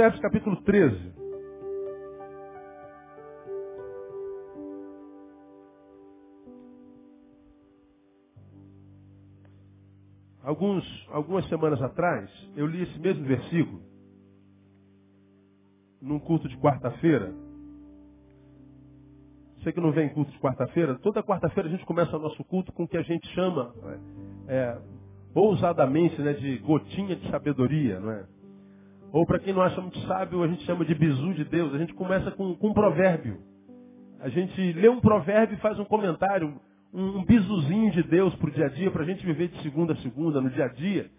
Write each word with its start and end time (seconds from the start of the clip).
Provérbios 0.00 0.22
capítulo 0.22 0.56
13. 0.62 1.12
Alguns, 10.42 11.06
algumas 11.10 11.46
semanas 11.50 11.82
atrás, 11.82 12.30
eu 12.56 12.66
li 12.66 12.82
esse 12.82 12.98
mesmo 12.98 13.26
versículo 13.26 13.82
num 16.00 16.18
culto 16.18 16.48
de 16.48 16.56
quarta-feira. 16.56 17.34
Você 19.58 19.70
que 19.70 19.80
não 19.82 19.92
vem 19.92 20.06
em 20.06 20.14
culto 20.14 20.30
de 20.30 20.38
quarta-feira, 20.38 20.98
toda 21.00 21.22
quarta-feira 21.22 21.68
a 21.68 21.72
gente 21.72 21.84
começa 21.84 22.16
o 22.16 22.20
nosso 22.20 22.42
culto 22.44 22.72
com 22.72 22.84
o 22.84 22.88
que 22.88 22.96
a 22.96 23.02
gente 23.02 23.28
chama, 23.34 23.74
é, 24.48 24.78
ousadamente, 25.34 26.18
né, 26.22 26.32
de 26.32 26.56
gotinha 26.56 27.14
de 27.14 27.30
sabedoria, 27.30 28.00
não 28.00 28.12
é? 28.12 28.39
Ou 29.12 29.26
para 29.26 29.38
quem 29.40 29.52
não 29.52 29.62
acha 29.62 29.80
muito 29.80 29.98
sábio, 30.06 30.42
a 30.42 30.48
gente 30.48 30.64
chama 30.64 30.84
de 30.84 30.94
bizu 30.94 31.34
de 31.34 31.44
Deus. 31.44 31.74
A 31.74 31.78
gente 31.78 31.94
começa 31.94 32.30
com, 32.30 32.54
com 32.54 32.68
um 32.68 32.72
provérbio. 32.72 33.40
A 34.20 34.28
gente 34.28 34.72
lê 34.72 34.88
um 34.88 35.00
provérbio 35.00 35.56
e 35.56 35.60
faz 35.60 35.78
um 35.78 35.84
comentário, 35.84 36.60
um, 36.92 37.18
um 37.18 37.24
bizuzinho 37.24 37.90
de 37.90 38.02
Deus 38.04 38.34
para 38.36 38.48
o 38.48 38.52
dia 38.52 38.66
a 38.66 38.68
dia, 38.68 38.90
para 38.90 39.02
a 39.02 39.06
gente 39.06 39.24
viver 39.24 39.48
de 39.48 39.62
segunda 39.62 39.94
a 39.94 39.96
segunda, 39.96 40.40
no 40.40 40.50
dia 40.50 40.66
a 40.66 40.68
dia, 40.68 41.10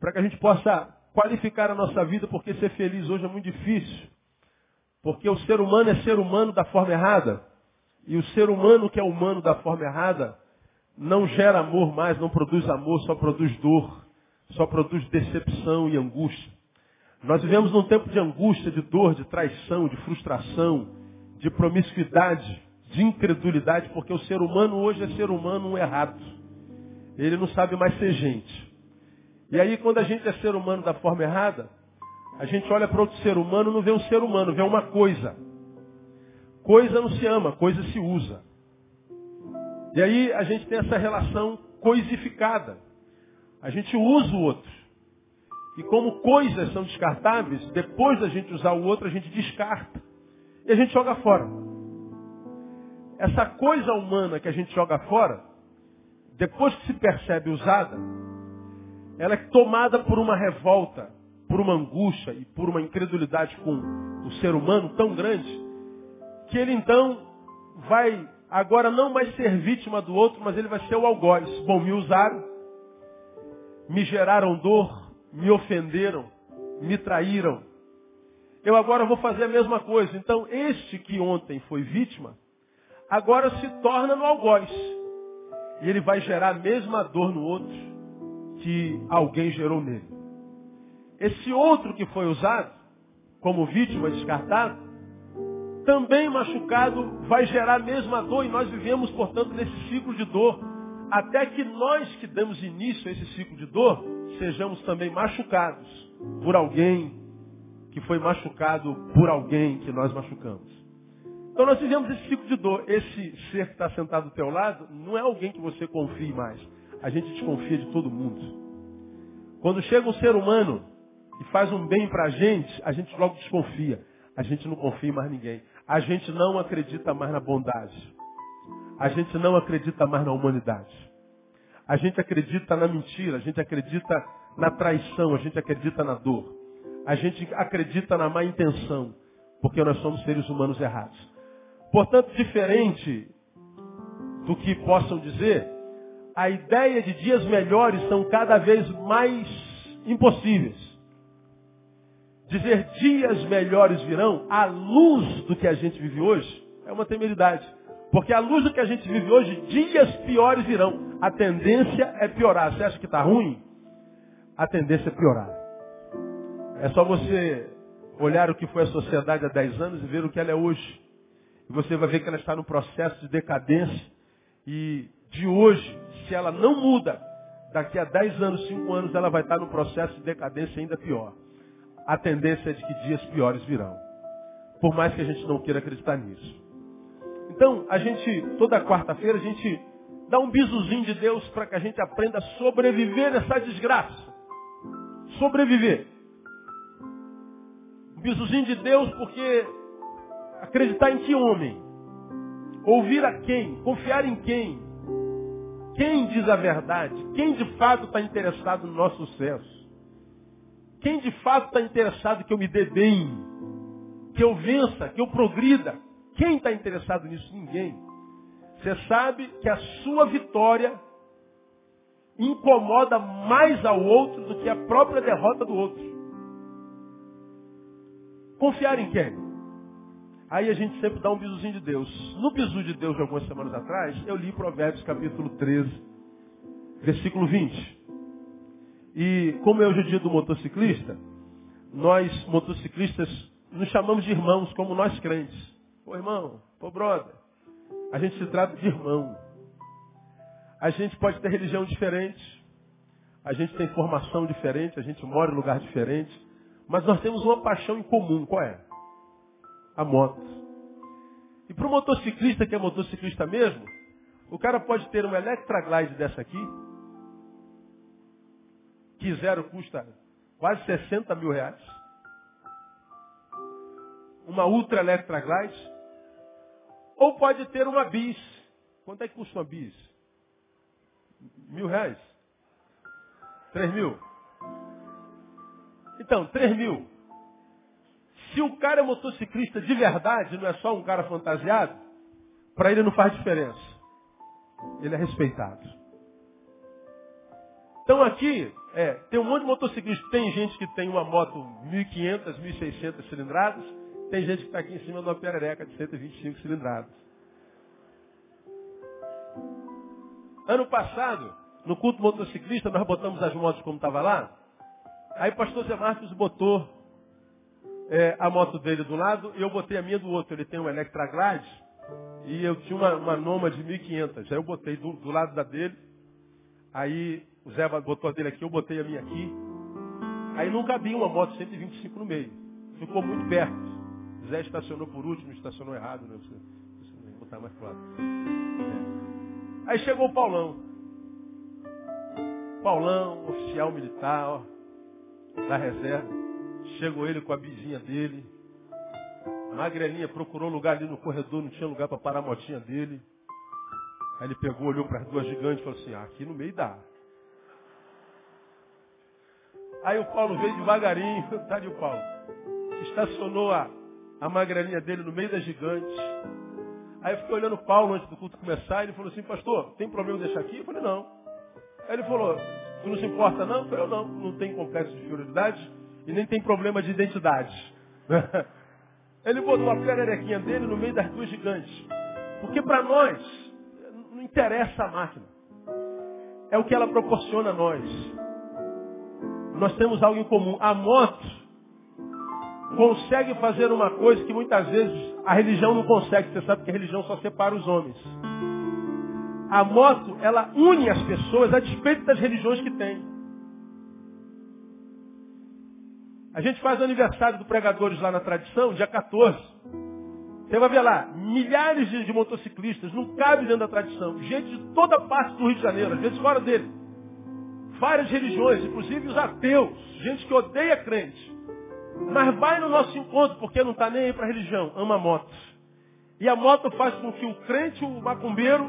para 0.00 0.12
que 0.12 0.18
a 0.18 0.22
gente 0.22 0.36
possa 0.38 0.88
qualificar 1.12 1.70
a 1.70 1.74
nossa 1.74 2.04
vida, 2.04 2.26
porque 2.28 2.54
ser 2.54 2.70
feliz 2.70 3.10
hoje 3.10 3.24
é 3.24 3.28
muito 3.28 3.44
difícil. 3.44 4.06
Porque 5.02 5.28
o 5.28 5.36
ser 5.40 5.60
humano 5.60 5.90
é 5.90 5.96
ser 6.02 6.18
humano 6.18 6.52
da 6.52 6.64
forma 6.66 6.92
errada. 6.92 7.42
E 8.06 8.16
o 8.16 8.22
ser 8.28 8.48
humano 8.48 8.88
que 8.88 8.98
é 8.98 9.02
humano 9.02 9.42
da 9.42 9.56
forma 9.56 9.84
errada 9.84 10.38
não 10.96 11.26
gera 11.26 11.60
amor 11.60 11.94
mais, 11.94 12.18
não 12.18 12.30
produz 12.30 12.68
amor, 12.68 13.00
só 13.02 13.14
produz 13.14 13.54
dor, 13.58 14.04
só 14.52 14.66
produz 14.66 15.06
decepção 15.08 15.88
e 15.88 15.96
angústia. 15.96 16.57
Nós 17.22 17.42
vivemos 17.42 17.72
num 17.72 17.82
tempo 17.84 18.08
de 18.08 18.18
angústia, 18.18 18.70
de 18.70 18.80
dor, 18.82 19.14
de 19.14 19.24
traição, 19.24 19.88
de 19.88 19.96
frustração, 19.98 20.88
de 21.38 21.50
promiscuidade, 21.50 22.62
de 22.92 23.02
incredulidade, 23.02 23.88
porque 23.90 24.12
o 24.12 24.18
ser 24.20 24.40
humano 24.40 24.76
hoje 24.76 25.02
é 25.02 25.08
ser 25.08 25.30
humano 25.30 25.76
errado. 25.76 26.20
Ele 27.16 27.36
não 27.36 27.48
sabe 27.48 27.76
mais 27.76 27.98
ser 27.98 28.12
gente. 28.12 28.72
E 29.50 29.60
aí, 29.60 29.76
quando 29.78 29.98
a 29.98 30.04
gente 30.04 30.26
é 30.28 30.32
ser 30.34 30.54
humano 30.54 30.82
da 30.82 30.94
forma 30.94 31.22
errada, 31.22 31.68
a 32.38 32.46
gente 32.46 32.72
olha 32.72 32.86
para 32.86 33.00
outro 33.00 33.16
ser 33.18 33.36
humano 33.36 33.72
não 33.72 33.82
vê 33.82 33.90
um 33.90 34.00
ser 34.00 34.22
humano, 34.22 34.54
vê 34.54 34.62
uma 34.62 34.82
coisa. 34.82 35.36
Coisa 36.62 37.00
não 37.00 37.10
se 37.10 37.26
ama, 37.26 37.52
coisa 37.52 37.82
se 37.82 37.98
usa. 37.98 38.42
E 39.94 40.02
aí 40.02 40.32
a 40.32 40.44
gente 40.44 40.66
tem 40.66 40.78
essa 40.78 40.96
relação 40.96 41.58
coisificada. 41.80 42.78
A 43.60 43.70
gente 43.70 43.96
usa 43.96 44.36
o 44.36 44.42
outro. 44.42 44.77
E 45.78 45.82
como 45.84 46.20
coisas 46.22 46.72
são 46.72 46.82
descartáveis, 46.82 47.64
depois 47.70 48.18
da 48.18 48.28
gente 48.28 48.52
usar 48.52 48.72
o 48.72 48.82
outro, 48.84 49.06
a 49.06 49.10
gente 49.10 49.28
descarta. 49.28 50.02
E 50.66 50.72
a 50.72 50.74
gente 50.74 50.92
joga 50.92 51.14
fora. 51.16 51.48
Essa 53.16 53.46
coisa 53.46 53.92
humana 53.92 54.40
que 54.40 54.48
a 54.48 54.52
gente 54.52 54.74
joga 54.74 54.98
fora, 55.06 55.40
depois 56.36 56.74
que 56.74 56.86
se 56.88 56.94
percebe 56.94 57.50
usada, 57.50 57.96
ela 59.20 59.34
é 59.34 59.36
tomada 59.36 60.00
por 60.00 60.18
uma 60.18 60.36
revolta, 60.36 61.10
por 61.48 61.60
uma 61.60 61.74
angústia 61.74 62.32
e 62.32 62.44
por 62.44 62.68
uma 62.68 62.82
incredulidade 62.82 63.56
com 63.58 63.70
o 64.26 64.32
ser 64.40 64.56
humano 64.56 64.96
tão 64.96 65.14
grande, 65.14 65.48
que 66.48 66.58
ele 66.58 66.72
então 66.72 67.22
vai 67.88 68.28
agora 68.50 68.90
não 68.90 69.12
mais 69.12 69.32
ser 69.36 69.58
vítima 69.58 70.02
do 70.02 70.12
outro, 70.12 70.40
mas 70.42 70.58
ele 70.58 70.66
vai 70.66 70.80
ser 70.88 70.96
o 70.96 71.06
algoz. 71.06 71.48
Bom, 71.66 71.78
me 71.78 71.92
usaram, 71.92 72.44
me 73.88 74.04
geraram 74.04 74.56
dor, 74.56 75.07
me 75.32 75.50
ofenderam, 75.50 76.26
me 76.80 76.96
traíram. 76.98 77.62
Eu 78.64 78.76
agora 78.76 79.04
vou 79.04 79.16
fazer 79.18 79.44
a 79.44 79.48
mesma 79.48 79.80
coisa. 79.80 80.16
Então, 80.16 80.46
este 80.48 80.98
que 80.98 81.20
ontem 81.20 81.60
foi 81.68 81.82
vítima, 81.82 82.36
agora 83.08 83.50
se 83.58 83.68
torna 83.82 84.14
no 84.14 84.24
algoz. 84.24 84.70
E 85.80 85.88
ele 85.88 86.00
vai 86.00 86.20
gerar 86.22 86.50
a 86.50 86.58
mesma 86.58 87.04
dor 87.04 87.32
no 87.32 87.42
outro 87.42 87.74
que 88.58 89.00
alguém 89.08 89.52
gerou 89.52 89.80
nele. 89.80 90.08
Esse 91.20 91.52
outro 91.52 91.94
que 91.94 92.06
foi 92.06 92.26
usado 92.26 92.72
como 93.40 93.66
vítima 93.66 94.10
descartado, 94.10 94.76
também 95.84 96.28
machucado, 96.28 97.20
vai 97.28 97.46
gerar 97.46 97.76
a 97.76 97.84
mesma 97.84 98.22
dor 98.22 98.44
e 98.44 98.48
nós 98.48 98.68
vivemos, 98.68 99.10
portanto, 99.12 99.54
nesse 99.54 99.88
ciclo 99.88 100.14
de 100.14 100.24
dor 100.26 100.60
até 101.10 101.46
que 101.46 101.64
nós 101.64 102.08
que 102.16 102.26
damos 102.26 102.62
início 102.62 103.08
a 103.08 103.12
esse 103.12 103.24
ciclo 103.34 103.56
de 103.56 103.66
dor, 103.66 104.04
sejamos 104.38 104.80
também 104.82 105.10
machucados 105.10 105.88
por 106.42 106.56
alguém 106.56 107.18
que 107.92 108.00
foi 108.02 108.18
machucado 108.18 108.94
por 109.14 109.28
alguém 109.28 109.78
que 109.78 109.92
nós 109.92 110.12
machucamos. 110.12 110.68
Então 111.52 111.66
nós 111.66 111.78
vivemos 111.80 112.10
esse 112.10 112.28
ciclo 112.28 112.46
de 112.46 112.56
dor. 112.56 112.84
Esse 112.86 113.36
ser 113.50 113.66
que 113.66 113.72
está 113.72 113.90
sentado 113.90 114.24
do 114.24 114.34
teu 114.34 114.48
lado 114.48 114.88
não 114.90 115.16
é 115.18 115.20
alguém 115.20 115.52
que 115.52 115.60
você 115.60 115.86
confie 115.86 116.32
mais. 116.32 116.60
A 117.02 117.10
gente 117.10 117.28
desconfia 117.32 117.78
de 117.78 117.86
todo 117.86 118.10
mundo. 118.10 118.40
Quando 119.60 119.82
chega 119.82 120.08
um 120.08 120.12
ser 120.14 120.36
humano 120.36 120.84
e 121.40 121.44
faz 121.44 121.72
um 121.72 121.86
bem 121.86 122.08
para 122.08 122.24
a 122.24 122.30
gente, 122.30 122.82
a 122.84 122.92
gente 122.92 123.14
logo 123.18 123.34
desconfia. 123.36 124.04
A 124.36 124.42
gente 124.42 124.68
não 124.68 124.76
confia 124.76 125.10
em 125.10 125.12
mais 125.12 125.30
ninguém. 125.30 125.62
A 125.86 125.98
gente 126.00 126.30
não 126.30 126.58
acredita 126.58 127.12
mais 127.12 127.32
na 127.32 127.40
bondade 127.40 128.18
a 128.98 129.08
gente 129.08 129.38
não 129.38 129.54
acredita 129.56 130.06
mais 130.06 130.24
na 130.24 130.32
humanidade. 130.32 131.07
A 131.88 131.96
gente 131.96 132.20
acredita 132.20 132.76
na 132.76 132.86
mentira, 132.86 133.38
a 133.38 133.40
gente 133.40 133.58
acredita 133.58 134.24
na 134.58 134.70
traição, 134.70 135.34
a 135.34 135.38
gente 135.38 135.58
acredita 135.58 136.04
na 136.04 136.14
dor. 136.14 136.54
A 137.06 137.14
gente 137.14 137.48
acredita 137.54 138.18
na 138.18 138.28
má 138.28 138.44
intenção, 138.44 139.14
porque 139.62 139.82
nós 139.82 139.96
somos 140.02 140.22
seres 140.24 140.46
humanos 140.50 140.78
errados. 140.78 141.18
Portanto, 141.90 142.30
diferente 142.36 143.28
do 144.44 144.54
que 144.56 144.74
possam 144.84 145.18
dizer, 145.20 145.66
a 146.36 146.50
ideia 146.50 147.02
de 147.02 147.14
dias 147.14 147.42
melhores 147.46 148.06
são 148.08 148.28
cada 148.28 148.58
vez 148.58 148.86
mais 148.90 149.48
impossíveis. 150.04 150.76
Dizer 152.48 152.84
dias 153.00 153.44
melhores 153.44 154.00
virão, 154.02 154.46
à 154.50 154.66
luz 154.66 155.44
do 155.46 155.56
que 155.56 155.66
a 155.66 155.74
gente 155.74 155.98
vive 155.98 156.20
hoje, 156.20 156.68
é 156.86 156.92
uma 156.92 157.06
temeridade. 157.06 157.66
Porque 158.10 158.32
à 158.32 158.38
luz 158.38 158.64
do 158.64 158.72
que 158.72 158.80
a 158.80 158.86
gente 158.86 159.06
vive 159.08 159.30
hoje, 159.30 159.60
dias 159.68 160.16
piores 160.26 160.64
virão. 160.64 161.18
A 161.20 161.30
tendência 161.30 162.14
é 162.20 162.28
piorar. 162.28 162.72
Você 162.72 162.84
acha 162.84 162.98
que 162.98 163.06
está 163.06 163.22
ruim? 163.22 163.62
A 164.56 164.66
tendência 164.66 165.08
é 165.08 165.12
piorar. 165.12 165.50
É 166.80 166.88
só 166.90 167.04
você 167.04 167.68
olhar 168.18 168.50
o 168.50 168.54
que 168.54 168.66
foi 168.68 168.84
a 168.84 168.86
sociedade 168.86 169.44
há 169.44 169.48
10 169.48 169.80
anos 169.80 170.02
e 170.02 170.06
ver 170.06 170.24
o 170.24 170.30
que 170.30 170.40
ela 170.40 170.50
é 170.50 170.54
hoje. 170.54 171.00
E 171.68 171.72
você 171.72 171.96
vai 171.96 172.08
ver 172.08 172.20
que 172.20 172.28
ela 172.28 172.38
está 172.38 172.56
no 172.56 172.64
processo 172.64 173.20
de 173.20 173.28
decadência. 173.28 174.06
E 174.66 175.08
de 175.30 175.46
hoje, 175.46 175.98
se 176.26 176.34
ela 176.34 176.50
não 176.50 176.80
muda, 176.80 177.20
daqui 177.72 177.98
a 177.98 178.04
10 178.04 178.42
anos, 178.42 178.66
5 178.68 178.92
anos, 178.92 179.14
ela 179.14 179.28
vai 179.28 179.42
estar 179.42 179.58
no 179.58 179.68
processo 179.68 180.14
de 180.14 180.22
decadência 180.22 180.80
ainda 180.80 180.96
pior. 180.96 181.34
A 182.06 182.16
tendência 182.16 182.70
é 182.70 182.72
de 182.72 182.86
que 182.86 182.94
dias 183.06 183.22
piores 183.26 183.62
virão. 183.64 183.94
Por 184.80 184.94
mais 184.94 185.14
que 185.14 185.20
a 185.20 185.24
gente 185.24 185.46
não 185.46 185.60
queira 185.60 185.78
acreditar 185.78 186.16
nisso. 186.16 186.67
Então, 187.50 187.86
a 187.88 187.98
gente, 187.98 188.42
toda 188.58 188.84
quarta-feira, 188.84 189.38
a 189.38 189.40
gente 189.40 189.80
dá 190.28 190.38
um 190.38 190.50
bizuzinho 190.50 191.04
de 191.04 191.14
Deus 191.14 191.46
para 191.50 191.66
que 191.66 191.74
a 191.74 191.78
gente 191.78 192.00
aprenda 192.00 192.38
a 192.38 192.42
sobreviver 192.58 193.32
nessa 193.32 193.60
desgraça. 193.60 194.34
Sobreviver. 195.38 196.06
Um 198.16 198.20
bizuzinho 198.20 198.64
de 198.64 198.74
Deus 198.76 199.10
porque 199.14 199.66
acreditar 200.60 201.10
em 201.10 201.18
que 201.18 201.34
homem? 201.34 201.80
Ouvir 202.84 203.24
a 203.24 203.40
quem? 203.40 203.76
Confiar 203.82 204.24
em 204.24 204.36
quem? 204.36 204.80
Quem 205.94 206.26
diz 206.28 206.48
a 206.48 206.56
verdade? 206.56 207.14
Quem 207.34 207.54
de 207.54 207.64
fato 207.76 208.04
está 208.04 208.20
interessado 208.20 208.86
no 208.86 208.94
nosso 208.94 209.26
sucesso? 209.26 209.78
Quem 211.00 211.20
de 211.20 211.30
fato 211.42 211.66
está 211.68 211.80
interessado 211.80 212.44
que 212.44 212.52
eu 212.52 212.58
me 212.58 212.68
dê 212.68 212.84
bem? 212.86 213.28
Que 214.34 214.44
eu 214.44 214.54
vença, 214.54 215.08
que 215.08 215.20
eu 215.20 215.26
progrida? 215.28 216.07
Quem 216.38 216.56
está 216.56 216.72
interessado 216.72 217.26
nisso? 217.26 217.52
Ninguém. 217.52 217.98
Você 218.78 218.94
sabe 219.08 219.48
que 219.60 219.68
a 219.68 219.76
sua 220.04 220.26
vitória 220.26 220.98
incomoda 222.38 223.18
mais 223.18 223.84
ao 223.84 224.00
outro 224.00 224.46
do 224.46 224.62
que 224.62 224.68
a 224.68 224.76
própria 224.86 225.20
derrota 225.20 225.64
do 225.64 225.74
outro. 225.74 226.08
Confiar 228.60 229.00
em 229.00 229.10
quem? 229.10 229.36
Aí 230.48 230.70
a 230.70 230.74
gente 230.74 231.00
sempre 231.00 231.18
dá 231.18 231.30
um 231.30 231.38
bizuzinho 231.38 231.72
de 231.74 231.80
Deus. 231.80 232.36
No 232.40 232.52
bizu 232.52 232.84
de 232.84 232.94
Deus 232.94 233.16
de 233.16 233.22
algumas 233.22 233.46
semanas 233.48 233.74
atrás, 233.74 234.16
eu 234.26 234.36
li 234.36 234.52
Provérbios 234.52 235.02
capítulo 235.02 235.50
13, 235.50 235.90
versículo 237.02 237.48
20. 237.48 237.98
E 239.16 239.58
como 239.64 239.82
é 239.82 239.88
hoje 239.88 240.00
o 240.00 240.04
dia 240.04 240.20
do 240.20 240.30
motociclista, 240.30 241.18
nós 241.92 242.46
motociclistas 242.46 243.28
nos 243.72 243.88
chamamos 243.88 244.24
de 244.24 244.30
irmãos 244.30 244.72
como 244.74 244.94
nós 244.94 245.18
crentes. 245.18 245.77
Pô, 246.08 246.16
irmão, 246.16 246.62
pô, 246.80 246.90
brother, 246.90 247.34
a 248.14 248.18
gente 248.18 248.38
se 248.38 248.46
trata 248.46 248.74
de 248.76 248.86
irmão. 248.86 249.36
A 250.80 250.88
gente 250.88 251.14
pode 251.18 251.38
ter 251.42 251.50
religião 251.50 251.84
diferente, 251.84 252.64
a 253.44 253.52
gente 253.52 253.76
tem 253.76 253.86
formação 253.88 254.46
diferente, 254.46 254.98
a 254.98 255.02
gente 255.02 255.22
mora 255.26 255.52
em 255.52 255.54
lugar 255.54 255.78
diferente, 255.80 256.32
Mas 256.88 257.04
nós 257.04 257.20
temos 257.20 257.44
uma 257.44 257.60
paixão 257.60 257.98
em 257.98 258.02
comum. 258.02 258.46
Qual 258.46 258.62
é? 258.62 258.80
A 259.98 260.02
moto. 260.02 260.40
E 261.68 261.74
para 261.74 261.86
o 261.86 261.90
motociclista 261.90 262.66
que 262.66 262.74
é 262.74 262.78
motociclista 262.78 263.46
mesmo, 263.46 263.84
o 264.50 264.58
cara 264.58 264.80
pode 264.80 265.06
ter 265.10 265.26
uma 265.26 265.36
Electra 265.36 265.82
Glide 265.82 266.14
dessa 266.14 266.40
aqui, 266.40 266.68
que 269.18 269.34
zero 269.34 269.64
custa 269.64 270.08
quase 270.58 270.82
60 270.86 271.34
mil 271.34 271.50
reais. 271.50 271.82
Uma 274.46 274.64
Ultra 274.64 275.00
Electra 275.00 275.40
Glide. 275.42 275.97
Ou 277.18 277.36
pode 277.36 277.66
ter 277.66 277.86
uma 277.86 278.04
Bis. 278.04 278.38
Quanto 279.04 279.22
é 279.22 279.28
que 279.28 279.34
custa 279.34 279.58
uma 279.58 279.64
Bis? 279.64 279.94
Mil 281.68 281.86
reais? 281.86 282.16
Três 283.72 283.92
mil? 283.92 284.18
Então, 286.20 286.46
três 286.46 286.76
mil. 286.76 287.06
Se 288.52 288.62
o 288.62 288.76
cara 288.78 289.00
é 289.00 289.04
motociclista 289.04 289.80
de 289.80 289.94
verdade, 289.94 290.56
não 290.56 290.66
é 290.66 290.74
só 290.74 290.94
um 290.94 291.02
cara 291.02 291.24
fantasiado, 291.24 291.94
para 292.74 292.90
ele 292.90 293.02
não 293.02 293.12
faz 293.12 293.32
diferença. 293.36 293.78
Ele 295.02 295.14
é 295.14 295.18
respeitado. 295.18 295.86
Então 298.02 298.22
aqui, 298.22 298.72
é, 298.94 299.14
tem 299.30 299.38
um 299.38 299.44
monte 299.44 299.60
de 299.60 299.66
motociclistas. 299.66 300.30
Tem 300.30 300.50
gente 300.52 300.78
que 300.78 300.86
tem 300.94 301.08
uma 301.08 301.24
moto 301.24 301.58
1.500, 301.90 302.58
1.600 302.58 303.28
cilindradas. 303.28 303.84
Tem 304.30 304.44
gente 304.44 304.60
que 304.60 304.66
está 304.66 304.80
aqui 304.80 304.94
em 304.94 304.98
cima 305.00 305.22
de 305.22 305.28
uma 305.28 305.34
perereca 305.34 305.86
de 305.86 305.96
125 305.96 306.60
cilindradas. 306.60 307.10
Ano 310.66 310.86
passado, 310.86 311.54
no 311.86 311.96
culto 311.96 312.20
motociclista, 312.20 312.90
nós 312.90 313.06
botamos 313.06 313.42
as 313.42 313.54
motos 313.54 313.80
como 313.82 313.96
estava 313.96 314.20
lá. 314.20 314.54
Aí 315.36 315.50
o 315.50 315.56
pastor 315.56 315.86
Zé 315.86 315.96
Marcos 315.96 316.30
botou 316.34 316.86
é, 318.10 318.36
a 318.38 318.50
moto 318.50 318.78
dele 318.78 319.02
do 319.04 319.16
lado 319.16 319.52
e 319.56 319.62
eu 319.62 319.70
botei 319.70 319.96
a 319.96 320.02
minha 320.02 320.18
do 320.18 320.28
outro. 320.28 320.54
Ele 320.54 320.66
tem 320.66 320.78
um 320.78 320.88
Electra 320.90 321.26
Glide 321.26 321.84
e 322.44 322.64
eu 322.64 322.76
tinha 322.82 322.96
uma, 322.96 323.14
uma 323.14 323.36
Noma 323.36 323.70
de 323.70 323.82
1500. 323.82 324.52
Aí 324.52 324.58
eu 324.58 324.62
botei 324.62 324.98
do, 324.98 325.14
do 325.14 325.30
lado 325.30 325.54
da 325.54 325.62
dele. 325.62 325.96
Aí 326.92 327.46
o 327.64 327.70
Zé 327.70 327.88
botou 327.88 328.28
a 328.28 328.32
dele 328.34 328.48
aqui, 328.48 328.62
eu 328.62 328.68
botei 328.68 329.00
a 329.00 329.04
minha 329.04 329.20
aqui. 329.20 329.52
Aí 330.56 330.70
não 330.70 330.84
cabia 330.84 331.16
uma 331.16 331.28
moto 331.28 331.56
125 331.56 332.18
no 332.18 332.26
meio. 332.26 332.52
Ficou 332.98 333.22
muito 333.22 333.48
perto. 333.48 333.97
Zé 334.48 334.60
estacionou 334.62 335.06
por 335.06 335.24
último, 335.24 335.52
estacionou 335.52 335.94
errado, 335.94 336.26
né? 336.26 336.38
Vou 337.30 337.38
botar 337.40 337.60
mais 337.60 337.72
claro. 337.74 337.96
É. 339.86 339.90
Aí 339.90 339.98
chegou 340.00 340.26
o 340.26 340.32
Paulão. 340.32 340.76
Paulão, 342.82 343.48
oficial 343.48 343.92
militar, 343.92 344.48
ó, 344.48 344.62
da 345.68 345.76
reserva. 345.76 346.28
Chegou 346.98 347.26
ele 347.26 347.40
com 347.40 347.52
a 347.52 347.56
bizinha 347.56 347.98
dele. 347.98 348.44
Magrelinha 349.74 350.28
procurou 350.28 350.68
lugar 350.68 350.96
ali 350.96 351.06
no 351.06 351.16
corredor, 351.16 351.62
não 351.62 351.70
tinha 351.70 351.86
lugar 351.86 352.08
para 352.08 352.18
parar 352.18 352.40
a 352.40 352.42
motinha 352.42 352.80
dele. 352.80 353.22
Aí 354.40 354.46
ele 354.46 354.54
pegou, 354.56 354.88
olhou 354.88 355.06
para 355.06 355.20
as 355.20 355.26
duas 355.28 355.46
gigantes 355.46 355.80
e 355.80 355.84
falou 355.84 356.00
assim, 356.00 356.14
ah, 356.14 356.22
aqui 356.22 356.44
no 356.44 356.54
meio 356.54 356.72
dá. 356.72 356.98
Aí 360.04 360.18
o 360.18 360.24
Paulo 360.26 360.58
veio 360.58 360.76
devagarinho, 360.76 361.48
tá 361.68 361.78
o 361.78 361.90
Paulo. 361.98 362.20
Estacionou 363.02 363.70
a, 363.72 363.88
a 364.40 364.48
magrelinha 364.48 365.00
dele 365.00 365.22
no 365.22 365.32
meio 365.32 365.50
das 365.50 365.62
gigantes. 365.64 366.16
Aí 367.22 367.34
eu 367.34 367.38
fiquei 367.38 367.56
olhando 367.56 367.74
o 367.74 367.84
Paulo 367.84 368.14
antes 368.14 368.28
do 368.28 368.36
culto 368.36 368.56
começar, 368.58 369.02
e 369.02 369.06
ele 369.06 369.12
falou 369.12 369.30
assim, 369.32 369.42
pastor, 369.42 369.94
tem 369.96 370.08
problema 370.08 370.38
deixar 370.38 370.60
aqui? 370.60 370.78
Eu 370.78 370.84
falei, 370.84 371.02
não. 371.02 371.26
Aí 372.08 372.14
ele 372.14 372.24
falou, 372.24 372.56
tu 373.02 373.08
não 373.08 373.16
se 373.16 373.26
importa 373.26 373.66
não? 373.66 373.78
Eu 373.78 373.88
falei, 373.88 374.06
não, 374.06 374.28
não 374.28 374.52
tem 374.58 374.74
complexo 374.74 375.14
de 375.14 375.22
prioridade 375.22 375.92
e 376.26 376.32
nem 376.32 376.46
tem 376.46 376.62
problema 376.62 377.02
de 377.02 377.10
identidade. 377.10 377.94
ele 379.44 379.60
botou 379.60 379.90
a 379.90 379.96
pererequinha 379.96 380.60
dele 380.60 380.86
no 380.86 380.96
meio 380.96 381.14
das 381.14 381.28
duas 381.30 381.48
gigantes. 381.48 382.06
Porque 382.60 382.80
para 382.82 383.02
nós, 383.02 383.72
não 384.32 384.42
interessa 384.42 385.04
a 385.04 385.08
máquina. 385.08 385.46
É 386.70 386.78
o 386.78 386.84
que 386.84 386.94
ela 386.94 387.08
proporciona 387.08 387.70
a 387.70 387.72
nós. 387.72 388.02
Nós 389.74 389.96
temos 389.96 390.22
algo 390.22 390.38
em 390.38 390.44
comum. 390.44 390.76
A 390.80 390.92
moto 390.92 391.46
consegue 392.96 393.54
fazer 393.56 393.90
uma 393.92 394.10
coisa 394.10 394.44
que 394.44 394.52
muitas 394.52 394.86
vezes 394.88 395.34
a 395.44 395.54
religião 395.54 395.94
não 395.94 396.04
consegue. 396.04 396.52
Você 396.52 396.62
sabe 396.62 396.84
que 396.84 396.90
a 396.90 396.92
religião 396.92 397.22
só 397.24 397.36
separa 397.38 397.74
os 397.74 397.86
homens. 397.86 398.16
A 399.70 399.84
moto, 399.84 400.36
ela 400.40 400.70
une 400.74 401.10
as 401.10 401.22
pessoas 401.22 401.72
a 401.74 401.80
despeito 401.80 402.24
das 402.24 402.38
religiões 402.38 402.80
que 402.80 402.90
tem. 402.92 403.22
A 406.54 406.60
gente 406.60 406.80
faz 406.80 407.00
o 407.00 407.04
aniversário 407.04 407.58
do 407.58 407.66
Pregadores 407.66 408.20
lá 408.20 408.32
na 408.32 408.40
tradição, 408.40 408.94
dia 408.94 409.06
14. 409.06 409.58
Você 410.68 410.78
vai 410.78 410.88
ver 410.88 411.00
lá, 411.00 411.26
milhares 411.34 412.10
de, 412.10 412.32
motociclistas, 412.32 413.12
não 413.12 413.36
cabe 413.36 413.62
dentro 413.62 413.78
da 413.78 413.88
tradição. 413.88 414.38
Gente 414.42 414.68
de 414.68 414.94
toda 414.94 415.20
parte 415.20 415.56
do 415.56 415.66
Rio 415.66 415.76
de 415.76 415.82
Janeiro, 415.82 416.14
às 416.14 416.20
vezes 416.20 416.38
fora 416.38 416.60
dele. 416.60 416.90
Várias 417.98 418.30
religiões, 418.30 418.84
inclusive 418.84 419.28
os 419.28 419.36
ateus, 419.36 419.90
gente 420.22 420.46
que 420.46 420.52
odeia 420.52 420.96
crente. 420.98 421.57
Mas 422.32 422.54
vai 422.56 422.80
no 422.80 422.88
nosso 422.88 423.16
encontro, 423.16 423.58
porque 423.58 423.82
não 423.82 423.92
está 423.92 424.10
nem 424.10 424.24
aí 424.24 424.32
para 424.32 424.44
a 424.44 424.48
religião, 424.48 424.92
ama 424.96 425.18
motos. 425.18 425.56
E 426.40 426.48
a 426.48 426.54
moto 426.54 426.90
faz 426.96 427.14
com 427.16 427.32
que 427.32 427.46
o 427.46 427.54
crente, 427.66 428.04
o 428.04 428.20
macumbeiro, 428.20 428.88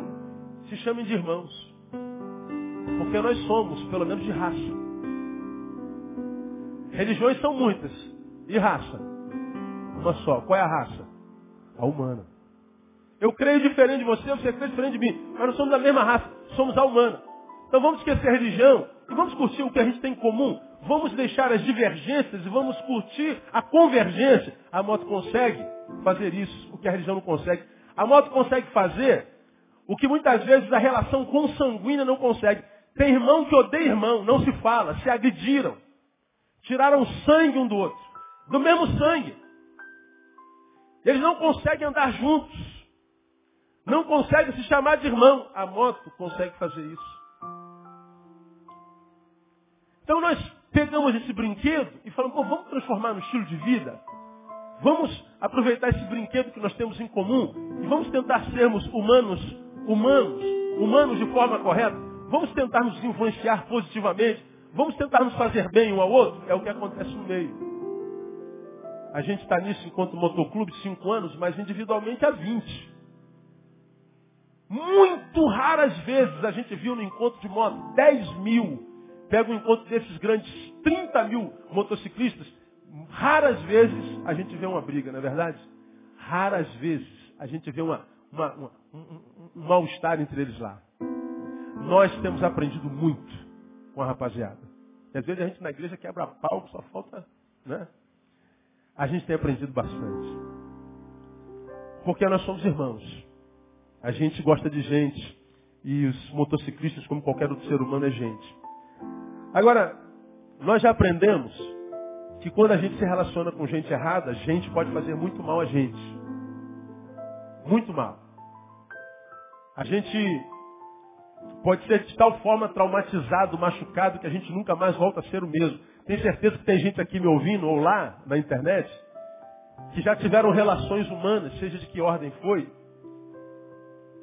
se 0.68 0.78
chamem 0.78 1.06
de 1.06 1.14
irmãos. 1.14 1.76
Porque 2.98 3.20
nós 3.20 3.38
somos, 3.48 3.84
pelo 3.86 4.06
menos 4.06 4.24
de 4.24 4.32
raça. 4.32 4.90
Religiões 6.92 7.40
são 7.42 7.54
muitas. 7.54 7.92
E 8.48 8.58
raça? 8.58 9.00
Uma 10.00 10.14
só. 10.26 10.42
Qual 10.42 10.58
é 10.58 10.62
a 10.62 10.68
raça? 10.68 11.08
A 11.78 11.86
humana. 11.86 12.26
Eu 13.20 13.34
creio 13.34 13.62
diferente 13.62 14.00
de 14.00 14.06
você, 14.06 14.30
você 14.30 14.54
crê 14.54 14.68
diferente 14.68 14.94
de 14.94 15.00
mim. 15.00 15.34
Mas 15.34 15.48
nós 15.48 15.56
somos 15.56 15.72
da 15.72 15.80
mesma 15.80 16.04
raça. 16.04 16.30
Somos 16.56 16.78
a 16.78 16.86
humana. 16.86 17.22
Então 17.68 17.82
vamos 17.82 18.00
esquecer 18.00 18.28
a 18.28 18.32
religião 18.32 18.88
e 19.10 19.16
vamos 19.16 19.34
curtir 19.36 19.64
o 19.64 19.72
que 19.72 19.80
a 19.80 19.84
gente 19.84 20.00
tem 20.02 20.14
em 20.14 20.16
comum. 20.16 20.60
Vamos 20.84 21.12
deixar 21.14 21.52
as 21.52 21.64
divergências 21.64 22.46
e 22.46 22.50
vamos 22.50 22.80
curtir 22.82 23.42
a 23.52 23.62
convergência. 23.62 24.58
A 24.72 24.82
moto 24.82 25.06
consegue 25.06 25.64
fazer 26.04 26.34
isso, 26.34 26.74
o 26.74 26.78
que 26.78 26.88
a 26.88 26.92
religião 26.92 27.16
não 27.16 27.22
consegue. 27.22 27.64
A 27.96 28.06
moto 28.06 28.30
consegue 28.30 28.68
fazer 28.72 29.28
o 29.88 29.96
que 29.98 30.08
muitas 30.08 30.44
vezes 30.46 30.72
a 30.72 30.78
relação 30.78 31.26
consanguínea 31.26 32.06
não 32.06 32.16
consegue. 32.16 32.64
Tem 32.96 33.12
irmão 33.12 33.46
que 33.46 33.56
odeia 33.56 33.88
irmão, 33.88 34.24
não 34.24 34.40
se 34.44 34.52
fala, 34.62 34.96
se 35.00 35.10
agrediram. 35.10 35.78
Tiraram 36.64 37.06
sangue 37.26 37.58
um 37.58 37.68
do 37.68 37.76
outro. 37.76 38.00
Do 38.50 38.60
mesmo 38.60 38.88
sangue. 38.98 39.36
Eles 41.06 41.22
não 41.22 41.36
conseguem 41.36 41.88
andar 41.88 42.12
juntos. 42.14 42.56
Não 43.86 44.04
conseguem 44.04 44.54
se 44.54 44.64
chamar 44.64 44.98
de 44.98 45.08
irmão. 45.08 45.50
A 45.54 45.66
moto 45.66 46.10
consegue 46.18 46.58
fazer 46.58 46.82
isso. 46.82 47.20
Então 50.04 50.22
nós 50.22 50.59
pegamos 50.72 51.16
esse 51.16 51.34
brinquedo 51.34 51.92
e 52.06 52.12
falamos, 52.12 52.36
vamos 52.36 52.68
transformar 52.70 53.14
no 53.14 53.20
estilo 53.20 53.46
de 53.46 53.56
vida. 53.58 54.00
Vamos 54.82 55.26
aproveitar 55.42 55.90
esse 55.90 56.06
brinquedo 56.06 56.52
que 56.52 56.60
nós 56.60 56.74
temos 56.76 57.00
em 57.00 57.08
comum 57.08 57.80
e 57.82 57.88
vamos 57.88 58.10
tentar 58.10 58.44
sermos 58.52 58.86
humanos 58.88 59.70
humanos, 59.90 60.44
humanos 60.78 61.18
de 61.18 61.26
forma 61.34 61.60
correta, 61.60 61.98
vamos 62.30 62.52
tentar 62.54 62.84
nos 62.84 63.04
influenciar 63.04 63.66
positivamente, 63.68 64.46
vamos 64.74 64.96
tentar 64.96 65.24
nos 65.24 65.34
fazer 65.34 65.68
bem 65.72 65.92
um 65.92 66.00
ao 66.00 66.12
outro, 66.12 66.44
é 66.48 66.54
o 66.54 66.62
que 66.62 66.70
acontece 66.70 67.10
no 67.10 67.24
meio. 67.24 67.70
A 69.14 69.22
gente 69.22 69.42
está 69.42 69.60
nisso 69.60 69.88
enquanto 69.88 70.16
motoclube 70.16 70.72
cinco 70.84 71.12
anos, 71.12 71.36
mas 71.38 71.58
individualmente 71.58 72.24
há 72.24 72.30
20. 72.30 73.00
Muito 74.70 75.48
raras 75.48 75.98
vezes 76.02 76.44
a 76.46 76.52
gente 76.52 76.76
viu 76.76 76.96
no 76.96 77.02
encontro 77.02 77.42
de 77.42 77.50
moto 77.50 77.96
10 77.96 78.38
mil. 78.38 78.88
Pega 79.30 79.52
um 79.52 79.56
encontro 79.56 79.86
desses 79.90 80.18
grandes 80.18 80.52
30 80.84 81.24
mil 81.26 81.54
motociclistas. 81.72 82.48
Raras 83.10 83.62
vezes 83.64 84.22
a 84.26 84.34
gente 84.34 84.56
vê 84.56 84.66
uma 84.66 84.82
briga, 84.82 85.12
não 85.12 85.20
é 85.20 85.22
verdade? 85.22 85.60
Raras 86.18 86.68
vezes 86.76 87.08
a 87.38 87.46
gente 87.46 87.70
vê 87.72 87.82
uma, 87.82 88.06
uma, 88.32 88.54
uma, 88.54 88.72
um, 88.94 89.00
um 89.56 89.68
mal-estar 89.68 90.20
entre 90.20 90.42
eles 90.42 90.58
lá. 90.60 90.82
Nós 91.82 92.12
temos 92.22 92.44
aprendido 92.44 92.90
muito 92.90 93.48
com 93.94 94.02
a 94.02 94.06
rapaziada. 94.06 94.58
E 95.14 95.18
às 95.18 95.26
vezes 95.26 95.42
a 95.42 95.48
gente 95.48 95.62
na 95.62 95.70
igreja 95.70 95.98
quebra 95.98 96.28
pau, 96.28 96.68
só 96.72 96.82
falta, 96.92 97.26
né? 97.66 97.88
A 98.96 99.08
gente 99.08 99.26
tem 99.26 99.36
aprendido 99.36 99.72
bastante. 99.72 100.28
Porque 102.04 102.28
nós 102.28 102.42
somos 102.44 102.64
irmãos. 102.66 103.04
A 104.02 104.12
gente 104.12 104.42
gosta 104.42 104.70
de 104.70 104.82
gente. 104.82 105.40
E 105.84 106.06
os 106.06 106.30
motociclistas, 106.32 107.08
como 107.08 107.22
qualquer 107.22 107.50
outro 107.50 107.66
ser 107.68 107.82
humano, 107.82 108.06
é 108.06 108.12
gente. 108.12 108.59
Agora, 109.54 109.96
nós 110.60 110.82
já 110.82 110.92
aprendemos 110.92 111.52
que 112.42 112.50
quando 112.52 112.72
a 112.72 112.78
gente 112.78 112.98
se 112.98 113.06
relaciona 113.06 113.52
com 113.52 113.66
gente 113.68 113.92
errada, 113.92 114.32
a 114.32 114.34
gente 114.34 114.70
pode 114.72 114.92
fazer 114.92 115.16
muito 115.16 115.42
mal 115.42 115.60
a 115.60 115.66
gente. 115.66 116.20
Muito 117.66 117.94
mal. 117.94 118.18
A 119.76 119.84
gente 119.84 120.42
pode 121.64 121.86
ser 121.88 122.04
de 122.04 122.16
tal 122.16 122.40
forma 122.40 122.70
traumatizado, 122.70 123.58
machucado, 123.58 124.20
que 124.20 124.28
a 124.28 124.30
gente 124.30 124.52
nunca 124.52 124.76
mais 124.76 124.96
volta 124.96 125.20
a 125.20 125.24
ser 125.24 125.44
o 125.44 125.48
mesmo. 125.48 125.80
Tenho 126.06 126.22
certeza 126.22 126.58
que 126.58 126.66
tem 126.66 126.80
gente 126.80 127.00
aqui 127.00 127.20
me 127.20 127.28
ouvindo 127.28 127.68
ou 127.68 127.78
lá 127.78 128.18
na 128.26 128.38
internet 128.38 128.90
que 129.94 130.02
já 130.02 130.16
tiveram 130.16 130.52
relações 130.52 131.10
humanas, 131.10 131.58
seja 131.60 131.78
de 131.78 131.88
que 131.88 132.02
ordem 132.02 132.32
foi, 132.42 132.70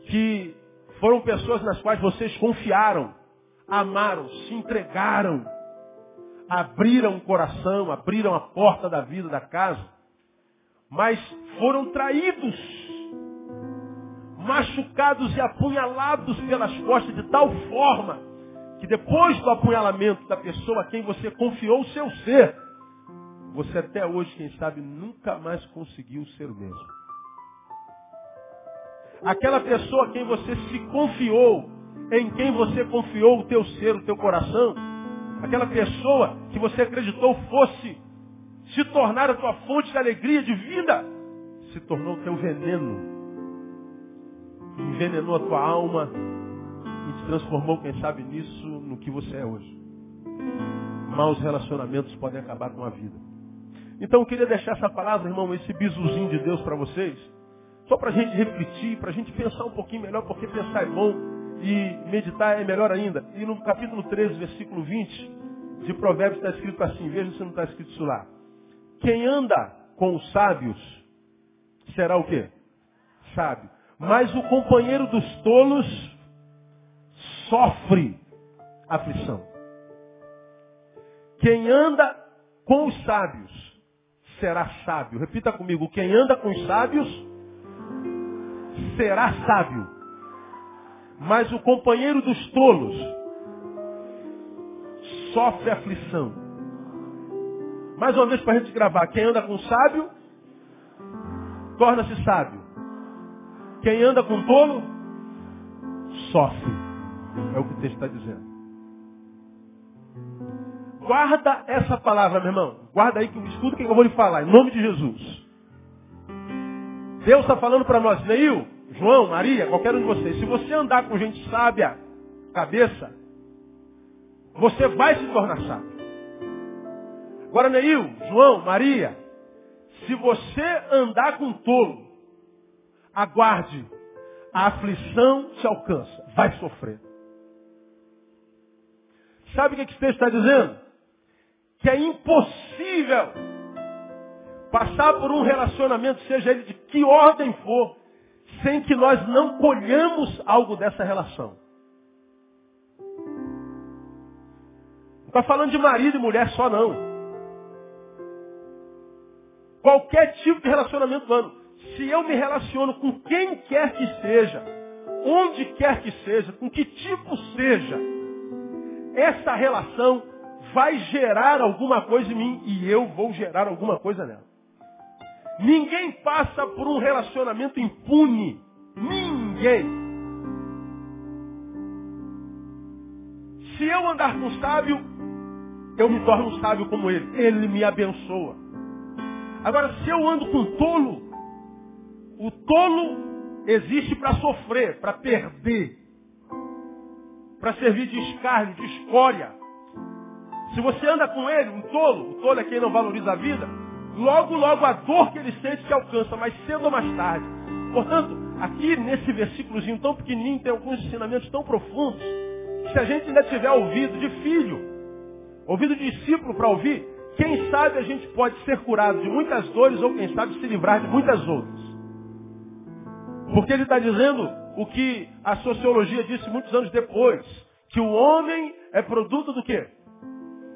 que 0.03 0.57
foram 1.01 1.21
pessoas 1.23 1.63
nas 1.63 1.81
quais 1.83 2.01
vocês 2.01 2.37
confiaram, 2.39 3.13
amaram, 3.69 4.29
se 4.29 4.55
entregaram, 4.55 5.45
abriram 6.49 7.17
o 7.17 7.21
coração, 7.21 7.91
abriram 7.91 8.35
a 8.35 8.41
porta 8.41 8.89
da 8.89 9.01
vida, 9.01 9.29
da 9.29 9.41
casa, 9.41 9.85
mas 10.91 11.19
foram 11.59 11.93
traídos, 11.93 12.55
machucados 14.39 15.37
e 15.37 15.41
apunhalados 15.41 16.39
pelas 16.41 16.73
costas 16.81 17.15
de 17.15 17.25
tal 17.25 17.51
forma 17.69 18.21
que 18.79 18.87
depois 18.87 19.41
do 19.41 19.51
apunhalamento 19.51 20.27
da 20.29 20.37
pessoa 20.37 20.83
a 20.83 20.85
quem 20.85 21.03
você 21.03 21.31
confiou 21.33 21.81
o 21.81 21.87
seu 21.87 22.11
ser, 22.25 22.55
você 23.55 23.79
até 23.79 24.05
hoje, 24.05 24.31
quem 24.37 24.51
sabe, 24.59 24.81
nunca 24.81 25.39
mais 25.39 25.65
conseguiu 25.67 26.25
ser 26.37 26.45
o 26.45 26.55
mesmo. 26.55 26.87
Aquela 29.25 29.61
pessoa 29.61 30.07
a 30.07 30.11
quem 30.11 30.25
você 30.25 30.55
se 30.55 30.79
confiou, 30.91 31.71
em 32.11 32.31
quem 32.31 32.53
você 32.53 32.85
confiou 32.85 33.41
o 33.41 33.45
teu 33.45 33.65
ser, 33.65 33.97
o 33.97 34.03
teu 34.03 34.17
coração, 34.17 34.75
aquela 35.43 35.67
pessoa 35.67 36.37
que 36.51 36.59
você 36.59 36.83
acreditou 36.83 37.35
fosse 37.51 37.99
se 38.75 38.85
tornar 38.87 39.31
a 39.31 39.35
tua 39.35 39.53
fonte 39.67 39.91
de 39.91 39.99
alegria, 39.99 40.43
de 40.43 40.55
vida, 40.55 41.05
se 41.73 41.81
tornou 41.81 42.15
o 42.15 42.21
teu 42.21 42.37
veneno. 42.37 43.17
Envenenou 44.79 45.37
a 45.37 45.41
tua 45.41 45.61
alma 45.61 46.11
e 47.09 47.13
te 47.21 47.27
transformou, 47.27 47.79
quem 47.79 47.99
sabe, 48.01 48.23
nisso, 48.23 48.67
no 48.67 48.99
que 48.99 49.11
você 49.11 49.37
é 49.37 49.45
hoje. 49.45 49.77
Maus 51.17 51.39
relacionamentos 51.41 52.15
podem 52.17 52.41
acabar 52.41 52.71
com 52.71 52.85
a 52.85 52.91
vida. 52.91 53.17
Então 54.01 54.21
eu 54.21 54.27
queria 54.27 54.47
deixar 54.47 54.73
essa 54.73 54.91
palavra, 54.91 55.29
irmão, 55.29 55.55
esse 55.55 55.73
bisuzinho 55.73 56.29
de 56.29 56.39
Deus 56.41 56.61
para 56.61 56.77
vocês, 56.77 57.17
só 57.89 57.97
para 57.97 58.11
a 58.11 58.13
gente 58.13 58.37
refletir, 58.37 58.99
para 58.99 59.11
a 59.11 59.13
gente 59.13 59.33
pensar 59.33 59.65
um 59.65 59.71
pouquinho 59.71 60.03
melhor, 60.03 60.23
porque 60.23 60.47
pensar 60.47 60.83
é 60.83 60.87
bom 60.87 61.36
e 61.61 62.11
meditar 62.11 62.61
é 62.61 62.65
melhor 62.65 62.93
ainda. 62.93 63.25
E 63.35 63.45
no 63.45 63.61
capítulo 63.63 64.03
13, 64.05 64.35
versículo 64.35 64.83
20 64.83 65.37
de 65.87 65.95
Provérbios 65.95 66.43
está 66.43 66.57
escrito 66.57 66.83
assim, 66.83 67.09
veja 67.09 67.31
se 67.33 67.41
não 67.41 67.51
está 67.51 67.65
escrito 67.65 67.91
isso 67.91 68.05
lá. 68.05 68.27
Quem 69.01 69.27
anda 69.27 69.75
com 69.97 70.15
os 70.15 70.33
sábios 70.33 71.05
será 71.95 72.17
o 72.17 72.25
quê? 72.25 72.49
Sábio. 73.35 73.69
Mas 73.99 74.35
o 74.35 74.43
companheiro 74.45 75.07
dos 75.07 75.43
tolos 75.43 76.17
sofre 77.49 78.19
aflição. 78.89 79.43
Quem 81.39 81.71
anda 81.71 82.15
com 82.65 82.87
os 82.87 83.05
sábios 83.05 83.81
será 84.41 84.69
sábio. 84.85 85.19
Repita 85.19 85.53
comigo, 85.53 85.89
quem 85.91 86.13
anda 86.13 86.37
com 86.37 86.49
os 86.51 86.67
sábios 86.67 87.09
será 88.97 89.33
sábio. 89.47 89.96
Mas 91.21 91.51
o 91.53 91.59
companheiro 91.61 92.21
dos 92.23 92.51
tolos 92.51 92.97
sofre 95.33 95.71
aflição. 95.71 96.33
Mais 97.99 98.15
uma 98.17 98.27
vez 98.27 98.41
para 98.43 98.55
a 98.55 98.59
gente 98.59 98.73
gravar. 98.73 99.07
Quem 99.09 99.25
anda 99.25 99.43
com 99.43 99.59
sábio, 99.59 100.11
torna-se 101.79 102.23
sábio. 102.25 102.61
Quem 103.83 104.03
anda 104.03 104.23
com 104.23 104.43
tolo, 104.43 104.83
sofre. 106.33 106.73
É 107.55 107.59
o 107.59 107.65
que 107.65 107.75
o 107.75 107.81
texto 107.81 107.95
está 107.95 108.07
dizendo. 108.07 108.47
Guarda 111.01 111.65
essa 111.69 111.97
palavra, 111.99 112.41
meu 112.41 112.49
irmão. 112.49 112.77
Guarda 112.93 113.21
aí 113.21 113.29
que 113.29 113.39
escuta 113.39 113.75
o 113.75 113.77
que 113.77 113.85
eu 113.85 113.95
vou 113.95 114.03
lhe 114.03 114.11
falar, 114.11 114.43
em 114.43 114.51
nome 114.51 114.71
de 114.73 114.81
Jesus. 114.81 115.47
Deus 117.25 117.43
está 117.43 117.57
falando 117.57 117.85
para 117.85 118.01
nós, 118.01 118.25
Neil, 118.25 118.67
João, 118.99 119.29
Maria, 119.29 119.67
qualquer 119.67 119.95
um 119.95 120.01
de 120.01 120.07
vocês. 120.07 120.39
Se 120.39 120.45
você 120.45 120.73
andar 120.73 121.09
com 121.09 121.19
gente 121.19 121.49
sábia, 121.51 121.99
cabeça, 122.55 123.15
você 124.55 124.89
vai 124.89 125.17
se 125.17 125.27
tornar 125.33 125.61
sábio. 125.63 125.97
Agora, 127.49 127.69
Neil, 127.69 128.11
João, 128.29 128.65
Maria, 128.65 129.17
se 130.07 130.15
você 130.15 130.83
andar 130.91 131.39
com 131.39 131.53
tolo, 131.53 132.07
aguarde, 133.15 133.85
a 134.53 134.67
aflição 134.69 135.51
te 135.61 135.67
alcança, 135.67 136.33
vai 136.35 136.53
sofrer. 136.59 137.01
Sabe 139.55 139.75
o 139.75 139.77
que 139.79 139.91
esse 139.91 140.01
texto 140.01 140.23
está 140.23 140.29
dizendo? 140.29 140.87
que 141.87 141.91
é 141.91 141.97
impossível 142.01 143.33
passar 144.71 145.15
por 145.15 145.31
um 145.31 145.43
relacionamento, 145.43 146.21
seja 146.25 146.51
ele 146.51 146.65
de 146.65 146.75
que 146.75 147.05
ordem 147.05 147.53
for, 147.65 147.97
sem 148.63 148.83
que 148.83 148.95
nós 148.95 149.27
não 149.29 149.59
colhamos 149.59 150.43
algo 150.47 150.77
dessa 150.77 151.05
relação. 151.05 151.57
Não 155.21 155.29
está 155.29 155.43
falando 155.43 155.71
de 155.71 155.79
marido 155.79 156.17
e 156.17 156.21
mulher 156.21 156.49
só 156.51 156.71
não. 156.71 156.95
Qualquer 159.83 160.33
tipo 160.43 160.61
de 160.61 160.69
relacionamento 160.69 161.27
humano. 161.27 161.53
Se 161.97 162.09
eu 162.09 162.23
me 162.23 162.35
relaciono 162.35 162.95
com 162.95 163.21
quem 163.21 163.57
quer 163.63 163.93
que 163.93 164.07
seja, 164.23 164.63
onde 165.25 165.65
quer 165.75 166.03
que 166.03 166.11
seja, 166.25 166.53
com 166.53 166.71
que 166.71 166.85
tipo 166.85 167.37
seja, 167.55 167.99
essa 169.15 169.55
relação 169.55 170.23
vai 170.73 170.99
gerar 170.99 171.61
alguma 171.61 172.03
coisa 172.03 172.33
em 172.33 172.35
mim 172.35 172.63
e 172.65 172.91
eu 172.91 173.07
vou 173.09 173.33
gerar 173.33 173.69
alguma 173.69 173.99
coisa 173.99 174.27
nela. 174.27 174.46
Ninguém 175.59 176.13
passa 176.23 176.67
por 176.67 176.87
um 176.87 176.99
relacionamento 176.99 177.81
impune. 177.81 178.61
Ninguém. 178.97 179.87
Se 183.77 183.85
eu 183.85 184.09
andar 184.09 184.39
com 184.39 184.51
sábio, 184.61 184.99
eu 185.99 186.09
me 186.09 186.21
torno 186.25 186.61
sábio 186.61 186.89
como 186.89 187.11
ele. 187.11 187.41
Ele 187.41 187.69
me 187.69 187.83
abençoa. 187.85 188.57
Agora, 189.65 189.93
se 190.05 190.11
eu 190.11 190.29
ando 190.29 190.47
com 190.51 190.65
tolo, 190.77 191.23
o 192.39 192.51
tolo 192.51 193.27
existe 193.67 194.15
para 194.15 194.35
sofrer, 194.35 195.01
para 195.01 195.15
perder, 195.15 195.99
para 197.61 197.75
servir 197.75 198.07
de 198.07 198.19
escárnio, 198.19 198.77
de 198.77 198.85
escória. 198.85 199.53
Se 200.75 200.81
você 200.81 201.07
anda 201.09 201.27
com 201.29 201.49
ele, 201.49 201.71
um 201.71 201.83
tolo, 201.83 202.31
o 202.31 202.35
tolo 202.35 202.61
é 202.61 202.65
quem 202.65 202.81
não 202.81 202.93
valoriza 202.93 203.33
a 203.33 203.37
vida, 203.37 203.69
logo, 204.17 204.57
logo 204.57 204.85
a 204.85 204.93
dor 204.93 205.33
que 205.33 205.39
ele 205.39 205.53
sente 205.61 205.85
te 205.85 205.93
alcança, 205.93 206.37
mais 206.37 206.55
cedo 206.67 206.85
ou 206.85 206.91
mais 206.91 207.17
tarde. 207.17 207.47
Portanto, 207.93 208.37
aqui 208.61 208.97
nesse 208.97 209.33
versículozinho 209.33 209.99
tão 209.99 210.15
pequenininho 210.15 210.61
tem 210.61 210.73
alguns 210.73 210.99
ensinamentos 211.05 211.49
tão 211.51 211.63
profundos, 211.63 212.21
que 212.21 212.93
se 212.93 212.99
a 212.99 213.05
gente 213.05 213.29
ainda 213.29 213.43
tiver 213.45 213.71
ouvido 213.71 214.19
de 214.19 214.29
filho, 214.43 214.81
ouvido 215.67 215.95
de 215.95 216.11
discípulo 216.11 216.55
para 216.55 216.69
ouvir, 216.69 217.07
quem 217.37 217.71
sabe 217.71 217.99
a 217.99 218.03
gente 218.03 218.27
pode 218.29 218.59
ser 218.65 218.79
curado 218.81 219.21
de 219.21 219.29
muitas 219.29 219.69
dores 219.69 220.01
ou 220.01 220.15
quem 220.15 220.33
sabe 220.35 220.55
se 220.55 220.67
livrar 220.67 221.01
de 221.01 221.09
muitas 221.09 221.47
outras. 221.47 221.81
Porque 223.53 223.73
ele 223.73 223.83
está 223.83 223.99
dizendo 223.99 224.51
o 224.77 224.87
que 224.87 225.29
a 225.45 225.57
sociologia 225.57 226.25
disse 226.25 226.49
muitos 226.51 226.75
anos 226.75 226.91
depois, 226.91 227.45
que 227.91 228.01
o 228.01 228.11
homem 228.11 228.75
é 228.93 229.03
produto 229.03 229.53
do 229.53 229.63
quê? 229.63 229.87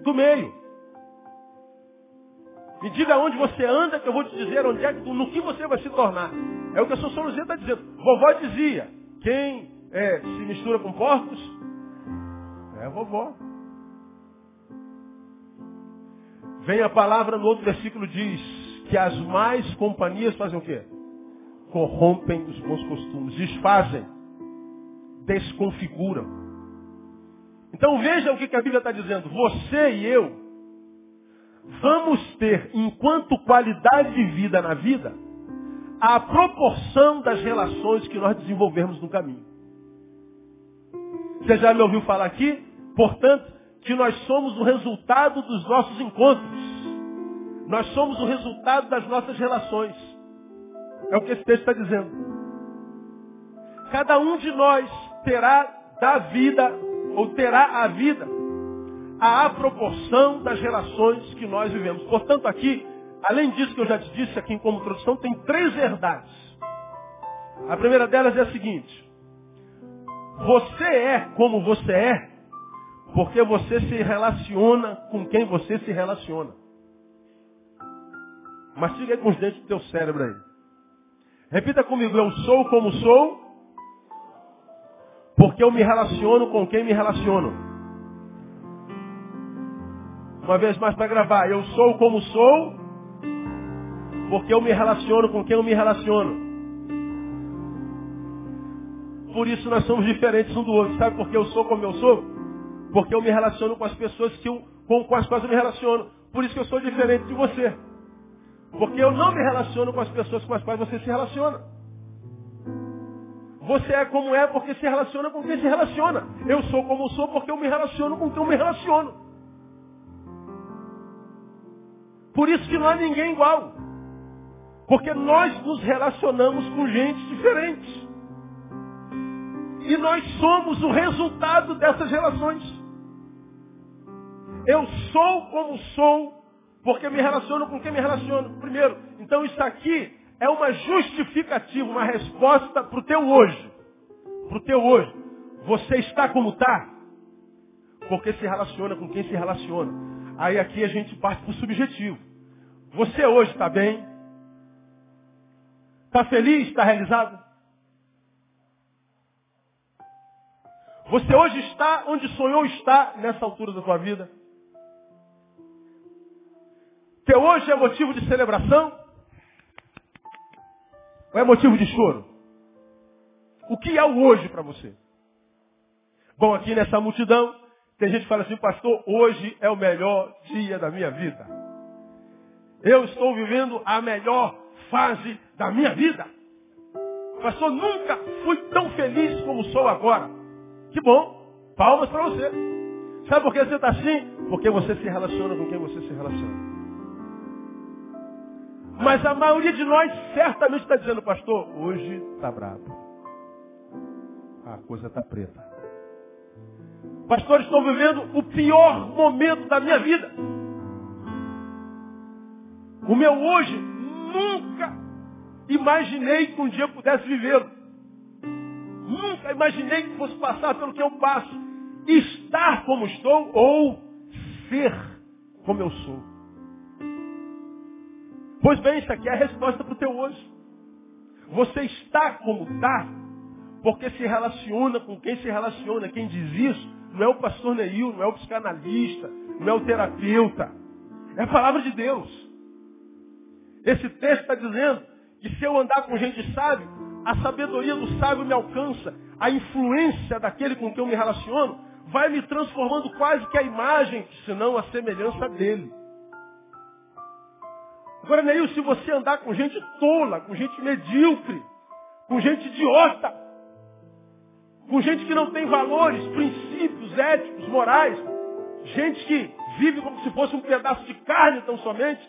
do 0.02 0.14
meio. 0.14 0.59
Me 2.82 2.90
diga 2.90 3.18
onde 3.18 3.36
você 3.36 3.64
anda, 3.64 4.00
que 4.00 4.08
eu 4.08 4.12
vou 4.12 4.24
te 4.24 4.36
dizer 4.36 4.64
onde 4.64 4.84
é, 4.84 4.92
no 4.92 5.30
que 5.30 5.40
você 5.40 5.66
vai 5.66 5.78
se 5.80 5.90
tornar. 5.90 6.30
É 6.74 6.80
o 6.80 6.86
que 6.86 6.94
a 6.94 6.96
sociologia 6.96 7.42
está 7.42 7.56
dizendo. 7.56 7.82
Vovó 7.96 8.32
dizia, 8.32 8.88
quem 9.20 9.70
é, 9.92 10.20
se 10.20 10.28
mistura 10.46 10.78
com 10.78 10.92
porcos, 10.92 11.38
é 12.80 12.88
vovó. 12.88 13.34
Vem 16.62 16.80
a 16.80 16.88
palavra 16.88 17.36
no 17.36 17.44
outro 17.44 17.64
versículo 17.64 18.06
diz 18.06 18.40
que 18.88 18.96
as 18.96 19.16
mais 19.26 19.74
companhias 19.74 20.34
fazem 20.36 20.58
o 20.58 20.62
quê? 20.62 20.82
Corrompem 21.70 22.42
os 22.44 22.58
bons 22.60 22.82
costumes, 22.84 23.34
desfazem, 23.36 24.06
desconfiguram. 25.26 26.40
Então 27.74 27.98
veja 27.98 28.32
o 28.32 28.36
que 28.36 28.56
a 28.56 28.62
Bíblia 28.62 28.78
está 28.78 28.90
dizendo. 28.90 29.28
Você 29.28 29.90
e 29.92 30.06
eu 30.06 30.39
vamos 31.80 32.36
ter, 32.36 32.70
enquanto 32.74 33.38
qualidade 33.44 34.14
de 34.14 34.24
vida 34.32 34.60
na 34.60 34.74
vida, 34.74 35.14
a 36.00 36.18
proporção 36.20 37.20
das 37.20 37.40
relações 37.42 38.08
que 38.08 38.18
nós 38.18 38.36
desenvolvermos 38.38 39.00
no 39.00 39.08
caminho. 39.08 39.44
Você 41.40 41.58
já 41.58 41.72
me 41.72 41.82
ouviu 41.82 42.02
falar 42.02 42.26
aqui? 42.26 42.62
Portanto, 42.96 43.52
que 43.82 43.94
nós 43.94 44.14
somos 44.26 44.58
o 44.58 44.62
resultado 44.62 45.42
dos 45.42 45.68
nossos 45.68 46.00
encontros. 46.00 46.48
Nós 47.66 47.86
somos 47.94 48.20
o 48.20 48.26
resultado 48.26 48.88
das 48.88 49.06
nossas 49.08 49.38
relações. 49.38 49.94
É 51.10 51.16
o 51.16 51.22
que 51.22 51.32
esse 51.32 51.44
texto 51.44 51.60
está 51.60 51.72
dizendo. 51.72 52.10
Cada 53.90 54.18
um 54.18 54.36
de 54.38 54.50
nós 54.52 54.88
terá 55.24 55.96
da 56.00 56.18
vida 56.18 56.72
ou 57.14 57.30
terá 57.30 57.82
a 57.82 57.88
vida 57.88 58.39
à 59.20 59.50
proporção 59.50 60.42
das 60.42 60.58
relações 60.60 61.34
que 61.34 61.46
nós 61.46 61.70
vivemos. 61.70 62.02
Portanto, 62.04 62.46
aqui, 62.46 62.86
além 63.24 63.50
disso 63.50 63.74
que 63.74 63.80
eu 63.80 63.86
já 63.86 63.98
te 63.98 64.10
disse 64.12 64.38
aqui 64.38 64.58
como 64.58 64.80
introdução, 64.80 65.16
tem 65.16 65.34
três 65.40 65.74
verdades. 65.74 66.30
A 67.68 67.76
primeira 67.76 68.08
delas 68.08 68.36
é 68.36 68.40
a 68.40 68.52
seguinte: 68.52 69.10
você 70.38 70.84
é 70.84 71.20
como 71.36 71.62
você 71.62 71.92
é, 71.92 72.30
porque 73.14 73.42
você 73.42 73.80
se 73.80 74.02
relaciona 74.02 74.96
com 75.10 75.26
quem 75.26 75.44
você 75.44 75.78
se 75.80 75.92
relaciona. 75.92 76.52
Mastiga 78.76 79.14
aí 79.14 79.20
com 79.20 79.28
os 79.28 79.36
dentes 79.36 79.60
do 79.60 79.68
teu 79.68 79.80
cérebro 79.80 80.24
aí. 80.24 80.34
Repita 81.50 81.84
comigo, 81.84 82.16
eu 82.16 82.30
sou 82.30 82.64
como 82.70 82.90
sou, 82.92 83.40
porque 85.36 85.62
eu 85.62 85.70
me 85.70 85.82
relaciono 85.82 86.50
com 86.50 86.66
quem 86.66 86.84
me 86.84 86.92
relaciono. 86.92 87.69
Uma 90.50 90.58
vez 90.58 90.76
mais 90.78 90.96
para 90.96 91.06
gravar, 91.06 91.48
eu 91.48 91.62
sou 91.62 91.96
como 91.96 92.20
sou, 92.22 92.74
porque 94.30 94.52
eu 94.52 94.60
me 94.60 94.72
relaciono 94.72 95.28
com 95.28 95.44
quem 95.44 95.54
eu 95.54 95.62
me 95.62 95.72
relaciono. 95.72 96.36
Por 99.32 99.46
isso 99.46 99.70
nós 99.70 99.86
somos 99.86 100.04
diferentes 100.06 100.56
um 100.56 100.64
do 100.64 100.72
outro. 100.72 100.98
Sabe 100.98 101.16
por 101.16 101.28
que 101.28 101.36
eu 101.36 101.44
sou 101.44 101.66
como 101.66 101.84
eu 101.84 101.92
sou? 101.92 102.24
Porque 102.92 103.14
eu 103.14 103.22
me 103.22 103.30
relaciono 103.30 103.76
com 103.76 103.84
as 103.84 103.94
pessoas 103.94 104.36
que 104.38 104.48
eu, 104.48 104.60
com 104.88 105.14
as 105.14 105.24
quais 105.28 105.44
eu 105.44 105.50
me 105.50 105.54
relaciono. 105.54 106.06
Por 106.32 106.42
isso 106.42 106.52
que 106.52 106.58
eu 106.58 106.64
sou 106.64 106.80
diferente 106.80 107.26
de 107.26 107.34
você. 107.34 107.72
Porque 108.72 109.00
eu 109.00 109.12
não 109.12 109.32
me 109.32 109.40
relaciono 109.40 109.92
com 109.92 110.00
as 110.00 110.08
pessoas 110.08 110.44
com 110.46 110.54
as 110.54 110.64
quais 110.64 110.80
você 110.80 110.98
se 110.98 111.06
relaciona. 111.06 111.60
Você 113.68 113.92
é 113.92 114.04
como 114.06 114.34
é 114.34 114.48
porque 114.48 114.74
se 114.74 114.82
relaciona 114.82 115.30
com 115.30 115.44
quem 115.44 115.60
se 115.60 115.68
relaciona. 115.68 116.26
Eu 116.48 116.60
sou 116.64 116.82
como 116.88 117.08
sou 117.10 117.28
porque 117.28 117.52
eu 117.52 117.56
me 117.56 117.68
relaciono 117.68 118.16
com 118.16 118.28
quem 118.30 118.42
eu 118.42 118.48
me 118.48 118.56
relaciono. 118.56 119.29
Por 122.34 122.48
isso 122.48 122.68
que 122.68 122.78
não 122.78 122.88
há 122.88 122.96
ninguém 122.96 123.32
igual. 123.32 123.74
Porque 124.86 125.12
nós 125.14 125.62
nos 125.64 125.82
relacionamos 125.82 126.68
com 126.70 126.88
gente 126.88 127.20
diferente. 127.28 128.08
E 129.82 129.96
nós 129.96 130.24
somos 130.38 130.82
o 130.82 130.90
resultado 130.90 131.74
dessas 131.76 132.10
relações. 132.10 132.62
Eu 134.66 134.86
sou 135.12 135.46
como 135.46 135.78
sou 135.94 136.40
porque 136.82 137.08
me 137.08 137.20
relaciono 137.20 137.68
com 137.68 137.80
quem 137.80 137.92
me 137.92 138.00
relaciono. 138.00 138.60
Primeiro, 138.60 138.96
então 139.18 139.44
isso 139.44 139.62
aqui 139.62 140.16
é 140.38 140.48
uma 140.48 140.72
justificativa, 140.72 141.88
uma 141.88 142.04
resposta 142.04 142.82
para 142.82 142.98
o 142.98 143.04
teu 143.04 143.28
hoje. 143.28 143.72
Para 144.48 144.58
o 144.58 144.62
teu 144.62 144.82
hoje. 144.82 145.14
Você 145.66 145.96
está 145.96 146.28
como 146.30 146.50
está? 146.50 146.88
Porque 148.08 148.32
se 148.32 148.46
relaciona 148.46 148.96
com 148.96 149.08
quem 149.10 149.22
se 149.24 149.32
relaciona. 149.32 150.09
Aí 150.40 150.58
aqui 150.58 150.82
a 150.82 150.88
gente 150.88 151.14
parte 151.16 151.42
para 151.42 151.50
o 151.50 151.54
subjetivo. 151.56 152.18
Você 152.94 153.26
hoje 153.26 153.50
está 153.50 153.68
bem? 153.68 154.02
Está 156.06 156.24
feliz? 156.24 156.68
Está 156.68 156.82
realizado? 156.82 157.38
Você 161.10 161.34
hoje 161.34 161.58
está 161.68 162.04
onde 162.06 162.26
sonhou 162.36 162.64
estar 162.64 163.18
nessa 163.18 163.44
altura 163.44 163.74
da 163.74 163.82
sua 163.82 163.98
vida? 163.98 164.30
Que 167.26 167.36
hoje 167.36 167.70
é 167.70 167.76
motivo 167.76 168.14
de 168.14 168.26
celebração? 168.26 168.98
Ou 171.34 171.40
é 171.40 171.44
motivo 171.44 171.76
de 171.76 171.84
choro? 171.84 172.24
O 173.68 173.76
que 173.76 173.98
é 173.98 174.04
o 174.04 174.22
hoje 174.22 174.48
para 174.48 174.62
você? 174.62 174.96
Bom, 176.38 176.54
aqui 176.54 176.74
nessa 176.74 176.98
multidão, 176.98 177.54
tem 178.00 178.08
gente 178.08 178.22
que 178.22 178.28
fala 178.28 178.44
assim, 178.44 178.56
pastor, 178.56 179.04
hoje 179.06 179.58
é 179.60 179.68
o 179.68 179.76
melhor 179.76 180.34
dia 180.46 180.78
da 180.78 180.90
minha 180.90 181.10
vida. 181.10 181.46
Eu 182.82 183.04
estou 183.04 183.34
vivendo 183.34 183.80
a 183.84 184.00
melhor 184.00 184.54
fase 184.90 185.38
da 185.58 185.70
minha 185.70 185.94
vida. 185.94 186.26
Pastor, 187.42 187.70
nunca 187.70 188.18
fui 188.42 188.56
tão 188.70 188.88
feliz 188.92 189.42
como 189.42 189.64
sou 189.64 189.86
agora. 189.86 190.30
Que 190.92 191.00
bom. 191.02 191.74
Palmas 191.76 192.08
para 192.08 192.22
você. 192.22 192.50
Sabe 193.28 193.42
por 193.42 193.52
que 193.52 193.66
você 193.66 193.74
está 193.74 193.90
assim? 193.90 194.46
Porque 194.48 194.70
você 194.70 194.96
se 194.96 195.04
relaciona 195.04 195.54
com 195.54 195.66
quem 195.66 195.78
você 195.78 196.00
se 196.00 196.14
relaciona. 196.14 196.70
Mas 198.98 199.24
a 199.26 199.34
maioria 199.34 199.74
de 199.74 199.84
nós 199.84 200.10
certamente 200.32 200.82
está 200.82 200.96
dizendo, 200.96 201.20
pastor, 201.22 201.68
hoje 201.76 202.22
está 202.36 202.50
brabo. 202.50 202.98
A 204.64 204.78
coisa 204.86 205.06
está 205.06 205.22
preta. 205.22 205.69
Pastor, 207.30 207.60
estou 207.60 207.84
vivendo 207.84 208.36
o 208.36 208.42
pior 208.42 209.14
momento 209.14 209.68
da 209.68 209.78
minha 209.78 210.00
vida. 210.00 210.32
O 213.08 213.14
meu 213.14 213.32
hoje 213.32 213.76
nunca 214.34 214.92
imaginei 215.68 216.48
que 216.48 216.60
um 216.60 216.68
dia 216.68 216.88
pudesse 216.88 217.24
viver. 217.28 217.64
Nunca 218.42 219.52
imaginei 219.52 220.02
que 220.02 220.16
fosse 220.16 220.34
passar 220.38 220.74
pelo 220.74 220.92
que 220.92 221.00
eu 221.00 221.12
passo. 221.18 221.54
Estar 222.08 222.84
como 222.84 223.06
estou 223.06 223.52
ou 223.54 224.02
ser 224.68 224.92
como 225.64 225.82
eu 225.82 225.90
sou. 225.92 226.18
Pois 228.60 228.80
bem, 228.80 228.98
isso 228.98 229.12
aqui 229.12 229.28
é 229.28 229.34
a 229.34 229.38
resposta 229.38 229.84
para 229.84 229.92
o 229.92 229.98
teu 229.98 230.18
hoje. 230.18 230.50
Você 231.52 231.82
está 231.82 232.32
como 232.38 232.64
está, 232.64 233.06
porque 233.84 234.10
se 234.10 234.26
relaciona 234.26 234.98
com 234.98 235.20
quem 235.20 235.36
se 235.36 235.48
relaciona. 235.48 236.08
Quem 236.08 236.26
diz 236.26 236.52
isso 236.54 236.99
não 237.12 237.24
é 237.24 237.28
o 237.28 237.34
pastor 237.36 237.74
Neil, 237.74 238.12
não 238.12 238.22
é 238.22 238.26
o 238.26 238.32
psicanalista, 238.34 239.28
não 239.60 239.68
é 239.68 239.72
o 239.74 239.84
terapeuta. 239.84 240.72
É 241.36 241.42
a 241.42 241.46
palavra 241.46 241.82
de 241.82 241.92
Deus. 241.92 242.28
Esse 243.84 244.08
texto 244.08 244.42
está 244.42 244.54
dizendo 244.54 245.02
que 245.40 245.48
se 245.56 245.64
eu 245.64 245.78
andar 245.78 246.02
com 246.02 246.16
gente 246.16 246.52
sábia, 246.52 246.86
a 247.24 247.36
sabedoria 247.36 247.94
do 247.94 248.18
sábio 248.18 248.44
me 248.44 248.52
alcança. 248.52 249.14
A 249.38 249.50
influência 249.50 250.38
daquele 250.38 250.76
com 250.76 250.92
quem 250.92 251.02
eu 251.02 251.06
me 251.06 251.14
relaciono 251.14 251.78
vai 252.08 252.28
me 252.28 252.42
transformando 252.42 253.10
quase 253.16 253.46
que 253.46 253.58
a 253.58 253.62
imagem, 253.62 254.26
se 254.44 254.52
não 254.52 254.76
a 254.76 254.82
semelhança 254.84 255.48
dele. 255.48 255.90
Agora, 258.22 258.42
Neil, 258.42 258.68
se 258.68 258.80
você 258.80 259.10
andar 259.12 259.38
com 259.38 259.54
gente 259.54 259.80
tola, 259.98 260.40
com 260.40 260.54
gente 260.54 260.80
medíocre, 260.82 261.62
com 262.28 262.40
gente 262.40 262.68
idiota, 262.68 263.34
com 264.88 265.00
gente 265.00 265.24
que 265.24 265.34
não 265.34 265.50
tem 265.52 265.66
valores, 265.66 266.24
princípios 266.28 266.69
éticos, 267.18 267.68
morais, 267.68 268.18
gente 268.94 269.24
que 269.24 269.50
vive 269.78 270.00
como 270.00 270.20
se 270.22 270.30
fosse 270.30 270.54
um 270.56 270.60
pedaço 270.60 271.04
de 271.04 271.14
carne 271.14 271.62
tão 271.62 271.78
somente, 271.78 272.20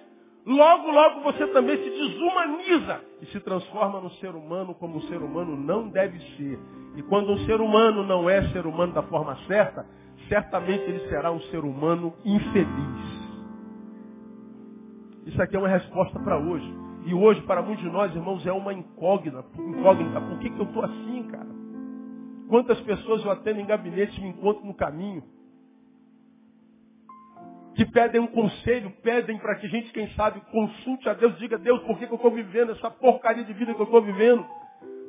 logo, 0.46 0.92
logo 0.92 1.22
você 1.22 1.48
também 1.48 1.78
se 1.78 1.90
desumaniza 1.90 3.02
e 3.22 3.26
se 3.28 3.40
transforma 3.40 4.00
no 4.00 4.12
ser 4.12 4.36
humano 4.36 4.76
como 4.76 4.98
um 4.98 5.02
ser 5.04 5.18
humano 5.18 5.56
não 5.56 5.90
deve 5.90 6.20
ser. 6.36 6.60
E 6.96 7.04
quando 7.04 7.32
um 7.32 7.46
ser 7.46 7.62
humano 7.62 8.04
não 8.04 8.30
é 8.30 8.42
ser 8.50 8.66
humano 8.66 8.94
da 8.94 9.04
forma 9.04 9.38
certa, 9.48 9.86
certamente 10.28 10.84
ele 10.84 11.08
será 11.10 11.32
um 11.32 11.42
ser 11.42 11.64
humano 11.64 12.14
infeliz. 12.26 13.22
Isso 15.26 15.42
aqui 15.42 15.56
é 15.56 15.60
uma 15.60 15.68
resposta 15.68 16.20
para 16.20 16.38
hoje. 16.38 16.74
E 17.06 17.14
hoje, 17.14 17.42
para 17.42 17.62
muitos 17.62 17.84
de 17.84 17.90
nós, 17.90 18.14
irmãos, 18.16 18.46
é 18.46 18.52
uma 18.52 18.74
incógnita. 18.74 19.44
incógnita. 19.58 20.22
Por 20.22 20.40
que, 20.40 20.50
que 20.50 20.60
eu 20.60 20.66
estou 20.66 20.84
assim, 20.84 21.24
cara? 21.32 21.61
Quantas 22.52 22.82
pessoas 22.82 23.24
eu 23.24 23.32
atendo 23.32 23.62
em 23.62 23.66
gabinete 23.66 24.20
e 24.20 24.22
me 24.22 24.28
encontro 24.28 24.66
no 24.66 24.74
caminho? 24.74 25.24
Que 27.76 27.86
pedem 27.86 28.20
um 28.20 28.28
conselho, 28.28 28.92
pedem 29.02 29.38
para 29.38 29.56
que 29.56 29.68
a 29.68 29.70
gente, 29.70 29.90
quem 29.94 30.10
sabe, 30.16 30.42
consulte 30.52 31.08
a 31.08 31.14
Deus, 31.14 31.38
diga, 31.38 31.58
Deus, 31.58 31.82
por 31.84 31.98
que, 31.98 32.06
que 32.06 32.12
eu 32.12 32.18
estou 32.18 32.30
vivendo 32.30 32.74
essa 32.74 32.92
porcaria 32.92 33.46
de 33.46 33.54
vida 33.54 33.74
que 33.74 33.80
eu 33.80 33.86
estou 33.86 34.02
vivendo? 34.02 34.46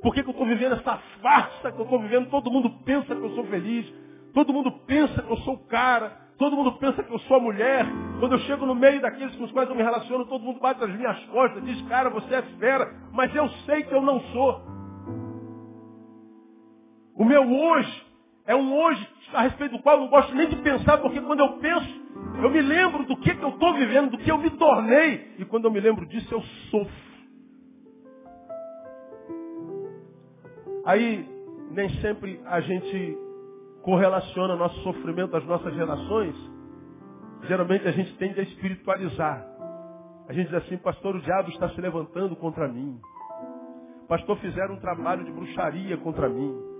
Por 0.00 0.14
que, 0.14 0.22
que 0.22 0.28
eu 0.28 0.30
estou 0.30 0.46
vivendo 0.46 0.74
essa 0.74 0.96
farsa 1.20 1.72
que 1.72 1.80
eu 1.80 1.82
estou 1.82 1.98
vivendo? 1.98 2.30
Todo 2.30 2.48
mundo 2.48 2.70
pensa 2.84 3.12
que 3.12 3.22
eu 3.22 3.34
sou 3.34 3.44
feliz. 3.46 3.92
Todo 4.32 4.52
mundo 4.52 4.70
pensa 4.86 5.20
que 5.20 5.32
eu 5.32 5.38
sou 5.38 5.54
o 5.54 5.66
cara. 5.66 6.16
Todo 6.38 6.54
mundo 6.54 6.70
pensa 6.78 7.02
que 7.02 7.12
eu 7.12 7.18
sou 7.18 7.38
a 7.38 7.40
mulher. 7.40 7.84
Quando 8.20 8.34
eu 8.34 8.38
chego 8.42 8.64
no 8.64 8.76
meio 8.76 9.00
daqueles 9.00 9.34
com 9.34 9.42
os 9.42 9.50
quais 9.50 9.68
eu 9.68 9.74
me 9.74 9.82
relaciono, 9.82 10.26
todo 10.26 10.44
mundo 10.44 10.60
bate 10.60 10.80
nas 10.80 10.96
minhas 10.96 11.18
costas, 11.24 11.64
diz, 11.64 11.82
cara, 11.88 12.08
você 12.08 12.36
é 12.36 12.42
fera, 12.60 12.94
mas 13.12 13.34
eu 13.34 13.48
sei 13.66 13.82
que 13.82 13.92
eu 13.92 14.00
não 14.00 14.20
sou. 14.32 14.81
O 17.14 17.24
meu 17.24 17.42
hoje 17.42 18.06
é 18.46 18.54
um 18.54 18.74
hoje 18.74 19.08
a 19.32 19.42
respeito 19.42 19.76
do 19.76 19.82
qual 19.82 19.96
eu 19.96 20.02
não 20.02 20.08
gosto 20.08 20.34
nem 20.34 20.48
de 20.48 20.56
pensar, 20.56 20.98
porque 20.98 21.20
quando 21.20 21.40
eu 21.40 21.58
penso, 21.58 22.02
eu 22.42 22.50
me 22.50 22.60
lembro 22.60 23.04
do 23.04 23.16
que, 23.16 23.34
que 23.34 23.42
eu 23.42 23.50
estou 23.50 23.74
vivendo, 23.74 24.10
do 24.10 24.18
que 24.18 24.30
eu 24.30 24.38
me 24.38 24.50
tornei. 24.50 25.34
E 25.38 25.44
quando 25.44 25.66
eu 25.66 25.70
me 25.70 25.80
lembro 25.80 26.06
disso, 26.06 26.34
eu 26.34 26.42
sofro. 26.70 27.12
Aí, 30.84 31.28
nem 31.70 31.88
sempre 32.00 32.40
a 32.46 32.60
gente 32.60 33.18
correlaciona 33.82 34.56
nosso 34.56 34.80
sofrimento 34.82 35.36
às 35.36 35.44
nossas 35.44 35.74
relações, 35.74 36.34
geralmente 37.44 37.86
a 37.86 37.92
gente 37.92 38.14
tende 38.16 38.40
a 38.40 38.42
espiritualizar. 38.42 39.46
A 40.28 40.32
gente 40.32 40.46
diz 40.46 40.54
assim, 40.54 40.76
pastor, 40.78 41.16
o 41.16 41.20
diabo 41.20 41.50
está 41.50 41.68
se 41.70 41.80
levantando 41.80 42.34
contra 42.36 42.68
mim. 42.68 43.00
Pastor, 44.08 44.36
fizeram 44.38 44.74
um 44.74 44.80
trabalho 44.80 45.24
de 45.24 45.32
bruxaria 45.32 45.96
contra 45.98 46.28
mim. 46.28 46.71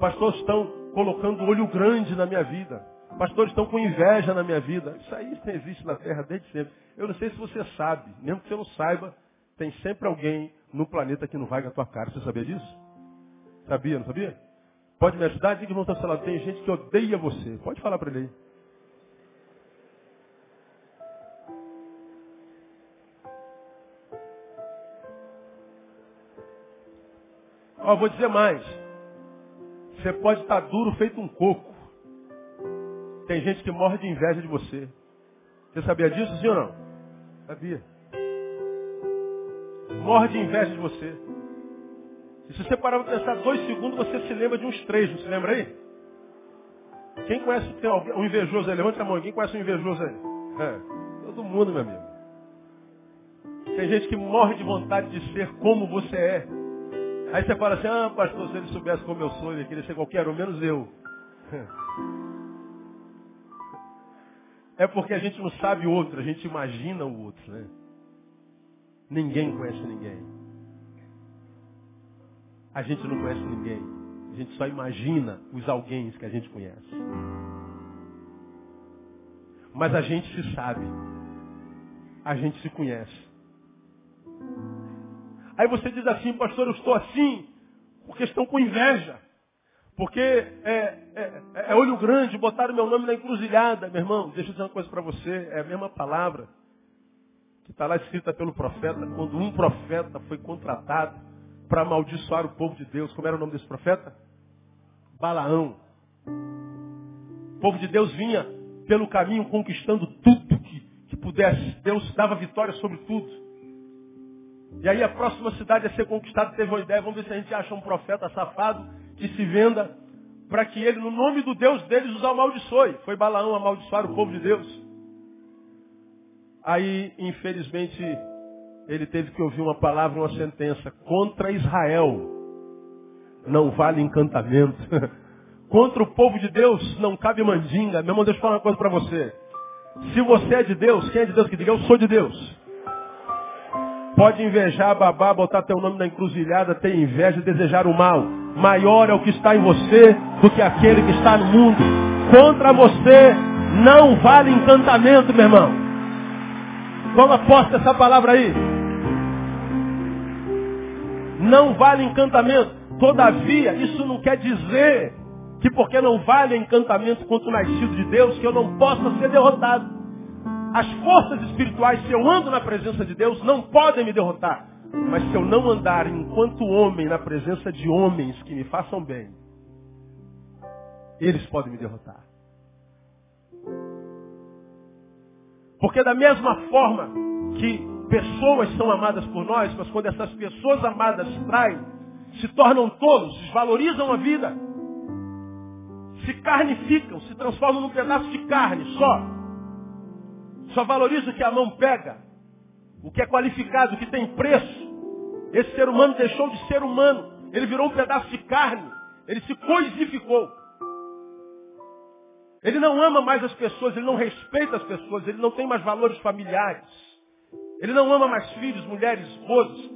Pastor, 0.00 0.34
estão 0.34 0.66
colocando 0.94 1.44
olho 1.44 1.66
grande 1.66 2.16
na 2.16 2.24
minha 2.24 2.42
vida. 2.42 2.82
pastores 3.18 3.52
estão 3.52 3.66
com 3.66 3.78
inveja 3.78 4.32
na 4.32 4.42
minha 4.42 4.58
vida. 4.58 4.96
Isso 4.98 5.14
aí 5.14 5.38
existe 5.48 5.86
na 5.86 5.94
terra 5.94 6.22
desde 6.22 6.50
sempre. 6.50 6.72
Eu 6.96 7.06
não 7.06 7.14
sei 7.16 7.28
se 7.28 7.36
você 7.36 7.62
sabe, 7.76 8.10
mesmo 8.22 8.40
que 8.40 8.48
você 8.48 8.56
não 8.56 8.64
saiba, 8.64 9.14
tem 9.58 9.70
sempre 9.82 10.08
alguém 10.08 10.50
no 10.72 10.86
planeta 10.86 11.28
que 11.28 11.36
não 11.36 11.44
vai 11.44 11.60
com 11.60 11.68
a 11.68 11.70
tua 11.70 11.84
cara. 11.84 12.10
Você 12.10 12.20
sabia 12.20 12.46
disso? 12.46 12.78
Sabia, 13.68 13.98
não 13.98 14.06
sabia? 14.06 14.38
Pode 14.98 15.18
me 15.18 15.24
ajudar? 15.26 15.54
Diga, 15.54 15.70
irmão, 15.70 15.84
tá 15.84 16.16
tem 16.16 16.38
gente 16.40 16.62
que 16.62 16.70
odeia 16.70 17.18
você. 17.18 17.58
Pode 17.62 17.78
falar 17.82 17.98
para 17.98 18.10
ele 18.10 18.18
aí. 18.20 18.30
Ó, 27.80 27.96
vou 27.96 28.08
dizer 28.08 28.28
mais. 28.28 28.79
Você 30.02 30.12
pode 30.14 30.40
estar 30.40 30.60
duro 30.60 30.92
feito 30.96 31.20
um 31.20 31.28
coco. 31.28 31.74
Tem 33.26 33.42
gente 33.42 33.62
que 33.62 33.70
morre 33.70 33.98
de 33.98 34.06
inveja 34.06 34.40
de 34.40 34.48
você. 34.48 34.88
Você 35.72 35.82
sabia 35.82 36.10
disso, 36.10 36.36
sim 36.38 36.48
ou 36.48 36.54
não? 36.54 36.74
Sabia. 37.46 37.82
Morre 40.02 40.28
de 40.28 40.38
inveja 40.38 40.70
de 40.70 40.78
você. 40.78 41.14
E 42.48 42.52
se 42.54 42.64
você 42.64 42.76
parar 42.78 43.04
para 43.04 43.18
pensar 43.18 43.34
dois 43.42 43.64
segundos, 43.66 43.98
você 43.98 44.26
se 44.26 44.34
lembra 44.34 44.58
de 44.58 44.64
uns 44.64 44.84
três, 44.86 45.10
não 45.10 45.18
se 45.18 45.28
lembra 45.28 45.52
aí? 45.52 45.76
Quem 47.26 47.40
conhece 47.40 47.72
tem 47.74 47.90
um 47.90 48.24
invejoso 48.24 48.70
aí? 48.70 48.76
Levanta 48.76 49.02
a 49.02 49.04
mão. 49.04 49.20
Quem 49.20 49.32
conhece 49.32 49.56
um 49.56 49.60
invejoso 49.60 50.02
aí? 50.02 50.14
É, 50.60 50.80
todo 51.26 51.44
mundo, 51.44 51.72
meu 51.72 51.82
amigo. 51.82 52.02
Tem 53.76 53.88
gente 53.88 54.08
que 54.08 54.16
morre 54.16 54.54
de 54.54 54.64
vontade 54.64 55.10
de 55.10 55.32
ser 55.32 55.52
como 55.58 55.86
você 55.86 56.16
é. 56.16 56.59
Aí 57.32 57.44
você 57.44 57.54
fala 57.56 57.76
assim, 57.76 57.86
ah, 57.86 58.10
pastor, 58.10 58.50
se 58.50 58.56
ele 58.56 58.66
soubesse 58.68 59.04
como 59.04 59.22
eu 59.22 59.30
sou, 59.32 59.52
ele 59.52 59.64
queria 59.66 59.84
ser 59.84 59.94
qualquer 59.94 60.26
um, 60.28 60.34
menos 60.34 60.62
eu. 60.62 60.88
É 64.76 64.86
porque 64.86 65.12
a 65.12 65.18
gente 65.18 65.38
não 65.38 65.50
sabe 65.58 65.86
o 65.86 65.90
outro, 65.90 66.18
a 66.18 66.22
gente 66.22 66.42
imagina 66.46 67.04
o 67.04 67.24
outro, 67.24 67.52
né? 67.52 67.66
Ninguém 69.10 69.54
conhece 69.54 69.78
ninguém. 69.78 70.24
A 72.72 72.82
gente 72.82 73.06
não 73.06 73.20
conhece 73.20 73.42
ninguém. 73.42 73.82
A 74.32 74.36
gente 74.36 74.56
só 74.56 74.66
imagina 74.66 75.38
os 75.52 75.68
alguém 75.68 76.10
que 76.12 76.24
a 76.24 76.30
gente 76.30 76.48
conhece. 76.48 76.94
Mas 79.74 79.94
a 79.94 80.00
gente 80.00 80.26
se 80.34 80.54
sabe. 80.54 80.86
A 82.24 82.34
gente 82.36 82.58
se 82.62 82.70
conhece. 82.70 83.29
Aí 85.60 85.68
você 85.68 85.90
diz 85.90 86.06
assim, 86.06 86.32
pastor, 86.32 86.68
eu 86.68 86.72
estou 86.72 86.94
assim, 86.94 87.46
porque 88.06 88.24
estão 88.24 88.46
com 88.46 88.58
inveja. 88.58 89.20
Porque 89.94 90.18
é, 90.18 90.72
é, 91.14 91.42
é 91.68 91.74
olho 91.74 91.98
grande, 91.98 92.38
botaram 92.38 92.74
meu 92.74 92.86
nome 92.86 93.04
na 93.04 93.12
encruzilhada. 93.12 93.88
Meu 93.88 94.00
irmão, 94.00 94.30
deixa 94.30 94.48
eu 94.48 94.52
dizer 94.52 94.62
uma 94.62 94.70
coisa 94.70 94.88
para 94.88 95.02
você. 95.02 95.50
É 95.52 95.60
a 95.60 95.64
mesma 95.64 95.90
palavra 95.90 96.48
que 97.64 97.72
está 97.72 97.86
lá 97.86 97.96
escrita 97.96 98.32
pelo 98.32 98.54
profeta, 98.54 99.06
quando 99.14 99.36
um 99.36 99.52
profeta 99.52 100.18
foi 100.20 100.38
contratado 100.38 101.20
para 101.68 101.82
amaldiçoar 101.82 102.46
o 102.46 102.56
povo 102.56 102.74
de 102.76 102.86
Deus. 102.86 103.12
Como 103.12 103.28
era 103.28 103.36
o 103.36 103.38
nome 103.38 103.52
desse 103.52 103.66
profeta? 103.66 104.16
Balaão. 105.20 105.76
O 106.24 107.60
povo 107.60 107.78
de 107.78 107.88
Deus 107.88 108.10
vinha 108.14 108.46
pelo 108.88 109.06
caminho 109.08 109.44
conquistando 109.50 110.06
tudo 110.22 110.58
que, 110.58 110.80
que 111.08 111.16
pudesse. 111.18 111.76
Deus 111.82 112.14
dava 112.14 112.34
vitória 112.36 112.72
sobre 112.76 112.96
tudo. 113.00 113.49
E 114.82 114.88
aí 114.88 115.02
a 115.02 115.08
próxima 115.08 115.50
cidade 115.52 115.86
a 115.86 115.90
ser 115.90 116.06
conquistada 116.06 116.52
teve 116.56 116.70
uma 116.70 116.80
ideia, 116.80 117.02
vamos 117.02 117.16
ver 117.16 117.24
se 117.24 117.32
a 117.32 117.36
gente 117.36 117.52
acha 117.52 117.74
um 117.74 117.80
profeta 117.80 118.28
safado 118.30 118.86
que 119.16 119.28
se 119.28 119.44
venda 119.44 119.90
para 120.48 120.64
que 120.64 120.82
ele, 120.82 120.98
no 120.98 121.10
nome 121.10 121.42
do 121.42 121.54
Deus 121.54 121.82
deles, 121.84 122.14
os 122.16 122.24
amaldiçoe. 122.24 122.96
Foi 123.04 123.16
Balaão 123.16 123.54
amaldiçoar 123.54 124.04
o 124.04 124.14
povo 124.14 124.32
de 124.32 124.40
Deus. 124.40 124.82
Aí, 126.64 127.12
infelizmente, 127.18 128.02
ele 128.88 129.06
teve 129.06 129.30
que 129.30 129.40
ouvir 129.40 129.60
uma 129.60 129.76
palavra, 129.76 130.18
uma 130.18 130.30
sentença. 130.30 130.90
Contra 131.04 131.52
Israel 131.52 132.20
não 133.46 133.70
vale 133.70 134.00
encantamento. 134.00 134.76
Contra 135.68 136.02
o 136.02 136.14
povo 136.14 136.38
de 136.40 136.50
Deus 136.50 136.98
não 136.98 137.16
cabe 137.16 137.42
mandinga. 137.44 138.02
Meu 138.02 138.12
irmão, 138.12 138.24
deixa 138.24 138.38
eu 138.38 138.42
falar 138.42 138.56
uma 138.56 138.60
coisa 138.60 138.76
para 138.76 138.90
você. 138.90 139.32
Se 140.12 140.20
você 140.20 140.54
é 140.54 140.62
de 140.64 140.74
Deus, 140.74 141.08
quem 141.10 141.22
é 141.22 141.26
de 141.26 141.32
Deus 141.32 141.48
que 141.48 141.56
diga, 141.56 141.70
eu 141.70 141.78
sou 141.80 141.96
de 141.96 142.08
Deus. 142.08 142.59
Pode 144.20 144.42
invejar, 144.42 144.94
babar, 144.96 145.34
botar 145.34 145.62
teu 145.62 145.80
nome 145.80 145.96
na 145.96 146.06
encruzilhada, 146.06 146.74
ter 146.74 146.94
inveja, 146.94 147.40
desejar 147.40 147.86
o 147.86 147.94
mal. 147.96 148.22
Maior 148.54 149.08
é 149.08 149.14
o 149.14 149.20
que 149.20 149.30
está 149.30 149.56
em 149.56 149.62
você 149.62 150.14
do 150.42 150.50
que 150.50 150.60
aquele 150.60 151.00
que 151.00 151.12
está 151.12 151.38
no 151.38 151.46
mundo. 151.46 151.78
Contra 152.30 152.70
você 152.70 153.34
não 153.82 154.16
vale 154.16 154.50
encantamento, 154.50 155.32
meu 155.32 155.46
irmão. 155.46 155.70
Toma 157.16 157.38
posse 157.38 157.70
dessa 157.70 157.94
palavra 157.94 158.32
aí. 158.32 158.52
Não 161.40 161.72
vale 161.72 162.04
encantamento. 162.04 162.72
Todavia, 162.98 163.72
isso 163.72 164.04
não 164.04 164.20
quer 164.20 164.36
dizer 164.36 165.14
que 165.62 165.70
porque 165.70 165.98
não 165.98 166.18
vale 166.18 166.58
encantamento 166.58 167.24
contra 167.24 167.48
o 167.48 167.52
nascido 167.52 167.96
de 167.96 168.04
Deus, 168.10 168.38
que 168.38 168.46
eu 168.46 168.52
não 168.52 168.76
possa 168.76 169.18
ser 169.18 169.30
derrotado. 169.30 169.99
As 170.72 170.86
forças 171.02 171.42
espirituais, 171.50 172.00
se 172.06 172.12
eu 172.12 172.28
ando 172.28 172.50
na 172.50 172.60
presença 172.60 173.04
de 173.04 173.14
Deus, 173.14 173.42
não 173.42 173.62
podem 173.62 174.04
me 174.04 174.12
derrotar. 174.12 174.68
Mas 174.92 175.22
se 175.28 175.34
eu 175.34 175.44
não 175.44 175.68
andar 175.70 176.06
enquanto 176.06 176.64
homem 176.64 177.08
na 177.08 177.18
presença 177.18 177.72
de 177.72 177.88
homens 177.88 178.40
que 178.42 178.54
me 178.54 178.64
façam 178.64 179.04
bem, 179.04 179.30
eles 181.20 181.44
podem 181.46 181.72
me 181.72 181.78
derrotar. 181.78 182.24
Porque 185.80 186.02
da 186.04 186.14
mesma 186.14 186.56
forma 186.68 187.10
que 187.56 187.88
pessoas 188.08 188.76
são 188.76 188.90
amadas 188.90 189.24
por 189.26 189.44
nós, 189.44 189.74
mas 189.76 189.88
quando 189.90 190.06
essas 190.06 190.30
pessoas 190.32 190.84
amadas 190.84 191.28
traem, 191.46 191.78
se 192.40 192.48
tornam 192.48 192.90
tolos, 192.90 193.36
desvalorizam 193.40 194.12
a 194.12 194.16
vida, 194.16 194.56
se 196.24 196.34
carnificam, 196.42 197.20
se 197.22 197.34
transformam 197.34 197.82
num 197.82 197.90
pedaço 197.90 198.28
de 198.30 198.38
carne 198.46 198.84
só, 198.96 199.39
só 200.74 200.84
valoriza 200.84 201.30
o 201.30 201.34
que 201.34 201.42
a 201.42 201.50
mão 201.50 201.70
pega, 201.76 202.18
o 203.02 203.10
que 203.10 203.22
é 203.22 203.26
qualificado, 203.26 203.94
o 203.94 203.98
que 203.98 204.06
tem 204.06 204.34
preço. 204.34 204.90
Esse 205.52 205.74
ser 205.74 205.88
humano 205.88 206.14
deixou 206.14 206.48
de 206.50 206.68
ser 206.68 206.82
humano. 206.82 207.32
Ele 207.52 207.66
virou 207.66 207.86
um 207.86 207.94
pedaço 207.94 208.28
de 208.28 208.38
carne. 208.38 208.90
Ele 209.26 209.40
se 209.42 209.54
coisificou. 209.54 210.48
Ele 212.62 212.78
não 212.78 213.00
ama 213.02 213.20
mais 213.22 213.42
as 213.42 213.52
pessoas, 213.54 213.96
ele 213.96 214.04
não 214.04 214.16
respeita 214.16 214.76
as 214.76 214.82
pessoas, 214.82 215.26
ele 215.26 215.40
não 215.40 215.50
tem 215.50 215.66
mais 215.66 215.82
valores 215.82 216.18
familiares. 216.18 216.84
Ele 217.80 217.92
não 217.92 218.12
ama 218.12 218.28
mais 218.28 218.48
filhos, 218.52 218.84
mulheres, 218.86 219.26
esposos, 219.28 219.90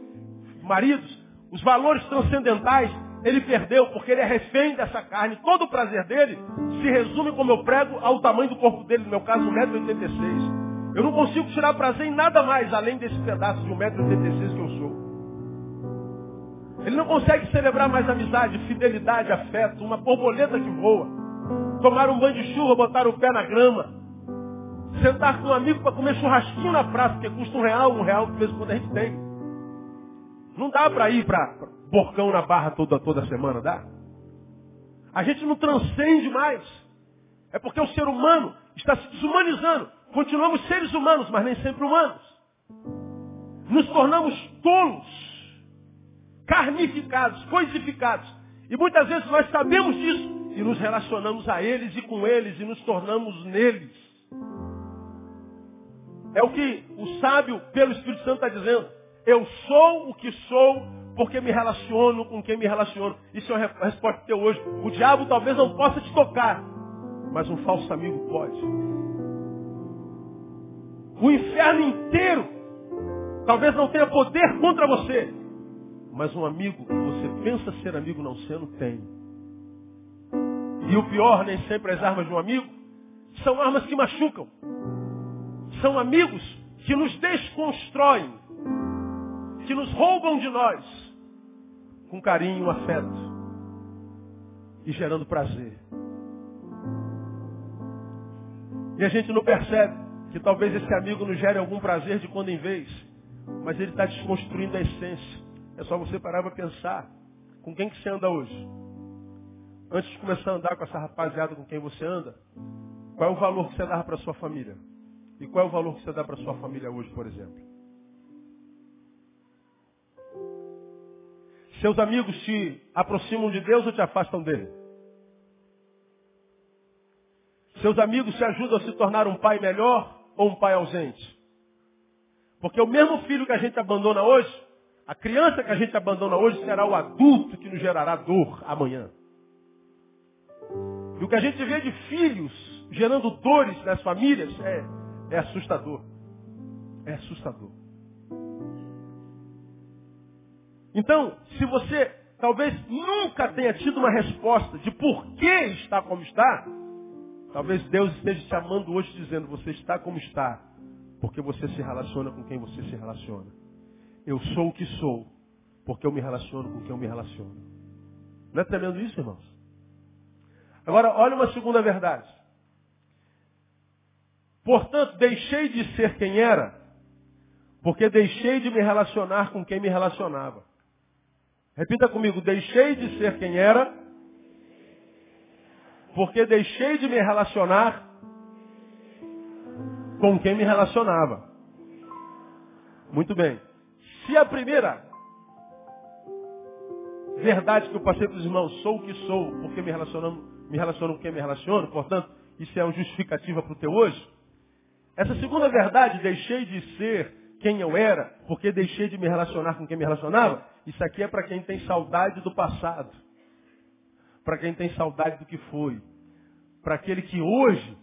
maridos. 0.63 1.23
Os 1.53 1.63
valores 1.63 2.03
transcendentais 2.07 2.91
ele 3.25 3.41
perdeu 3.41 3.87
porque 3.89 4.13
ele 4.13 4.21
é 4.21 4.25
refém 4.25 4.75
dessa 4.77 5.03
carne. 5.03 5.37
Todo 5.43 5.65
o 5.65 5.69
prazer 5.69 6.05
dele 6.05 6.39
se 6.81 6.91
resume, 6.91 7.33
como 7.33 7.53
eu 7.53 7.65
prego, 7.65 7.99
ao 8.01 8.21
tamanho 8.21 8.51
do 8.51 8.57
corpo 8.57 8.85
dele, 8.85 9.05
no 9.05 9.11
meu 9.11 9.21
caso, 9.23 9.45
1,86m. 9.45 10.54
Eu 10.95 11.03
não 11.03 11.13
consigo 11.13 11.49
tirar 11.51 11.75
prazer 11.75 12.07
em 12.07 12.15
nada 12.15 12.43
mais 12.43 12.73
além 12.73 12.99
desse 12.99 13.19
pedaço 13.23 13.61
de 13.63 13.71
1,86m 13.71 14.55
que 14.55 14.61
eu 14.61 14.69
sou. 14.79 15.05
Ele 16.87 16.97
não 16.97 17.07
consegue 17.07 17.51
celebrar 17.51 17.89
mais 17.89 18.09
amizade, 18.09 18.59
fidelidade, 18.67 19.33
afeto, 19.33 19.83
uma 19.83 19.97
borboleta 19.97 20.59
que 20.59 20.71
voa. 20.71 21.09
Tomar 21.81 22.09
um 22.11 22.19
banho 22.19 22.35
de 22.35 22.55
chuva, 22.55 22.77
botar 22.77 23.07
o 23.09 23.19
pé 23.19 23.33
na 23.33 23.43
grama. 23.43 23.87
Sentar 25.03 25.41
com 25.41 25.49
um 25.49 25.53
amigo 25.53 25.83
para 25.83 25.93
comer 25.93 26.15
churrasquinho 26.17 26.73
na 26.73 26.85
praça, 26.85 27.19
que 27.19 27.31
custa 27.31 27.57
um 27.57 27.63
real, 27.63 27.93
um 27.93 28.03
real 28.03 28.27
de 28.27 28.39
vez 28.39 28.51
em 28.51 28.57
quando 28.57 28.71
a 28.71 28.75
gente 28.77 28.93
tem. 28.93 29.19
Não 30.57 30.71
dá 30.71 30.89
para 30.91 31.11
ir 31.11 31.25
para 31.25 31.55
porcão 31.91 32.31
na 32.31 32.43
barra 32.43 32.71
toda, 32.71 33.01
toda 33.01 33.27
semana, 33.27 33.61
dá? 33.61 33.83
A 35.13 35.23
gente 35.25 35.45
não 35.45 35.57
transcende 35.57 36.29
mais. 36.31 36.63
É 37.53 37.59
porque 37.59 37.81
o 37.81 37.87
ser 37.89 38.07
humano 38.07 38.55
está 38.77 38.97
se 38.97 39.09
desumanizando. 39.11 39.89
Continuamos 40.15 40.65
seres 40.69 40.95
humanos, 40.95 41.29
mas 41.29 41.45
nem 41.45 41.57
sempre 41.57 41.85
humanos. 41.85 42.23
Nos 43.69 43.85
tornamos 43.89 44.33
tolos, 44.63 45.07
carnificados, 46.47 47.45
coisificados. 47.47 48.33
E 48.71 48.77
muitas 48.77 49.09
vezes 49.09 49.29
nós 49.29 49.51
sabemos 49.51 49.97
disso 49.97 50.53
e 50.55 50.63
nos 50.63 50.79
relacionamos 50.79 51.49
a 51.49 51.61
eles 51.61 51.97
e 51.97 52.03
com 52.03 52.25
eles 52.25 52.59
e 52.61 52.65
nos 52.65 52.81
tornamos 52.83 53.45
neles. 53.47 53.91
É 56.37 56.43
o 56.45 56.51
que 56.51 56.85
o 56.97 57.07
sábio, 57.21 57.61
pelo 57.73 57.91
Espírito 57.93 58.23
Santo, 58.25 58.45
está 58.45 58.49
dizendo. 58.49 58.89
Eu 59.27 59.45
sou 59.67 60.11
o 60.11 60.15
que 60.15 60.31
sou 60.49 60.87
porque 61.17 61.41
me 61.41 61.51
relaciono 61.51 62.25
com 62.27 62.41
quem 62.41 62.57
me 62.57 62.69
relaciono. 62.69 63.17
Isso 63.33 63.53
é 63.53 63.65
a 63.65 63.85
resposta 63.87 64.23
teu 64.27 64.41
hoje. 64.41 64.61
O 64.85 64.91
diabo 64.93 65.27
talvez 65.27 65.57
não 65.57 65.75
possa 65.77 66.01
te 66.01 66.15
tocar, 66.15 66.63
mas 67.33 67.51
um 67.51 67.57
falso 67.59 67.93
amigo 67.93 68.29
pode. 68.29 68.61
O 71.21 71.31
inferno 71.31 71.81
inteiro 71.81 72.49
talvez 73.47 73.75
não 73.75 73.89
tenha 73.89 74.07
poder 74.07 74.59
contra 74.61 74.87
você. 74.87 75.33
Mas 76.13 76.35
um 76.35 76.45
amigo 76.45 76.85
que 76.85 76.93
você 76.93 77.43
pensa 77.43 77.73
ser 77.83 77.97
amigo 77.97 78.23
não 78.23 78.37
sendo, 78.47 78.67
tem. 78.79 79.01
E 80.89 80.97
o 80.97 81.03
pior, 81.09 81.45
nem 81.45 81.59
sempre 81.67 81.93
as 81.93 82.03
armas 82.03 82.27
de 82.27 82.33
um 82.33 82.39
amigo 82.39 82.67
são 83.43 83.61
armas 83.61 83.85
que 83.87 83.97
machucam. 83.97 84.47
São 85.81 85.99
amigos 85.99 86.43
que 86.87 86.95
nos 86.95 87.17
desconstroem, 87.19 88.33
que 89.67 89.75
nos 89.75 89.91
roubam 89.93 90.39
de 90.39 90.49
nós, 90.49 90.85
com 92.11 92.21
carinho, 92.21 92.71
afeto 92.71 93.35
e 94.85 94.93
gerando 94.93 95.27
prazer. 95.27 95.79
E 98.99 99.05
a 99.05 99.09
gente 99.09 99.33
não 99.33 99.43
percebe 99.43 100.04
que 100.35 100.41
talvez 100.41 100.75
esse 100.75 100.95
amigo 100.95 101.25
nos 101.25 101.39
gere 101.39 101.61
algum 101.61 101.79
prazer 101.79 102.19
de 102.19 102.27
quando 102.27 102.49
em 102.49 102.57
vez, 102.57 102.89
mas 103.63 103.79
ele 103.79 103.93
está 103.93 104.05
desconstruindo 104.05 104.77
a 104.77 104.81
essência. 104.81 105.45
É 105.77 105.85
só 105.85 105.97
você 105.97 106.19
parar 106.19 106.43
para 106.43 106.51
pensar. 106.51 107.09
Com 107.63 107.73
quem 107.73 107.89
que 107.89 108.03
você 108.03 108.09
anda 108.09 108.29
hoje? 108.29 108.69
Antes 109.93 110.11
de 110.11 110.19
começar 110.19 110.51
a 110.51 110.55
andar 110.55 110.77
com 110.77 110.83
essa 110.83 110.99
rapaziada 110.99 111.55
com 111.55 111.65
quem 111.65 111.79
você 111.79 112.05
anda, 112.05 112.35
qual 113.17 113.31
é 113.31 113.33
o 113.33 113.37
valor 113.37 113.69
que 113.69 113.77
você 113.77 113.87
dá 113.87 114.03
para 114.03 114.17
sua 114.19 114.35
família? 114.35 114.77
E 115.39 115.47
qual 115.47 115.67
é 115.67 115.69
o 115.69 115.71
valor 115.71 115.95
que 115.95 116.03
você 116.03 116.13
dá 116.13 116.25
para 116.25 116.37
sua 116.39 116.55
família 116.55 116.91
hoje, 116.91 117.09
por 117.11 117.29
exemplo? 117.29 117.55
Seus 121.81 121.97
amigos 121.97 122.37
te 122.43 122.83
aproximam 122.93 123.53
de 123.53 123.61
Deus 123.61 123.87
ou 123.87 123.93
te 123.93 124.01
afastam 124.01 124.43
dele? 124.43 124.69
Seus 127.81 127.97
amigos 128.01 128.35
te 128.35 128.43
ajudam 128.43 128.79
a 128.79 128.81
se 128.81 128.93
tornar 128.95 129.29
um 129.29 129.37
pai 129.37 129.61
melhor 129.61 130.24
ou 130.37 130.51
um 130.51 130.55
pai 130.57 130.75
ausente? 130.75 131.39
Porque 132.61 132.81
o 132.81 132.87
mesmo 132.87 133.19
filho 133.23 133.47
que 133.47 133.53
a 133.53 133.59
gente 133.59 133.79
abandona 133.79 134.23
hoje, 134.23 134.51
a 135.07 135.15
criança 135.15 135.63
que 135.63 135.71
a 135.71 135.77
gente 135.77 135.97
abandona 135.97 136.37
hoje 136.37 136.59
será 136.65 136.87
o 136.87 136.95
adulto 136.95 137.59
que 137.59 137.69
nos 137.69 137.81
gerará 137.81 138.17
dor 138.17 138.63
amanhã. 138.67 139.11
E 141.21 141.25
o 141.25 141.29
que 141.29 141.35
a 141.35 141.41
gente 141.41 141.63
vê 141.63 141.81
de 141.81 141.93
filhos 142.09 142.53
gerando 142.91 143.31
dores 143.31 143.83
nas 143.85 144.01
famílias 144.03 144.51
é, 144.61 144.85
é 145.31 145.39
assustador. 145.39 146.01
É 147.07 147.15
assustador. 147.15 147.71
Então, 150.95 151.37
se 151.59 151.67
você 151.67 152.07
talvez 152.39 152.75
nunca 152.89 153.49
tenha 153.49 153.75
tido 153.75 153.99
uma 153.99 154.11
resposta 154.11 154.79
de 154.79 154.91
por 154.93 155.27
que 155.35 155.65
está 155.83 156.03
como 156.03 156.23
está, 156.23 156.67
talvez 157.55 157.81
Deus 157.85 158.13
esteja 158.17 158.41
te 158.41 158.49
chamando 158.49 158.93
hoje 158.93 159.11
dizendo, 159.13 159.47
você 159.47 159.71
está 159.71 159.97
como 159.97 160.19
está, 160.19 160.61
porque 161.21 161.41
você 161.41 161.69
se 161.69 161.81
relaciona 161.81 162.33
com 162.33 162.43
quem 162.43 162.59
você 162.59 162.83
se 162.83 162.97
relaciona. 162.97 163.47
Eu 164.27 164.41
sou 164.41 164.69
o 164.69 164.73
que 164.73 164.85
sou, 164.99 165.25
porque 165.87 166.05
eu 166.05 166.11
me 166.11 166.21
relaciono 166.21 166.73
com 166.73 166.81
quem 166.81 166.91
eu 166.91 166.97
me 166.97 167.07
relaciono. 167.07 167.55
Não 168.53 168.61
é 168.61 168.65
tremendo 168.65 169.01
isso, 169.01 169.19
irmãos? 169.21 169.45
Agora, 170.85 171.15
olha 171.15 171.37
uma 171.37 171.53
segunda 171.53 171.81
verdade. 171.81 172.29
Portanto, 174.65 175.17
deixei 175.19 175.69
de 175.69 175.95
ser 175.95 176.17
quem 176.19 176.41
era, 176.41 176.75
porque 177.85 178.11
deixei 178.11 178.59
de 178.59 178.71
me 178.71 178.81
relacionar 178.81 179.53
com 179.53 179.65
quem 179.65 179.79
me 179.79 179.89
relacionava. 179.89 180.65
Repita 181.77 182.09
comigo, 182.09 182.41
deixei 182.41 182.97
de 182.97 183.17
ser 183.19 183.39
quem 183.39 183.57
era, 183.57 184.04
porque 186.15 186.47
deixei 186.47 186.99
de 186.99 187.09
me 187.09 187.17
relacionar 187.17 188.09
com 190.21 190.39
quem 190.39 190.55
me 190.55 190.65
relacionava. 190.65 191.49
Muito 193.13 193.35
bem. 193.35 193.61
Se 194.27 194.37
a 194.37 194.45
primeira 194.45 195.05
verdade 197.39 197.89
que 197.91 197.97
eu 197.97 198.01
passei 198.01 198.27
para 198.27 198.37
os 198.37 198.45
irmãos, 198.45 198.73
sou 198.83 198.97
o 198.97 199.03
que 199.03 199.13
sou, 199.27 199.51
porque 199.61 199.83
me 199.83 199.91
relacionando 199.91 200.55
me 200.71 200.79
relaciono 200.79 201.15
com 201.15 201.21
quem 201.21 201.33
me 201.33 201.41
relaciono, 201.41 201.89
portanto, 201.89 202.31
isso 202.59 202.79
é 202.79 202.85
uma 202.85 202.93
justificativa 202.93 203.63
para 203.63 203.73
o 203.73 203.77
teu 203.77 203.93
hoje. 203.93 204.29
Essa 205.17 205.35
segunda 205.37 205.69
verdade, 205.69 206.23
deixei 206.23 206.65
de 206.65 206.97
ser 206.97 207.33
quem 207.61 207.81
eu 207.81 207.97
era, 207.97 208.35
porque 208.47 208.73
deixei 208.73 209.09
de 209.09 209.19
me 209.19 209.29
relacionar 209.29 209.75
com 209.75 209.87
quem 209.87 209.97
me 209.97 210.05
relacionava, 210.05 210.67
isso 210.87 211.03
aqui 211.05 211.23
é 211.23 211.29
para 211.29 211.45
quem 211.45 211.63
tem 211.63 211.81
saudade 211.81 212.41
do 212.41 212.55
passado. 212.55 213.11
Para 214.45 214.59
quem 214.59 214.75
tem 214.75 214.95
saudade 214.95 215.39
do 215.39 215.47
que 215.47 215.59
foi. 215.71 216.01
Para 216.83 216.97
aquele 216.97 217.23
que 217.23 217.41
hoje 217.41 217.99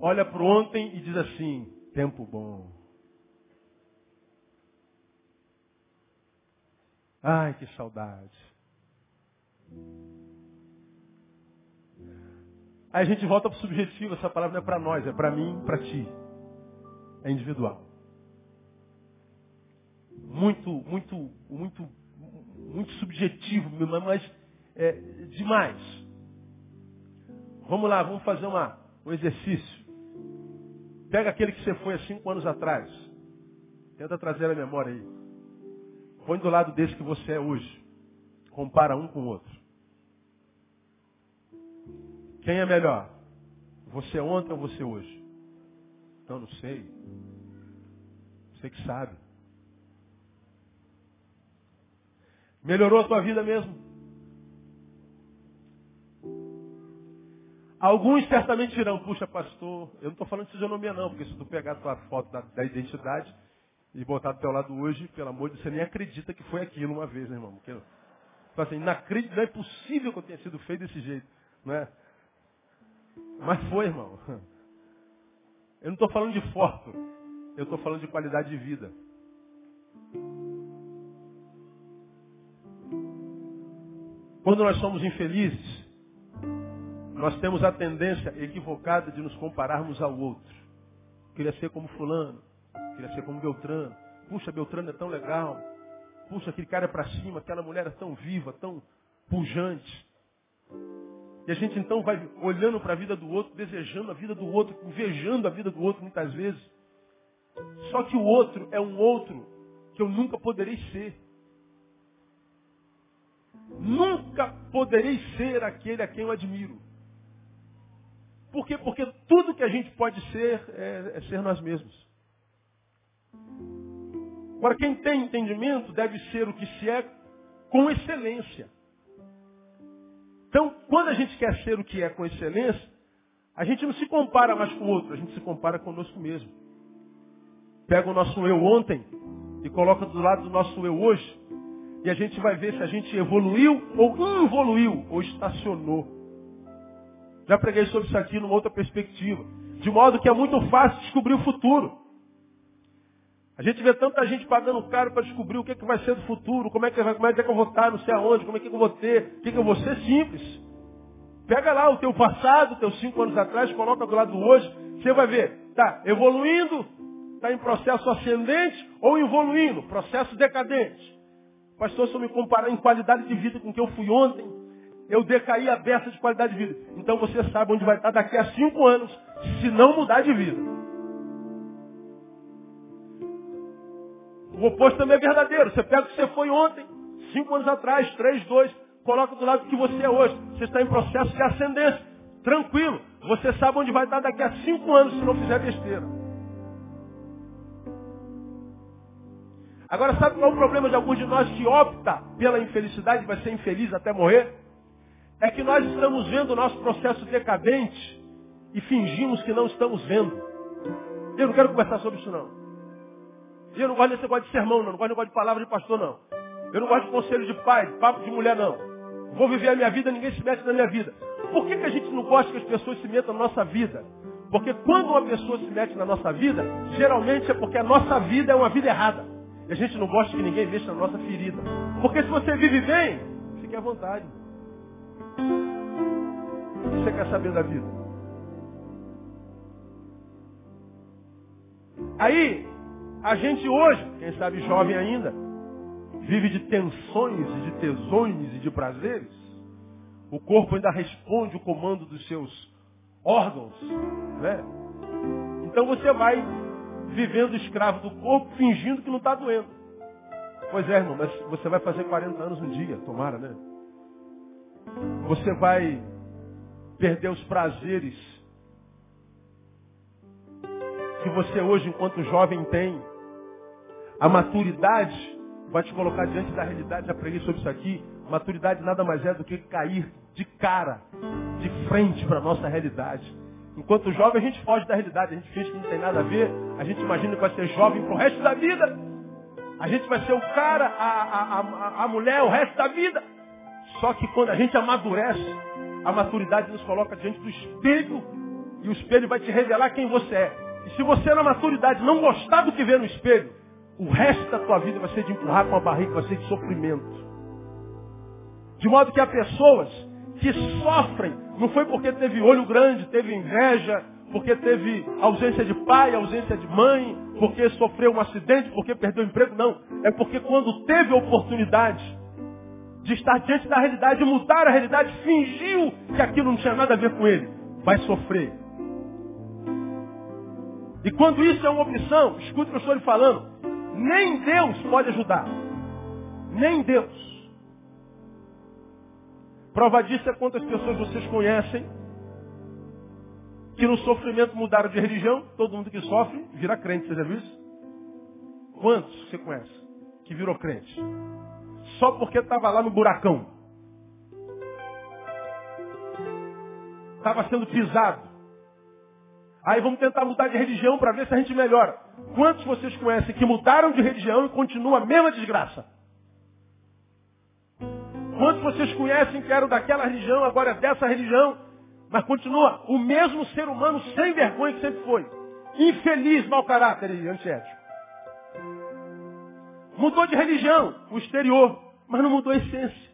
olha 0.00 0.24
para 0.24 0.42
ontem 0.42 0.96
e 0.96 1.00
diz 1.00 1.16
assim, 1.16 1.72
tempo 1.94 2.26
bom. 2.26 2.70
Ai, 7.22 7.54
que 7.54 7.66
saudade. 7.74 8.54
Aí 12.92 13.02
a 13.02 13.04
gente 13.04 13.24
volta 13.26 13.48
para 13.48 13.56
o 13.56 13.60
subjetivo, 13.60 14.14
essa 14.14 14.28
palavra 14.28 14.54
não 14.54 14.62
é 14.62 14.64
para 14.64 14.78
nós, 14.78 15.06
é 15.06 15.12
para 15.12 15.30
mim, 15.30 15.62
para 15.64 15.78
ti. 15.78 16.06
É 17.24 17.30
individual. 17.30 17.82
Muito, 20.18 20.70
muito, 20.70 21.30
muito, 21.48 21.88
muito 22.58 22.92
subjetivo, 22.94 23.70
mas 24.04 24.22
é 24.76 24.92
demais. 25.30 25.76
Vamos 27.68 27.88
lá, 27.88 28.02
vamos 28.02 28.22
fazer 28.22 28.46
uma, 28.46 28.78
um 29.04 29.12
exercício. 29.12 29.84
Pega 31.10 31.30
aquele 31.30 31.52
que 31.52 31.64
você 31.64 31.74
foi 31.76 31.94
há 31.94 31.98
cinco 32.00 32.28
anos 32.30 32.44
atrás. 32.44 32.90
Tenta 33.96 34.18
trazer 34.18 34.50
a 34.50 34.54
memória 34.54 34.92
aí. 34.92 35.06
Põe 36.26 36.38
do 36.38 36.48
lado 36.48 36.74
desse 36.74 36.94
que 36.96 37.02
você 37.02 37.32
é 37.32 37.40
hoje. 37.40 37.84
Compara 38.50 38.96
um 38.96 39.08
com 39.08 39.20
o 39.20 39.26
outro. 39.26 39.54
Quem 42.42 42.58
é 42.58 42.66
melhor? 42.66 43.10
Você 43.88 44.18
ontem 44.18 44.52
ou 44.52 44.58
você 44.58 44.82
hoje? 44.82 45.24
Então 46.22 46.40
não 46.40 46.48
sei. 46.48 46.84
Você 48.54 48.70
que 48.70 48.84
sabe. 48.84 49.14
Melhorou 52.62 53.00
a 53.00 53.08
tua 53.08 53.20
vida 53.20 53.42
mesmo? 53.42 53.83
Alguns 57.84 58.26
certamente 58.28 58.74
dirão, 58.74 58.98
puxa 59.00 59.26
pastor, 59.26 59.90
eu 59.96 60.04
não 60.04 60.12
estou 60.12 60.26
falando 60.26 60.46
de 60.46 60.52
fisionomia 60.52 60.94
não, 60.94 61.10
porque 61.10 61.26
se 61.26 61.34
tu 61.34 61.44
pegar 61.44 61.72
a 61.72 61.74
tua 61.74 61.96
foto 62.08 62.32
da, 62.32 62.40
da, 62.40 62.64
identidade 62.64 63.30
e 63.94 64.02
botar 64.06 64.32
do 64.32 64.40
teu 64.40 64.50
lado 64.50 64.74
hoje, 64.74 65.06
pelo 65.08 65.28
amor 65.28 65.50
de 65.50 65.56
Deus, 65.56 65.64
você 65.64 65.70
nem 65.70 65.82
acredita 65.82 66.32
que 66.32 66.42
foi 66.44 66.62
aquilo 66.62 66.94
uma 66.94 67.06
vez, 67.06 67.28
né, 67.28 67.36
irmão? 67.36 67.56
Porque, 67.56 67.72
assim, 68.56 68.78
não, 68.78 68.86
não 68.86 69.42
é 69.42 69.46
possível 69.48 70.14
que 70.14 70.18
eu 70.18 70.22
tenha 70.22 70.38
sido 70.38 70.58
feito 70.60 70.80
desse 70.80 70.98
jeito. 70.98 71.26
Não 71.62 71.74
é? 71.74 71.86
Mas 73.40 73.62
foi, 73.68 73.84
irmão. 73.84 74.18
Eu 75.82 75.88
não 75.88 75.92
estou 75.92 76.10
falando 76.10 76.32
de 76.32 76.40
foto. 76.54 76.90
Eu 77.54 77.64
estou 77.64 77.76
falando 77.76 78.00
de 78.00 78.08
qualidade 78.08 78.48
de 78.48 78.56
vida. 78.56 78.90
Quando 84.42 84.64
nós 84.64 84.78
somos 84.78 85.04
infelizes, 85.04 85.83
nós 87.14 87.38
temos 87.40 87.62
a 87.62 87.70
tendência 87.70 88.34
equivocada 88.42 89.10
de 89.12 89.20
nos 89.22 89.34
compararmos 89.36 90.00
ao 90.02 90.18
outro. 90.18 90.54
Queria 91.34 91.52
ser 91.54 91.70
como 91.70 91.88
fulano, 91.88 92.42
queria 92.96 93.14
ser 93.14 93.22
como 93.22 93.40
Beltrano. 93.40 93.94
Puxa, 94.28 94.50
Beltrano 94.50 94.90
é 94.90 94.92
tão 94.92 95.08
legal. 95.08 95.56
Puxa, 96.28 96.50
aquele 96.50 96.66
cara 96.66 96.86
é 96.86 96.88
para 96.88 97.08
cima, 97.08 97.38
aquela 97.38 97.62
mulher 97.62 97.86
é 97.86 97.90
tão 97.90 98.14
viva, 98.14 98.52
tão 98.54 98.82
pujante. 99.28 100.06
E 101.46 101.52
a 101.52 101.54
gente 101.54 101.78
então 101.78 102.02
vai 102.02 102.28
olhando 102.42 102.80
para 102.80 102.94
a 102.94 102.96
vida 102.96 103.14
do 103.14 103.28
outro, 103.30 103.54
desejando 103.54 104.10
a 104.10 104.14
vida 104.14 104.34
do 104.34 104.46
outro, 104.46 104.76
invejando 104.88 105.46
a 105.46 105.50
vida 105.50 105.70
do 105.70 105.80
outro 105.80 106.02
muitas 106.02 106.32
vezes. 106.32 106.60
Só 107.90 108.02
que 108.04 108.16
o 108.16 108.22
outro 108.22 108.68
é 108.72 108.80
um 108.80 108.98
outro 108.98 109.46
que 109.94 110.02
eu 110.02 110.08
nunca 110.08 110.38
poderei 110.38 110.76
ser. 110.90 111.14
Nunca 113.78 114.48
poderei 114.72 115.18
ser 115.36 115.62
aquele 115.62 116.02
a 116.02 116.08
quem 116.08 116.24
eu 116.24 116.30
admiro. 116.30 116.83
Por 118.54 118.64
quê? 118.64 118.78
Porque 118.78 119.04
tudo 119.26 119.52
que 119.56 119.64
a 119.64 119.68
gente 119.68 119.90
pode 119.96 120.20
ser 120.30 120.64
é, 120.74 121.14
é 121.16 121.20
ser 121.22 121.42
nós 121.42 121.60
mesmos. 121.60 121.92
Agora, 124.58 124.76
quem 124.76 124.94
tem 124.94 125.24
entendimento 125.24 125.92
deve 125.92 126.16
ser 126.30 126.48
o 126.48 126.54
que 126.54 126.64
se 126.64 126.88
é 126.88 127.04
com 127.68 127.90
excelência. 127.90 128.70
Então, 130.48 130.72
quando 130.88 131.08
a 131.08 131.14
gente 131.14 131.36
quer 131.36 131.64
ser 131.64 131.80
o 131.80 131.82
que 131.82 132.00
é 132.00 132.08
com 132.10 132.24
excelência, 132.24 132.88
a 133.56 133.64
gente 133.64 133.84
não 133.84 133.92
se 133.94 134.06
compara 134.06 134.54
mais 134.54 134.72
com 134.74 134.84
o 134.84 134.88
outro, 134.88 135.14
a 135.14 135.16
gente 135.16 135.34
se 135.34 135.40
compara 135.40 135.80
conosco 135.80 136.16
mesmo. 136.20 136.48
Pega 137.88 138.08
o 138.08 138.14
nosso 138.14 138.46
eu 138.46 138.62
ontem 138.62 139.04
e 139.64 139.70
coloca 139.70 140.06
do 140.06 140.20
lado 140.20 140.44
do 140.44 140.50
nosso 140.50 140.86
eu 140.86 140.96
hoje, 140.96 141.40
e 142.04 142.10
a 142.10 142.14
gente 142.14 142.38
vai 142.38 142.56
ver 142.56 142.72
se 142.74 142.82
a 142.84 142.86
gente 142.86 143.16
evoluiu 143.16 143.82
ou 143.98 144.44
involuiu, 144.44 145.06
ou 145.10 145.20
estacionou. 145.22 146.13
Já 147.46 147.58
preguei 147.58 147.86
sobre 147.86 148.08
isso 148.08 148.16
aqui 148.16 148.40
numa 148.40 148.54
outra 148.54 148.70
perspectiva. 148.70 149.44
De 149.80 149.90
modo 149.90 150.18
que 150.20 150.28
é 150.28 150.32
muito 150.32 150.60
fácil 150.68 151.00
descobrir 151.00 151.34
o 151.34 151.44
futuro. 151.44 152.04
A 153.56 153.62
gente 153.62 153.82
vê 153.82 153.94
tanta 153.94 154.26
gente 154.26 154.46
pagando 154.46 154.82
caro 154.88 155.12
para 155.12 155.22
descobrir 155.22 155.58
o 155.58 155.64
que, 155.64 155.72
é 155.72 155.74
que 155.74 155.84
vai 155.84 155.98
ser 156.00 156.14
do 156.16 156.22
futuro, 156.22 156.70
como 156.70 156.86
é 156.86 156.90
que, 156.90 157.02
como 157.02 157.26
é 157.26 157.32
que 157.32 157.40
eu 157.40 157.54
vou 157.54 157.68
estar, 157.68 157.90
não 157.90 158.00
sei 158.00 158.12
aonde, 158.12 158.44
como 158.44 158.56
é 158.56 158.60
que 158.60 158.66
eu 158.66 158.78
vou 158.78 158.88
ter, 158.88 159.36
o 159.38 159.42
que, 159.42 159.52
que 159.52 159.58
eu 159.58 159.62
vou 159.62 159.76
ser 159.76 159.96
simples. 159.98 160.42
Pega 161.46 161.72
lá 161.72 161.88
o 161.90 161.98
teu 161.98 162.12
passado, 162.14 162.80
teus 162.80 162.98
cinco 162.98 163.22
anos 163.22 163.36
atrás, 163.36 163.70
coloca 163.74 164.06
do 164.06 164.14
lado 164.14 164.32
do 164.32 164.38
hoje, 164.38 164.68
você 165.00 165.12
vai 165.12 165.28
ver, 165.28 165.52
tá 165.76 166.02
evoluindo, 166.04 166.84
está 167.36 167.52
em 167.52 167.58
processo 167.58 168.10
ascendente 168.10 168.90
ou 169.00 169.18
evoluindo, 169.18 169.84
processo 169.84 170.34
decadente. 170.36 171.14
Pastor, 171.78 172.08
se 172.08 172.14
eu 172.14 172.20
me 172.20 172.28
comparar 172.30 172.70
em 172.70 172.76
qualidade 172.76 173.28
de 173.28 173.34
vida 173.34 173.60
com 173.60 173.70
o 173.70 173.72
que 173.72 173.80
eu 173.80 173.88
fui 173.88 174.10
ontem, 174.10 174.44
eu 175.08 175.22
decaí 175.22 175.68
a 175.68 175.76
beça 175.76 176.10
de 176.10 176.18
qualidade 176.18 176.54
de 176.54 176.64
vida. 176.64 176.78
Então 176.96 177.18
você 177.18 177.42
sabe 177.50 177.72
onde 177.72 177.84
vai 177.84 177.96
estar 177.96 178.10
daqui 178.10 178.36
a 178.36 178.44
cinco 178.52 178.86
anos, 178.86 179.10
se 179.60 179.70
não 179.70 179.96
mudar 179.96 180.22
de 180.22 180.32
vida. 180.32 180.60
O 184.52 184.66
oposto 184.66 184.96
também 184.98 185.16
é 185.16 185.20
verdadeiro. 185.20 185.70
Você 185.70 185.82
pega 185.82 186.02
o 186.02 186.06
que 186.06 186.16
você 186.16 186.26
foi 186.28 186.48
ontem, 186.48 186.86
cinco 187.32 187.54
anos 187.54 187.68
atrás, 187.68 188.08
três, 188.14 188.44
dois, 188.46 188.70
coloca 189.04 189.34
do 189.34 189.44
lado 189.44 189.64
do 189.64 189.68
que 189.68 189.76
você 189.76 190.02
é 190.02 190.08
hoje. 190.08 190.34
Você 190.52 190.64
está 190.64 190.80
em 190.80 190.86
processo 190.86 191.34
de 191.34 191.42
ascendência. 191.42 192.02
Tranquilo. 192.42 193.00
Você 193.28 193.52
sabe 193.54 193.78
onde 193.78 193.90
vai 193.90 194.04
estar 194.04 194.20
daqui 194.20 194.42
a 194.42 194.52
cinco 194.64 194.94
anos 194.94 195.14
se 195.14 195.24
não 195.24 195.34
fizer 195.34 195.58
besteira. 195.58 196.02
Agora, 199.88 200.16
sabe 200.16 200.36
qual 200.36 200.50
é 200.50 200.54
o 200.54 200.56
problema 200.56 200.88
de 200.88 200.94
alguns 200.94 201.18
de 201.18 201.26
nós 201.26 201.48
que 201.50 201.66
opta 201.66 202.22
pela 202.38 202.58
infelicidade 202.58 203.24
vai 203.26 203.36
ser 203.42 203.52
infeliz 203.52 203.92
até 203.92 204.12
morrer? 204.12 204.63
É 205.44 205.50
que 205.50 205.62
nós 205.62 205.84
estamos 205.84 206.26
vendo 206.28 206.54
o 206.54 206.56
nosso 206.56 206.74
processo 206.78 207.22
decadente 207.26 208.24
e 208.72 208.80
fingimos 208.80 209.42
que 209.42 209.52
não 209.52 209.66
estamos 209.66 210.02
vendo. 210.06 210.42
Eu 211.36 211.48
não 211.48 211.52
quero 211.52 211.68
conversar 211.68 211.98
sobre 211.98 212.18
isso 212.18 212.30
não. 212.30 212.48
Eu 213.76 213.88
não 213.88 213.94
gosto 213.94 214.10
desse 214.12 214.22
negócio 214.22 214.44
de 214.44 214.52
sermão, 214.52 214.82
não. 214.82 214.92
Não 214.92 214.96
gosto 214.96 215.02
de 215.02 215.08
negócio 215.10 215.28
de 215.28 215.34
palavra 215.34 215.62
de 215.62 215.70
pastor, 215.70 215.98
não. 215.98 216.16
Eu 216.72 216.80
não 216.80 216.88
gosto 216.88 217.04
de 217.04 217.10
conselho 217.10 217.44
de 217.44 217.52
pai, 217.62 217.88
de 217.88 217.92
papo 217.98 218.24
de 218.24 218.30
mulher, 218.30 218.56
não. 218.56 218.74
Vou 219.34 219.46
viver 219.50 219.68
a 219.68 219.76
minha 219.76 219.90
vida, 219.90 220.10
ninguém 220.10 220.32
se 220.32 220.42
mete 220.42 220.64
na 220.64 220.72
minha 220.72 220.86
vida. 220.86 221.12
Por 221.52 221.66
que, 221.66 221.76
que 221.76 221.84
a 221.84 221.90
gente 221.90 222.08
não 222.08 222.22
gosta 222.22 222.50
que 222.50 222.56
as 222.56 222.64
pessoas 222.64 222.98
se 223.02 223.08
metam 223.08 223.34
na 223.34 223.40
nossa 223.40 223.66
vida? 223.66 224.02
Porque 224.50 224.72
quando 224.72 225.10
uma 225.10 225.26
pessoa 225.26 225.58
se 225.58 225.66
mete 225.66 225.94
na 225.94 226.06
nossa 226.06 226.32
vida, 226.32 226.64
geralmente 226.96 227.50
é 227.50 227.54
porque 227.54 227.76
a 227.76 227.84
nossa 227.84 228.18
vida 228.20 228.52
é 228.52 228.54
uma 228.54 228.70
vida 228.70 228.88
errada. 228.88 229.26
E 229.68 229.72
a 229.74 229.76
gente 229.76 229.98
não 229.98 230.06
gosta 230.06 230.34
que 230.34 230.42
ninguém 230.42 230.66
mexa 230.66 230.86
na 230.86 230.94
nossa 230.94 231.18
ferida. 231.18 231.60
Porque 232.00 232.22
se 232.22 232.30
você 232.30 232.56
vive 232.56 232.80
bem, 232.80 233.20
fique 233.60 233.76
à 233.76 233.80
vontade. 233.80 234.24
O 235.36 236.90
que 236.90 236.96
você 237.04 237.12
quer 237.12 237.30
saber 237.30 237.52
da 237.52 237.62
vida? 237.62 237.86
Aí, 242.18 242.66
a 243.22 243.36
gente 243.36 243.68
hoje, 243.68 244.06
quem 244.18 244.32
sabe 244.38 244.60
jovem 244.66 244.96
ainda, 244.96 245.32
vive 246.20 246.48
de 246.50 246.60
tensões 246.60 247.46
e 247.48 247.60
de 247.62 247.70
tesões 247.80 248.54
e 248.54 248.58
de 248.58 248.70
prazeres. 248.70 249.32
O 250.30 250.40
corpo 250.40 250.74
ainda 250.74 250.90
responde 250.90 251.56
o 251.56 251.60
comando 251.60 252.04
dos 252.06 252.26
seus 252.28 252.72
órgãos. 253.24 253.74
Né? 254.40 254.64
Então 255.66 255.86
você 255.86 256.12
vai 256.12 256.44
vivendo 257.08 257.56
escravo 257.56 258.08
do 258.08 258.14
corpo, 258.20 258.48
fingindo 258.56 259.02
que 259.02 259.10
não 259.10 259.18
está 259.18 259.34
doendo. 259.34 259.68
Pois 260.70 260.88
é, 260.88 260.96
irmão, 260.96 261.16
mas 261.16 261.30
você 261.50 261.68
vai 261.68 261.80
fazer 261.80 262.04
40 262.04 262.42
anos 262.42 262.60
um 262.60 262.70
dia, 262.70 262.96
tomara, 262.98 263.38
né? 263.38 263.54
Você 265.26 265.54
vai 265.54 266.02
perder 266.98 267.30
os 267.30 267.42
prazeres 267.44 268.14
que 271.22 271.30
você 271.30 271.60
hoje, 271.60 271.88
enquanto 271.88 272.22
jovem, 272.24 272.62
tem. 272.64 273.00
A 274.20 274.28
maturidade 274.28 275.38
vai 275.70 275.82
te 275.82 275.92
colocar 275.94 276.26
diante 276.26 276.52
da 276.52 276.62
realidade. 276.62 277.12
Preguei 277.14 277.40
sobre 277.40 277.60
isso 277.60 277.68
aqui. 277.68 278.04
Maturidade 278.30 278.82
nada 278.82 279.02
mais 279.02 279.24
é 279.24 279.32
do 279.32 279.44
que 279.44 279.58
cair 279.58 280.12
de 280.34 280.44
cara, 280.44 281.00
de 281.58 281.88
frente 281.88 282.24
para 282.26 282.38
a 282.38 282.42
nossa 282.42 282.68
realidade. 282.68 283.24
Enquanto 283.76 284.12
jovem, 284.12 284.42
a 284.42 284.44
gente 284.44 284.62
foge 284.64 284.86
da 284.86 284.94
realidade. 284.94 285.32
A 285.32 285.36
gente 285.36 285.50
finge 285.52 285.70
que 285.70 285.76
não 285.76 285.84
tem 285.84 285.98
nada 285.98 286.20
a 286.20 286.22
ver. 286.22 286.50
A 286.78 286.84
gente 286.84 287.00
imagina 287.00 287.34
que 287.34 287.40
vai 287.40 287.54
ser 287.54 287.66
jovem 287.68 288.02
para 288.02 288.14
o 288.14 288.16
resto 288.16 288.42
da 288.42 288.54
vida. 288.54 288.98
A 289.80 289.88
gente 289.88 290.06
vai 290.08 290.20
ser 290.26 290.32
o 290.32 290.40
cara, 290.54 290.86
a, 290.86 291.04
a, 291.04 291.60
a, 291.60 292.04
a 292.04 292.08
mulher, 292.08 292.42
o 292.42 292.48
resto 292.48 292.76
da 292.76 292.88
vida. 292.88 293.22
Só 294.00 294.12
que 294.14 294.26
quando 294.28 294.50
a 294.50 294.56
gente 294.56 294.76
amadurece, 294.76 295.56
a 296.04 296.12
maturidade 296.12 296.70
nos 296.70 296.82
coloca 296.82 297.16
diante 297.16 297.40
do 297.40 297.48
espelho 297.48 298.22
e 298.82 298.88
o 298.88 298.92
espelho 298.92 299.28
vai 299.28 299.40
te 299.40 299.50
revelar 299.50 299.90
quem 299.90 300.08
você 300.08 300.34
é. 300.34 300.52
E 300.86 300.90
se 300.90 301.02
você 301.02 301.34
na 301.34 301.42
maturidade 301.42 302.02
não 302.02 302.20
gostar 302.20 302.62
do 302.62 302.72
que 302.72 302.84
vê 302.84 302.98
no 302.98 303.06
espelho, 303.06 303.50
o 303.98 304.10
resto 304.10 304.50
da 304.50 304.58
tua 304.58 304.78
vida 304.80 304.98
vai 304.98 305.08
ser 305.10 305.24
de 305.24 305.32
empurrar 305.32 305.66
com 305.66 305.76
a 305.76 305.80
barriga, 305.80 306.12
vai 306.12 306.24
ser 306.24 306.36
de 306.36 306.46
sofrimento. 306.48 307.24
De 308.78 308.88
modo 308.88 309.12
que 309.12 309.20
há 309.20 309.26
pessoas 309.26 309.88
que 310.40 310.52
sofrem, 310.82 311.32
não 311.58 311.68
foi 311.70 311.84
porque 311.86 312.12
teve 312.12 312.42
olho 312.42 312.66
grande, 312.66 313.06
teve 313.06 313.34
inveja, 313.34 314.04
porque 314.32 314.54
teve 314.56 315.06
ausência 315.20 315.64
de 315.64 315.72
pai, 315.86 316.14
ausência 316.14 316.56
de 316.56 316.66
mãe, 316.66 317.16
porque 317.38 317.68
sofreu 317.70 318.12
um 318.12 318.20
acidente, 318.20 318.68
porque 318.70 318.94
perdeu 318.94 319.24
o 319.24 319.26
emprego, 319.28 319.54
não. 319.54 319.80
É 320.04 320.10
porque 320.10 320.40
quando 320.40 320.84
teve 320.84 321.14
oportunidade 321.14 322.18
de 323.04 323.12
estar 323.12 323.38
diante 323.40 323.68
da 323.68 323.78
realidade, 323.78 324.18
de 324.18 324.24
mudar 324.24 324.66
a 324.66 324.70
realidade, 324.70 325.12
fingiu 325.22 325.92
que 326.16 326.22
aquilo 326.22 326.50
não 326.50 326.56
tinha 326.56 326.74
nada 326.74 326.94
a 326.94 326.96
ver 326.96 327.14
com 327.16 327.26
ele. 327.26 327.48
Vai 327.84 327.98
sofrer. 327.98 328.52
E 331.04 331.10
quando 331.12 331.44
isso 331.44 331.64
é 331.66 331.68
uma 331.70 331.82
opção, 331.82 332.38
escute 332.40 332.62
o 332.62 332.70
que 332.70 332.76
eu 332.76 332.78
estou 332.78 332.94
lhe 332.94 333.00
falando, 333.00 333.46
nem 333.94 334.40
Deus 334.40 334.78
pode 334.90 335.10
ajudar. 335.10 335.44
Nem 336.52 336.82
Deus. 336.82 337.12
Prova 339.74 340.02
disso 340.02 340.28
é 340.30 340.32
quantas 340.32 340.64
pessoas 340.64 340.96
vocês 340.98 341.26
conhecem 341.26 341.84
que 343.76 343.86
no 343.86 343.98
sofrimento 343.98 344.56
mudaram 344.56 344.88
de 344.88 344.98
religião. 344.98 345.44
Todo 345.58 345.76
mundo 345.76 345.90
que 345.90 346.00
sofre 346.00 346.42
vira 346.54 346.76
crente, 346.78 347.06
você 347.06 347.14
já 347.14 347.22
viu 347.22 347.36
isso? 347.36 347.64
Quantos 348.80 349.28
você 349.28 349.36
conhece 349.36 349.84
que 350.24 350.34
virou 350.34 350.54
crente? 350.54 350.98
Só 351.98 352.12
porque 352.12 352.38
estava 352.38 352.70
lá 352.70 352.82
no 352.82 352.90
buracão. 352.90 353.46
Estava 357.18 357.48
sendo 357.48 357.66
pisado. 357.66 358.34
Aí 359.64 359.80
vamos 359.80 359.98
tentar 359.98 360.24
mudar 360.26 360.48
de 360.48 360.58
religião 360.58 360.98
para 360.98 361.12
ver 361.12 361.26
se 361.26 361.34
a 361.34 361.38
gente 361.38 361.54
melhora. 361.54 361.98
Quantos 362.34 362.64
vocês 362.64 362.94
conhecem 362.98 363.34
que 363.34 363.46
mudaram 363.46 363.92
de 363.92 364.02
religião 364.02 364.44
e 364.44 364.50
continua 364.50 364.98
a 364.98 365.06
mesma 365.06 365.32
desgraça? 365.32 365.86
Quantos 368.36 368.62
vocês 368.62 368.92
conhecem 368.94 369.40
que 369.40 369.52
eram 369.52 369.68
daquela 369.68 370.04
religião, 370.04 370.44
agora 370.44 370.72
é 370.72 370.74
dessa 370.74 371.06
religião, 371.06 371.56
mas 372.10 372.24
continua 372.24 372.84
o 372.88 372.98
mesmo 372.98 373.44
ser 373.46 373.68
humano 373.68 374.02
sem 374.14 374.34
vergonha 374.34 374.74
que 374.74 374.80
sempre 374.80 375.02
foi? 375.04 375.26
Infeliz, 375.76 376.46
mau 376.48 376.64
caráter 376.64 377.10
e 377.10 377.28
antiético. 377.28 377.84
Mudou 379.96 380.26
de 380.26 380.36
religião, 380.36 380.94
o 381.10 381.18
exterior, 381.18 381.83
mas 382.14 382.22
não 382.22 382.30
mudou 382.30 382.52
a 382.52 382.56
essência. 382.56 383.10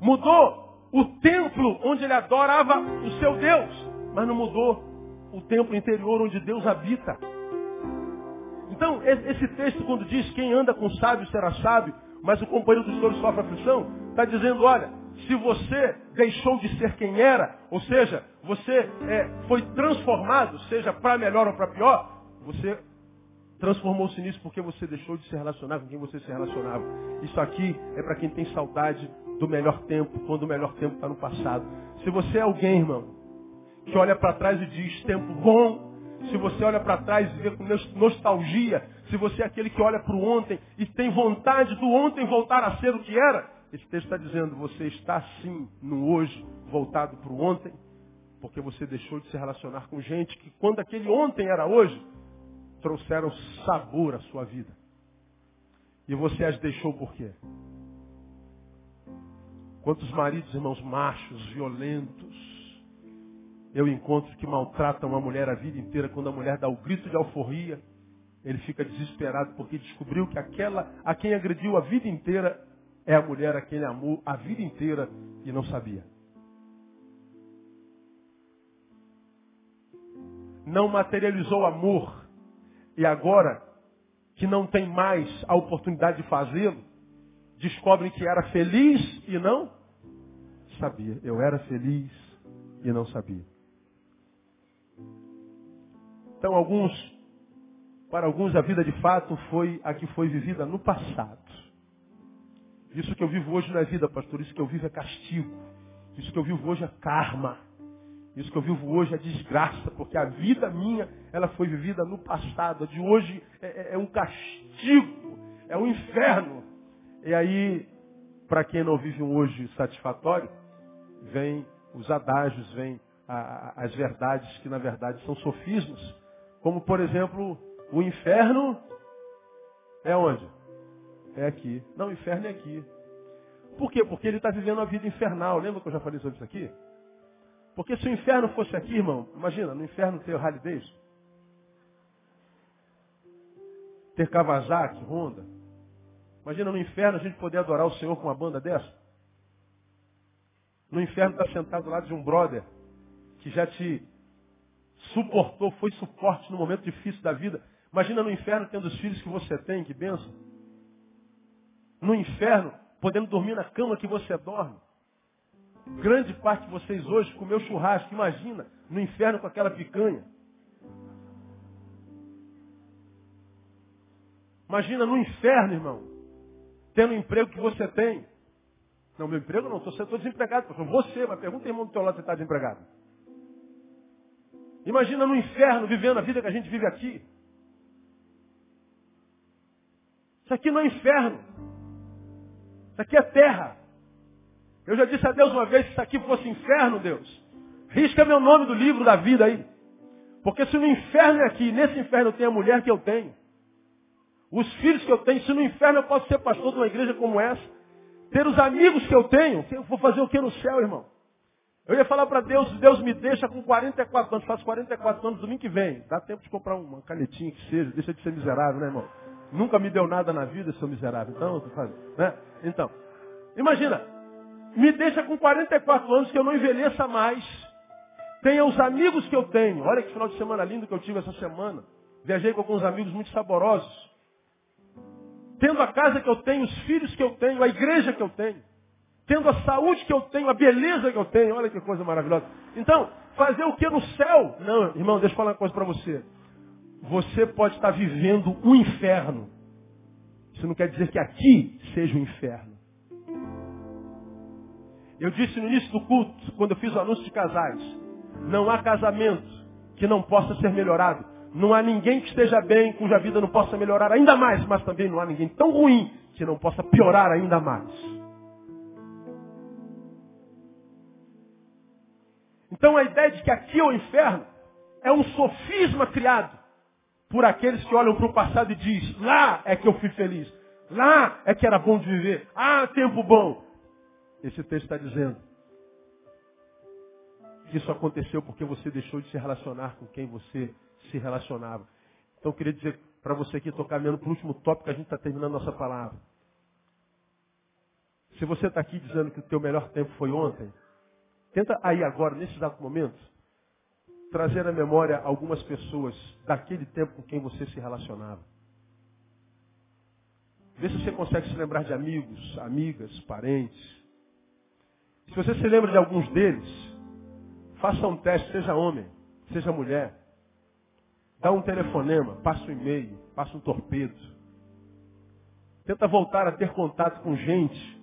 Mudou 0.00 0.88
o 0.90 1.04
templo 1.20 1.78
onde 1.84 2.04
ele 2.04 2.12
adorava 2.14 2.80
o 2.80 3.10
seu 3.20 3.36
Deus, 3.36 3.90
mas 4.14 4.26
não 4.26 4.34
mudou 4.34 4.82
o 5.30 5.42
templo 5.42 5.76
interior 5.76 6.22
onde 6.22 6.40
Deus 6.40 6.66
habita. 6.66 7.18
Então, 8.70 9.02
esse 9.04 9.46
texto, 9.56 9.84
quando 9.84 10.06
diz 10.06 10.30
quem 10.30 10.54
anda 10.54 10.72
com 10.72 10.88
sábio 10.92 11.26
será 11.26 11.52
sábio, 11.56 11.94
mas 12.22 12.40
o 12.40 12.46
companheiro 12.46 12.88
do 12.88 12.96
Senhor 12.96 13.12
sofre 13.16 13.42
aflição, 13.42 13.90
está 14.08 14.24
dizendo, 14.24 14.64
olha, 14.64 14.88
se 15.26 15.34
você 15.34 15.96
deixou 16.14 16.58
de 16.60 16.78
ser 16.78 16.96
quem 16.96 17.20
era, 17.20 17.58
ou 17.70 17.82
seja, 17.82 18.24
você 18.42 18.90
é, 19.06 19.28
foi 19.46 19.60
transformado, 19.74 20.58
seja 20.60 20.94
para 20.94 21.18
melhor 21.18 21.46
ou 21.46 21.52
para 21.52 21.66
pior, 21.66 22.10
você 22.46 22.78
transformou-se 23.58 24.20
nisso 24.20 24.40
porque 24.42 24.60
você 24.60 24.86
deixou 24.86 25.16
de 25.16 25.28
se 25.28 25.36
relacionar 25.36 25.80
com 25.80 25.86
quem 25.86 25.98
você 25.98 26.18
se 26.20 26.28
relacionava. 26.28 26.84
Isso 27.22 27.40
aqui 27.40 27.78
é 27.96 28.02
para 28.02 28.16
quem 28.16 28.30
tem 28.30 28.44
saudade 28.52 29.10
do 29.38 29.48
melhor 29.48 29.82
tempo, 29.82 30.18
quando 30.20 30.44
o 30.44 30.46
melhor 30.46 30.72
tempo 30.74 30.94
está 30.94 31.08
no 31.08 31.16
passado. 31.16 31.64
Se 32.02 32.10
você 32.10 32.38
é 32.38 32.42
alguém, 32.42 32.80
irmão, 32.80 33.14
que 33.86 33.96
olha 33.96 34.16
para 34.16 34.34
trás 34.34 34.60
e 34.60 34.66
diz 34.66 35.02
tempo 35.04 35.32
bom, 35.34 35.88
se 36.30 36.36
você 36.36 36.64
olha 36.64 36.80
para 36.80 36.98
trás 36.98 37.32
e 37.36 37.42
vê 37.42 37.50
com 37.52 37.64
nostalgia, 37.96 38.82
se 39.08 39.16
você 39.16 39.42
é 39.42 39.46
aquele 39.46 39.70
que 39.70 39.80
olha 39.80 40.00
para 40.00 40.14
o 40.14 40.22
ontem 40.22 40.58
e 40.76 40.84
tem 40.84 41.10
vontade 41.10 41.74
do 41.76 41.86
ontem 41.86 42.26
voltar 42.26 42.64
a 42.64 42.76
ser 42.78 42.94
o 42.94 42.98
que 43.00 43.16
era, 43.16 43.48
esse 43.72 43.86
texto 43.86 44.04
está 44.04 44.16
dizendo, 44.16 44.56
você 44.56 44.86
está 44.86 45.22
sim 45.42 45.68
no 45.82 46.10
hoje 46.10 46.44
voltado 46.70 47.16
para 47.18 47.32
o 47.32 47.40
ontem, 47.40 47.72
porque 48.40 48.60
você 48.60 48.86
deixou 48.86 49.20
de 49.20 49.28
se 49.28 49.36
relacionar 49.36 49.88
com 49.88 50.00
gente 50.00 50.36
que 50.38 50.50
quando 50.58 50.80
aquele 50.80 51.08
ontem 51.08 51.46
era 51.46 51.66
hoje, 51.66 52.00
trouxeram 52.80 53.30
sabor 53.64 54.14
à 54.14 54.20
sua 54.20 54.44
vida. 54.44 54.76
E 56.06 56.14
você 56.14 56.44
as 56.44 56.58
deixou 56.60 56.94
por 56.94 57.12
quê? 57.14 57.30
Quantos 59.82 60.10
maridos, 60.10 60.52
irmãos, 60.54 60.80
machos, 60.82 61.46
violentos, 61.50 62.48
eu 63.74 63.86
encontro 63.86 64.34
que 64.36 64.46
maltratam 64.46 65.14
a 65.14 65.20
mulher 65.20 65.48
a 65.48 65.54
vida 65.54 65.78
inteira, 65.78 66.08
quando 66.08 66.28
a 66.28 66.32
mulher 66.32 66.58
dá 66.58 66.68
o 66.68 66.76
grito 66.76 67.08
de 67.08 67.16
alforria, 67.16 67.80
ele 68.44 68.58
fica 68.58 68.84
desesperado 68.84 69.54
porque 69.54 69.78
descobriu 69.78 70.26
que 70.26 70.38
aquela 70.38 70.90
a 71.04 71.14
quem 71.14 71.34
agrediu 71.34 71.76
a 71.76 71.80
vida 71.80 72.08
inteira 72.08 72.58
é 73.04 73.14
a 73.14 73.22
mulher 73.22 73.54
a 73.56 73.60
quem 73.60 73.78
ele 73.78 73.86
amou 73.86 74.22
a 74.24 74.36
vida 74.36 74.62
inteira 74.62 75.08
e 75.44 75.52
não 75.52 75.64
sabia. 75.64 76.04
Não 80.66 80.88
materializou 80.88 81.64
amor 81.64 82.17
e 82.98 83.06
agora 83.06 83.62
que 84.34 84.44
não 84.44 84.66
tem 84.66 84.88
mais 84.88 85.28
a 85.46 85.54
oportunidade 85.54 86.20
de 86.20 86.28
fazê-lo, 86.28 86.82
descobrem 87.56 88.10
que 88.10 88.26
era 88.26 88.42
feliz 88.50 89.22
e 89.28 89.38
não 89.38 89.70
sabia. 90.80 91.20
Eu 91.22 91.40
era 91.40 91.60
feliz 91.60 92.10
e 92.82 92.90
não 92.90 93.06
sabia. 93.06 93.46
Então, 96.36 96.54
alguns, 96.56 96.92
para 98.10 98.26
alguns, 98.26 98.54
a 98.56 98.62
vida 98.62 98.82
de 98.82 98.92
fato 99.00 99.36
foi 99.48 99.80
a 99.84 99.94
que 99.94 100.06
foi 100.08 100.28
vivida 100.28 100.66
no 100.66 100.80
passado. 100.80 101.38
Isso 102.96 103.14
que 103.14 103.22
eu 103.22 103.28
vivo 103.28 103.52
hoje 103.52 103.70
não 103.72 103.78
é 103.78 103.84
vida, 103.84 104.08
pastor. 104.08 104.40
Isso 104.40 104.52
que 104.52 104.60
eu 104.60 104.66
vivo 104.66 104.86
é 104.86 104.90
castigo. 104.90 105.56
Isso 106.16 106.32
que 106.32 106.38
eu 106.38 106.42
vivo 106.42 106.68
hoje 106.68 106.82
é 106.82 106.88
karma. 107.00 107.58
Isso 108.38 108.52
que 108.52 108.56
eu 108.56 108.62
vivo 108.62 108.88
hoje 108.96 109.12
é 109.12 109.18
desgraça, 109.18 109.90
porque 109.96 110.16
a 110.16 110.26
vida 110.26 110.70
minha, 110.70 111.08
ela 111.32 111.48
foi 111.48 111.66
vivida 111.66 112.04
no 112.04 112.18
passado. 112.18 112.84
A 112.84 112.86
de 112.86 113.00
hoje 113.00 113.42
é, 113.60 113.66
é, 113.66 113.94
é 113.94 113.98
um 113.98 114.06
castigo, 114.06 115.36
é 115.68 115.76
um 115.76 115.88
inferno. 115.88 116.62
E 117.24 117.34
aí, 117.34 117.84
para 118.48 118.62
quem 118.62 118.84
não 118.84 118.96
vive 118.96 119.20
um 119.24 119.34
hoje 119.34 119.66
satisfatório, 119.76 120.48
vem 121.32 121.66
os 121.92 122.08
adágios, 122.08 122.72
vem 122.74 123.00
a, 123.26 123.72
as 123.82 123.92
verdades 123.96 124.48
que 124.58 124.68
na 124.68 124.78
verdade 124.78 125.20
são 125.26 125.34
sofismas. 125.34 126.00
Como 126.60 126.80
por 126.82 127.00
exemplo, 127.00 127.58
o 127.92 128.00
inferno 128.00 128.78
é 130.04 130.16
onde? 130.16 130.48
É 131.34 131.44
aqui. 131.44 131.82
Não, 131.96 132.06
o 132.06 132.12
inferno 132.12 132.46
é 132.46 132.50
aqui. 132.50 132.84
Por 133.76 133.90
quê? 133.90 134.04
Porque 134.04 134.28
ele 134.28 134.36
está 134.36 134.52
vivendo 134.52 134.78
uma 134.78 134.86
vida 134.86 135.08
infernal. 135.08 135.58
Lembra 135.58 135.80
que 135.80 135.88
eu 135.88 135.92
já 135.92 135.98
falei 135.98 136.20
sobre 136.20 136.36
isso 136.36 136.44
aqui? 136.44 136.70
Porque 137.78 137.96
se 137.98 138.08
o 138.08 138.12
inferno 138.12 138.48
fosse 138.54 138.74
aqui, 138.74 138.92
irmão, 138.92 139.28
imagina, 139.36 139.72
no 139.72 139.84
inferno 139.84 140.18
ter 140.24 140.34
o 140.34 140.38
Davidson, 140.40 140.92
ter 144.16 144.28
Kawasaki, 144.28 145.04
Honda. 145.04 145.46
Imagina 146.42 146.72
no 146.72 146.76
inferno 146.78 147.20
a 147.20 147.22
gente 147.22 147.38
poder 147.38 147.58
adorar 147.58 147.86
o 147.86 147.92
Senhor 147.92 148.16
com 148.16 148.24
uma 148.24 148.34
banda 148.34 148.60
dessa. 148.60 148.92
No 150.90 151.00
inferno 151.00 151.40
está 151.40 151.52
sentado 151.52 151.84
do 151.84 151.90
lado 151.90 152.08
de 152.08 152.14
um 152.14 152.20
brother 152.20 152.64
que 153.42 153.50
já 153.50 153.64
te 153.64 154.02
suportou, 155.14 155.70
foi 155.78 155.92
suporte 155.92 156.50
no 156.50 156.58
momento 156.58 156.82
difícil 156.82 157.22
da 157.22 157.32
vida. 157.32 157.62
Imagina 157.92 158.24
no 158.24 158.30
inferno 158.32 158.66
tendo 158.72 158.88
os 158.88 158.98
filhos 158.98 159.22
que 159.22 159.28
você 159.28 159.56
tem, 159.56 159.84
que 159.84 159.94
benção. 159.94 160.34
No 162.00 162.12
inferno, 162.12 162.74
podendo 163.00 163.28
dormir 163.28 163.54
na 163.54 163.62
cama 163.62 163.96
que 163.96 164.08
você 164.08 164.36
dorme. 164.38 164.76
Grande 165.96 166.32
parte 166.34 166.64
de 166.66 166.70
vocês 166.70 167.04
hoje 167.06 167.32
comeu 167.34 167.58
churrasco, 167.60 168.14
imagina, 168.14 168.66
no 168.88 169.00
inferno 169.00 169.40
com 169.40 169.46
aquela 169.46 169.70
picanha. 169.70 170.24
Imagina 174.68 175.06
no 175.06 175.16
inferno, 175.16 175.72
irmão, 175.72 176.02
tendo 176.94 177.12
o 177.12 177.16
emprego 177.16 177.50
que 177.50 177.60
você 177.60 177.88
tem. 177.88 178.26
Não, 179.18 179.26
meu 179.26 179.38
emprego 179.38 179.68
não, 179.68 179.78
estou 179.78 180.18
desempregado. 180.18 180.68
Pastor. 180.68 180.86
Você, 180.86 181.26
mas 181.26 181.40
pergunta 181.40 181.66
irmão 181.66 181.86
do 181.86 181.92
teu 181.92 182.02
lado 182.02 182.14
se 182.14 182.20
está 182.20 182.34
desempregado. 182.34 182.80
Imagina 184.86 185.26
no 185.26 185.34
inferno 185.34 185.86
vivendo 185.86 186.18
a 186.18 186.22
vida 186.22 186.40
que 186.40 186.46
a 186.46 186.52
gente 186.52 186.68
vive 186.68 186.86
aqui. 186.86 187.22
Isso 190.44 190.54
aqui 190.54 190.70
não 190.70 190.80
é 190.80 190.86
inferno. 190.86 191.40
Isso 192.92 193.02
aqui 193.02 193.16
é 193.16 193.22
terra. 193.22 193.76
Eu 194.88 194.96
já 194.96 195.04
disse 195.04 195.26
a 195.26 195.32
Deus 195.32 195.52
uma 195.52 195.66
vez, 195.66 195.84
se 195.84 195.92
isso 195.92 196.00
aqui 196.00 196.18
fosse 196.20 196.48
inferno, 196.48 196.98
Deus, 196.98 197.44
risca 197.90 198.24
meu 198.24 198.40
nome 198.40 198.64
do 198.64 198.72
livro 198.72 199.04
da 199.04 199.16
vida 199.16 199.44
aí. 199.44 199.62
Porque 200.42 200.64
se 200.64 200.78
no 200.78 200.86
inferno 200.86 201.42
é 201.42 201.44
aqui, 201.44 201.70
nesse 201.70 201.98
inferno 201.98 202.28
eu 202.28 202.32
tenho 202.32 202.48
a 202.48 202.52
mulher 202.52 202.80
que 202.80 202.90
eu 202.90 202.96
tenho, 202.96 203.34
os 204.50 204.66
filhos 204.76 205.04
que 205.04 205.12
eu 205.12 205.18
tenho, 205.18 205.42
se 205.42 205.52
no 205.52 205.60
inferno 205.60 205.98
eu 205.98 206.04
posso 206.04 206.26
ser 206.28 206.38
pastor 206.38 206.72
de 206.72 206.78
uma 206.78 206.86
igreja 206.86 207.12
como 207.12 207.38
essa, 207.38 207.60
ter 208.30 208.46
os 208.46 208.58
amigos 208.58 209.06
que 209.06 209.14
eu 209.14 209.24
tenho, 209.24 209.62
eu 209.70 209.82
vou 209.82 209.98
fazer 209.98 210.22
o 210.22 210.28
que 210.28 210.40
no 210.40 210.50
céu, 210.52 210.80
irmão? 210.80 211.04
Eu 211.86 211.94
ia 211.94 212.06
falar 212.06 212.24
para 212.24 212.40
Deus, 212.40 212.70
Deus 212.78 213.02
me 213.02 213.12
deixa 213.12 213.46
com 213.46 213.62
44 213.62 214.36
anos, 214.36 214.46
faço 214.46 214.64
44 214.64 215.28
anos 215.28 215.40
domingo 215.40 215.60
que 215.60 215.68
vem. 215.68 216.02
Dá 216.08 216.18
tempo 216.18 216.42
de 216.42 216.48
comprar 216.48 216.76
uma 216.76 217.02
canetinha 217.02 217.50
que 217.50 217.60
seja, 217.68 217.90
deixa 217.90 218.14
de 218.14 218.22
ser 218.22 218.32
miserável, 218.32 218.80
né, 218.80 218.86
irmão? 218.86 219.04
Nunca 219.52 219.78
me 219.78 219.90
deu 219.90 220.06
nada 220.06 220.32
na 220.32 220.46
vida, 220.46 220.72
sou 220.72 220.88
miserável. 220.88 221.34
Então, 221.36 221.62
né? 222.16 222.34
Então, 222.64 222.90
imagina, 223.54 224.17
me 224.76 224.92
deixa 224.92 225.22
com 225.22 225.36
44 225.36 226.12
anos 226.12 226.30
que 226.30 226.38
eu 226.38 226.44
não 226.44 226.54
envelheça 226.54 227.06
mais. 227.08 227.44
Tenha 228.42 228.64
os 228.64 228.78
amigos 228.78 229.26
que 229.28 229.36
eu 229.36 229.44
tenho. 229.44 229.84
Olha 229.84 230.02
que 230.02 230.12
final 230.12 230.28
de 230.28 230.38
semana 230.38 230.64
lindo 230.64 230.86
que 230.86 230.94
eu 230.94 231.00
tive 231.00 231.18
essa 231.18 231.32
semana. 231.34 231.82
Viajei 232.24 232.52
com 232.52 232.60
alguns 232.60 232.84
amigos 232.84 233.12
muito 233.12 233.30
saborosos 233.30 234.08
tendo 235.58 235.80
a 235.82 235.88
casa 235.88 236.20
que 236.20 236.28
eu 236.28 236.36
tenho, 236.36 236.64
os 236.64 236.78
filhos 236.82 237.14
que 237.14 237.22
eu 237.22 237.30
tenho, 237.36 237.62
a 237.62 237.68
igreja 237.68 238.12
que 238.12 238.22
eu 238.22 238.28
tenho, 238.30 238.62
tendo 239.26 239.48
a 239.48 239.62
saúde 239.62 240.04
que 240.04 240.12
eu 240.12 240.22
tenho, 240.22 240.48
a 240.48 240.54
beleza 240.54 241.12
que 241.12 241.18
eu 241.18 241.24
tenho, 241.26 241.54
olha 241.54 241.68
que 241.68 241.80
coisa 241.80 242.04
maravilhosa. 242.04 242.46
Então, 242.76 243.10
fazer 243.36 243.64
o 243.64 243.74
que 243.74 243.88
no 243.88 244.00
céu? 244.00 244.56
Não, 244.60 244.96
irmão, 244.96 245.18
deixa 245.20 245.32
eu 245.32 245.36
falar 245.36 245.50
uma 245.50 245.56
coisa 245.56 245.74
para 245.74 245.84
você. 245.84 246.24
Você 247.02 247.46
pode 247.46 247.74
estar 247.76 247.90
vivendo 247.90 248.56
um 248.64 248.74
inferno. 248.74 249.50
Isso 250.54 250.66
não 250.66 250.74
quer 250.74 250.88
dizer 250.88 251.08
que 251.10 251.18
aqui 251.18 251.78
seja 251.94 252.14
o 252.14 252.18
um 252.18 252.22
inferno. 252.22 252.77
Eu 255.20 255.30
disse 255.30 255.58
no 255.58 255.66
início 255.66 255.90
do 255.92 256.00
culto, 256.02 256.52
quando 256.56 256.72
eu 256.72 256.76
fiz 256.76 256.94
o 256.94 257.00
anúncio 257.00 257.24
de 257.24 257.30
casais, 257.30 257.80
não 258.42 258.70
há 258.70 258.78
casamento 258.82 259.42
que 259.96 260.06
não 260.06 260.22
possa 260.22 260.54
ser 260.56 260.70
melhorado. 260.70 261.24
Não 261.54 261.74
há 261.74 261.82
ninguém 261.82 262.20
que 262.20 262.28
esteja 262.28 262.60
bem, 262.60 262.92
cuja 262.92 263.18
vida 263.18 263.40
não 263.40 263.48
possa 263.48 263.76
melhorar 263.76 264.12
ainda 264.12 264.36
mais, 264.36 264.64
mas 264.66 264.82
também 264.84 265.08
não 265.08 265.18
há 265.18 265.26
ninguém 265.26 265.48
tão 265.48 265.70
ruim 265.70 266.10
que 266.34 266.44
não 266.44 266.56
possa 266.56 266.82
piorar 266.84 267.32
ainda 267.32 267.58
mais. 267.58 267.88
Então 272.70 272.96
a 272.96 273.02
ideia 273.02 273.32
de 273.32 273.42
que 273.42 273.50
aqui 273.50 273.80
é 273.80 273.82
o 273.82 273.92
inferno 273.92 274.44
é 275.02 275.10
um 275.10 275.24
sofisma 275.24 276.06
criado 276.06 276.56
por 277.28 277.44
aqueles 277.44 277.82
que 277.84 277.94
olham 277.94 278.14
para 278.14 278.26
o 278.26 278.32
passado 278.32 278.70
e 278.72 278.76
diz, 278.76 279.20
lá 279.20 279.62
é 279.64 279.74
que 279.74 279.86
eu 279.86 279.94
fui 279.94 280.08
feliz, 280.10 280.52
lá 280.90 281.40
é 281.44 281.54
que 281.54 281.66
era 281.66 281.78
bom 281.78 281.98
de 281.98 282.06
viver, 282.06 282.48
ah, 282.54 282.86
tempo 282.94 283.22
bom. 283.22 283.67
Esse 284.42 284.62
texto 284.64 284.84
está 284.84 284.96
dizendo 284.96 285.36
que 287.70 287.76
isso 287.76 287.90
aconteceu 287.90 288.40
porque 288.42 288.64
você 288.64 288.90
deixou 288.90 289.20
de 289.20 289.30
se 289.30 289.38
relacionar 289.38 289.96
com 289.96 290.06
quem 290.06 290.26
você 290.26 290.74
se 291.10 291.18
relacionava. 291.18 291.86
Então 292.38 292.52
eu 292.52 292.56
queria 292.56 292.72
dizer 292.72 292.98
para 293.22 293.34
você 293.34 293.56
aqui, 293.56 293.68
estou 293.68 293.84
caminhando 293.84 294.18
para 294.18 294.28
o 294.28 294.30
último 294.30 294.54
tópico, 294.54 294.84
que 294.84 294.90
a 294.90 294.94
gente 294.94 295.04
está 295.04 295.18
terminando 295.18 295.52
nossa 295.52 295.72
palavra. 295.72 296.18
Se 298.38 298.44
você 298.44 298.68
está 298.68 298.80
aqui 298.80 299.00
dizendo 299.00 299.30
que 299.30 299.40
o 299.40 299.42
teu 299.42 299.60
melhor 299.60 299.90
tempo 299.90 300.10
foi 300.12 300.30
ontem, 300.30 300.72
tenta 301.52 301.78
aí 301.82 302.04
agora, 302.04 302.36
nesse 302.36 302.54
exato 302.54 302.80
momento, 302.80 303.18
trazer 304.30 304.66
à 304.66 304.72
memória 304.72 305.18
algumas 305.18 305.62
pessoas 305.64 306.14
daquele 306.46 306.86
tempo 306.86 307.12
com 307.14 307.22
quem 307.22 307.40
você 307.40 307.66
se 307.66 307.80
relacionava. 307.80 308.40
Vê 310.76 310.88
se 310.88 311.04
você 311.04 311.10
consegue 311.10 311.48
se 311.48 311.56
lembrar 311.56 311.82
de 311.82 311.92
amigos, 311.92 312.58
amigas, 312.58 313.18
parentes. 313.20 313.97
Se 315.28 315.36
você 315.36 315.54
se 315.54 315.68
lembra 315.68 315.90
de 315.90 315.98
alguns 315.98 316.28
deles, 316.30 316.66
faça 317.80 318.06
um 318.06 318.16
teste, 318.16 318.50
seja 318.52 318.74
homem, 318.74 319.06
seja 319.52 319.70
mulher. 319.72 320.14
Dá 321.40 321.52
um 321.52 321.62
telefonema, 321.62 322.36
passa 322.36 322.64
um 322.64 322.70
e-mail, 322.70 323.18
passa 323.34 323.56
um 323.56 323.60
torpedo. 323.60 324.14
Tenta 325.84 326.06
voltar 326.08 326.46
a 326.46 326.52
ter 326.52 326.72
contato 326.72 327.22
com 327.22 327.36
gente 327.36 327.98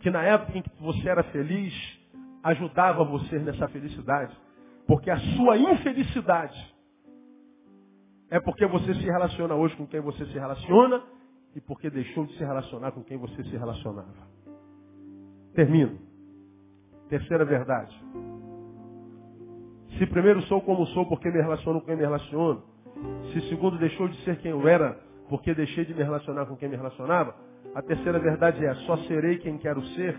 que 0.00 0.10
na 0.10 0.22
época 0.22 0.58
em 0.58 0.62
que 0.62 0.82
você 0.82 1.08
era 1.08 1.22
feliz, 1.24 1.72
ajudava 2.42 3.04
você 3.04 3.38
nessa 3.38 3.68
felicidade. 3.68 4.36
Porque 4.86 5.10
a 5.10 5.18
sua 5.36 5.56
infelicidade 5.56 6.74
é 8.28 8.40
porque 8.40 8.66
você 8.66 8.94
se 8.94 9.04
relaciona 9.04 9.54
hoje 9.54 9.76
com 9.76 9.86
quem 9.86 10.00
você 10.00 10.26
se 10.26 10.32
relaciona 10.32 11.02
e 11.54 11.60
porque 11.60 11.88
deixou 11.88 12.26
de 12.26 12.36
se 12.36 12.44
relacionar 12.44 12.92
com 12.92 13.02
quem 13.02 13.16
você 13.16 13.42
se 13.44 13.56
relacionava. 13.56 14.28
Termino. 15.54 16.11
Terceira 17.12 17.44
verdade. 17.44 17.94
Se 19.98 20.06
primeiro 20.06 20.40
sou 20.44 20.62
como 20.62 20.86
sou 20.86 21.04
porque 21.06 21.30
me 21.30 21.42
relaciono 21.42 21.78
com 21.80 21.86
quem 21.88 21.96
me 21.96 22.00
relaciono. 22.00 22.62
Se 23.30 23.40
segundo 23.50 23.76
deixou 23.76 24.08
de 24.08 24.16
ser 24.24 24.38
quem 24.38 24.52
eu 24.52 24.66
era 24.66 24.98
porque 25.28 25.54
deixei 25.54 25.84
de 25.84 25.92
me 25.92 26.02
relacionar 26.02 26.46
com 26.46 26.56
quem 26.56 26.70
me 26.70 26.76
relacionava. 26.76 27.34
A 27.74 27.82
terceira 27.82 28.18
verdade 28.18 28.64
é, 28.64 28.74
só 28.86 28.96
serei 29.08 29.36
quem 29.40 29.58
quero 29.58 29.84
ser 29.88 30.18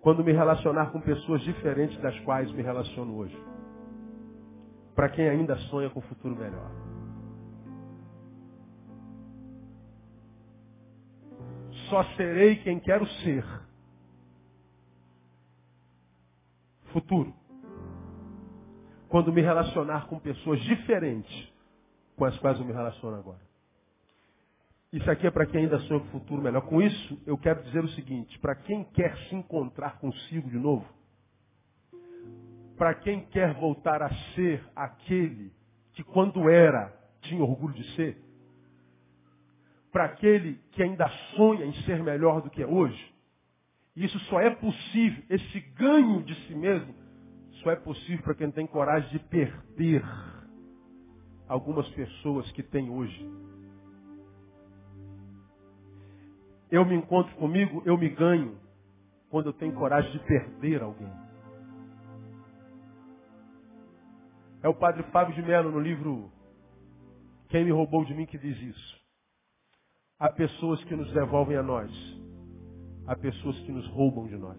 quando 0.00 0.24
me 0.24 0.32
relacionar 0.32 0.90
com 0.90 1.02
pessoas 1.02 1.42
diferentes 1.42 2.00
das 2.00 2.18
quais 2.20 2.50
me 2.52 2.62
relaciono 2.62 3.14
hoje. 3.18 3.38
Para 4.94 5.10
quem 5.10 5.28
ainda 5.28 5.54
sonha 5.68 5.90
com 5.90 5.98
um 5.98 6.02
futuro 6.04 6.34
melhor. 6.34 6.70
só 11.90 12.04
serei 12.16 12.56
quem 12.56 12.80
quero 12.80 13.06
ser. 13.06 13.67
Futuro. 16.98 17.32
Quando 19.08 19.32
me 19.32 19.40
relacionar 19.40 20.08
com 20.08 20.18
pessoas 20.18 20.60
diferentes 20.62 21.52
com 22.16 22.24
as 22.24 22.36
quais 22.38 22.58
eu 22.58 22.64
me 22.64 22.72
relaciono 22.72 23.16
agora. 23.16 23.40
Isso 24.92 25.08
aqui 25.08 25.26
é 25.26 25.30
para 25.30 25.46
quem 25.46 25.62
ainda 25.62 25.78
sonha 25.80 26.00
com 26.00 26.06
o 26.06 26.10
futuro 26.10 26.42
melhor. 26.42 26.62
Com 26.62 26.82
isso, 26.82 27.22
eu 27.24 27.38
quero 27.38 27.62
dizer 27.62 27.84
o 27.84 27.88
seguinte: 27.90 28.36
para 28.40 28.56
quem 28.56 28.82
quer 28.82 29.16
se 29.28 29.36
encontrar 29.36 30.00
consigo 30.00 30.50
de 30.50 30.58
novo, 30.58 30.84
para 32.76 32.94
quem 32.94 33.24
quer 33.26 33.54
voltar 33.54 34.02
a 34.02 34.10
ser 34.34 34.64
aquele 34.74 35.52
que 35.92 36.02
quando 36.02 36.48
era 36.48 36.92
tinha 37.20 37.42
orgulho 37.44 37.74
de 37.74 37.94
ser, 37.94 38.20
para 39.92 40.06
aquele 40.06 40.54
que 40.72 40.82
ainda 40.82 41.08
sonha 41.36 41.64
em 41.64 41.72
ser 41.84 42.02
melhor 42.02 42.40
do 42.40 42.50
que 42.50 42.62
é 42.62 42.66
hoje, 42.66 43.14
isso 44.04 44.18
só 44.20 44.40
é 44.40 44.50
possível, 44.50 45.24
esse 45.28 45.60
ganho 45.76 46.22
de 46.22 46.34
si 46.46 46.54
mesmo, 46.54 46.94
só 47.62 47.70
é 47.70 47.76
possível 47.76 48.22
para 48.22 48.34
quem 48.34 48.50
tem 48.50 48.66
coragem 48.66 49.10
de 49.10 49.18
perder 49.18 50.04
algumas 51.48 51.88
pessoas 51.90 52.50
que 52.52 52.62
tem 52.62 52.90
hoje. 52.90 53.28
Eu 56.70 56.84
me 56.84 56.94
encontro 56.94 57.34
comigo, 57.36 57.82
eu 57.86 57.96
me 57.96 58.08
ganho 58.10 58.58
quando 59.30 59.46
eu 59.46 59.52
tenho 59.54 59.74
coragem 59.74 60.12
de 60.12 60.18
perder 60.20 60.82
alguém. 60.82 61.10
É 64.62 64.68
o 64.68 64.74
padre 64.74 65.02
Fábio 65.04 65.34
de 65.34 65.42
Mello 65.42 65.70
no 65.70 65.80
livro 65.80 66.30
Quem 67.48 67.64
me 67.64 67.70
roubou 67.70 68.04
de 68.04 68.14
mim 68.14 68.26
que 68.26 68.36
diz 68.36 68.56
isso. 68.60 68.98
Há 70.18 70.30
pessoas 70.30 70.82
que 70.84 70.94
nos 70.96 71.10
devolvem 71.12 71.56
a 71.56 71.62
nós. 71.62 71.90
Há 73.08 73.16
pessoas 73.16 73.58
que 73.60 73.72
nos 73.72 73.86
roubam 73.88 74.26
de 74.26 74.36
nós. 74.36 74.58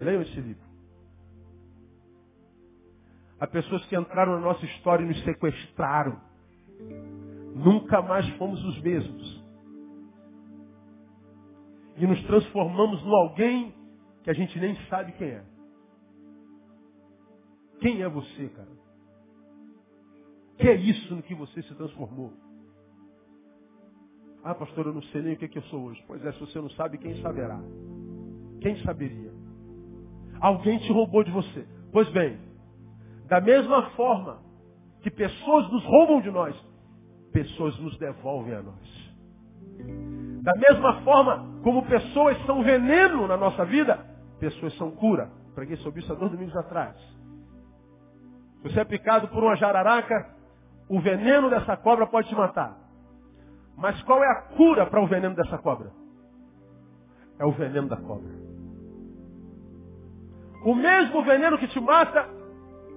Leiam 0.00 0.22
esse 0.22 0.40
livro. 0.40 0.68
Há 3.38 3.46
pessoas 3.46 3.86
que 3.86 3.96
entraram 3.96 4.32
na 4.32 4.40
nossa 4.40 4.66
história 4.66 5.04
e 5.04 5.06
nos 5.06 5.22
sequestraram. 5.22 6.20
Nunca 7.54 8.02
mais 8.02 8.28
fomos 8.30 8.62
os 8.64 8.82
mesmos. 8.82 9.44
E 11.96 12.04
nos 12.04 12.20
transformamos 12.24 13.00
no 13.04 13.14
alguém 13.14 13.72
que 14.24 14.30
a 14.30 14.34
gente 14.34 14.58
nem 14.58 14.74
sabe 14.86 15.12
quem 15.12 15.28
é. 15.28 15.44
Quem 17.80 18.02
é 18.02 18.08
você, 18.08 18.48
cara? 18.48 18.80
Que 20.58 20.68
é 20.68 20.74
isso 20.74 21.14
no 21.14 21.22
que 21.22 21.36
você 21.36 21.62
se 21.62 21.74
transformou? 21.76 22.32
Ah, 24.42 24.54
pastor, 24.54 24.86
eu 24.86 24.94
não 24.94 25.02
sei 25.04 25.22
nem 25.22 25.34
o 25.34 25.36
que, 25.36 25.48
que 25.48 25.58
eu 25.58 25.62
sou 25.64 25.84
hoje. 25.84 26.02
Pois 26.06 26.24
é, 26.24 26.32
se 26.32 26.40
você 26.40 26.58
não 26.60 26.70
sabe, 26.70 26.98
quem 26.98 27.20
saberá? 27.20 27.60
Quem 28.60 28.76
saberia? 28.82 29.30
Alguém 30.40 30.78
te 30.78 30.92
roubou 30.92 31.22
de 31.22 31.30
você. 31.30 31.66
Pois 31.92 32.08
bem, 32.10 32.38
da 33.26 33.40
mesma 33.40 33.90
forma 33.90 34.38
que 35.02 35.10
pessoas 35.10 35.70
nos 35.70 35.84
roubam 35.84 36.20
de 36.20 36.30
nós, 36.30 36.56
pessoas 37.32 37.78
nos 37.78 37.96
devolvem 37.98 38.54
a 38.54 38.62
nós. 38.62 39.10
Da 40.42 40.52
mesma 40.56 41.02
forma 41.02 41.60
como 41.62 41.84
pessoas 41.86 42.36
são 42.46 42.62
veneno 42.62 43.26
na 43.26 43.36
nossa 43.36 43.64
vida, 43.66 44.06
pessoas 44.38 44.74
são 44.76 44.90
cura. 44.90 45.30
Preguei 45.54 45.76
sobre 45.78 46.00
isso 46.00 46.12
há 46.12 46.16
dois 46.16 46.30
domingos 46.30 46.56
atrás. 46.56 46.96
Você 48.62 48.80
é 48.80 48.84
picado 48.84 49.28
por 49.28 49.42
uma 49.42 49.56
jararaca, 49.56 50.34
o 50.88 51.00
veneno 51.00 51.50
dessa 51.50 51.76
cobra 51.76 52.06
pode 52.06 52.28
te 52.28 52.34
matar. 52.34 52.79
Mas 53.76 54.00
qual 54.02 54.22
é 54.22 54.30
a 54.30 54.42
cura 54.56 54.86
para 54.86 55.00
o 55.00 55.06
veneno 55.06 55.34
dessa 55.34 55.58
cobra? 55.58 55.90
É 57.38 57.44
o 57.44 57.52
veneno 57.52 57.88
da 57.88 57.96
cobra. 57.96 58.30
O 60.64 60.74
mesmo 60.74 61.22
veneno 61.22 61.58
que 61.58 61.68
te 61.68 61.80
mata 61.80 62.28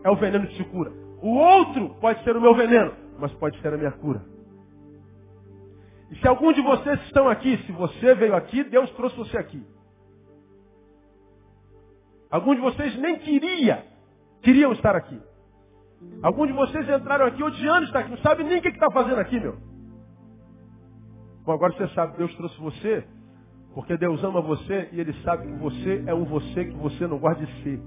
é 0.04 0.10
o 0.10 0.16
veneno 0.16 0.48
que 0.48 0.56
te 0.56 0.64
cura. 0.66 0.92
O 1.22 1.30
outro 1.38 1.96
pode 2.02 2.22
ser 2.24 2.36
o 2.36 2.42
meu 2.42 2.54
veneno, 2.54 2.94
mas 3.18 3.32
pode 3.36 3.60
ser 3.62 3.74
a 3.74 3.78
minha 3.78 3.92
cura. 3.92 4.22
E 6.12 6.16
se 6.18 6.28
algum 6.28 6.52
de 6.52 6.62
vocês 6.62 7.02
estão 7.04 7.30
aqui, 7.30 7.58
se 7.66 7.72
você 7.72 8.14
veio 8.14 8.36
aqui, 8.36 8.64
Deus 8.66 8.92
trouxe 8.92 9.16
você 9.16 9.38
aqui. 9.38 9.66
Alguns 12.30 12.56
de 12.56 12.62
vocês 12.62 12.98
nem 12.98 13.18
queria, 13.20 13.86
queriam 14.42 14.74
estar 14.74 14.96
aqui. 14.96 15.20
Alguns 16.22 16.48
de 16.48 16.54
vocês 16.54 16.90
entraram 16.90 17.26
aqui 17.26 17.42
odiando 17.42 17.86
estar 17.86 18.00
aqui, 18.00 18.12
não 18.12 18.18
sabe 18.18 18.44
nem 18.44 18.60
o 18.60 18.62
que 18.62 18.68
está 18.68 18.92
fazendo 18.92 19.20
aqui, 19.20 19.40
meu. 19.40 19.58
Bom, 21.46 21.52
agora 21.52 21.74
você 21.74 21.88
sabe, 21.90 22.18
Deus 22.18 22.34
trouxe 22.36 22.58
você, 22.60 23.04
porque 23.74 23.98
Deus 23.98 24.24
ama 24.24 24.40
você 24.40 24.88
e 24.94 25.00
Ele 25.00 25.14
sabe 25.24 25.48
que 25.48 25.60
você 25.60 26.04
é 26.08 26.14
um 26.14 26.24
você 26.24 26.66
que 26.66 26.76
você 26.78 27.06
não 27.06 27.18
gosta 27.18 27.46
de 27.46 27.64
ser. 27.64 27.82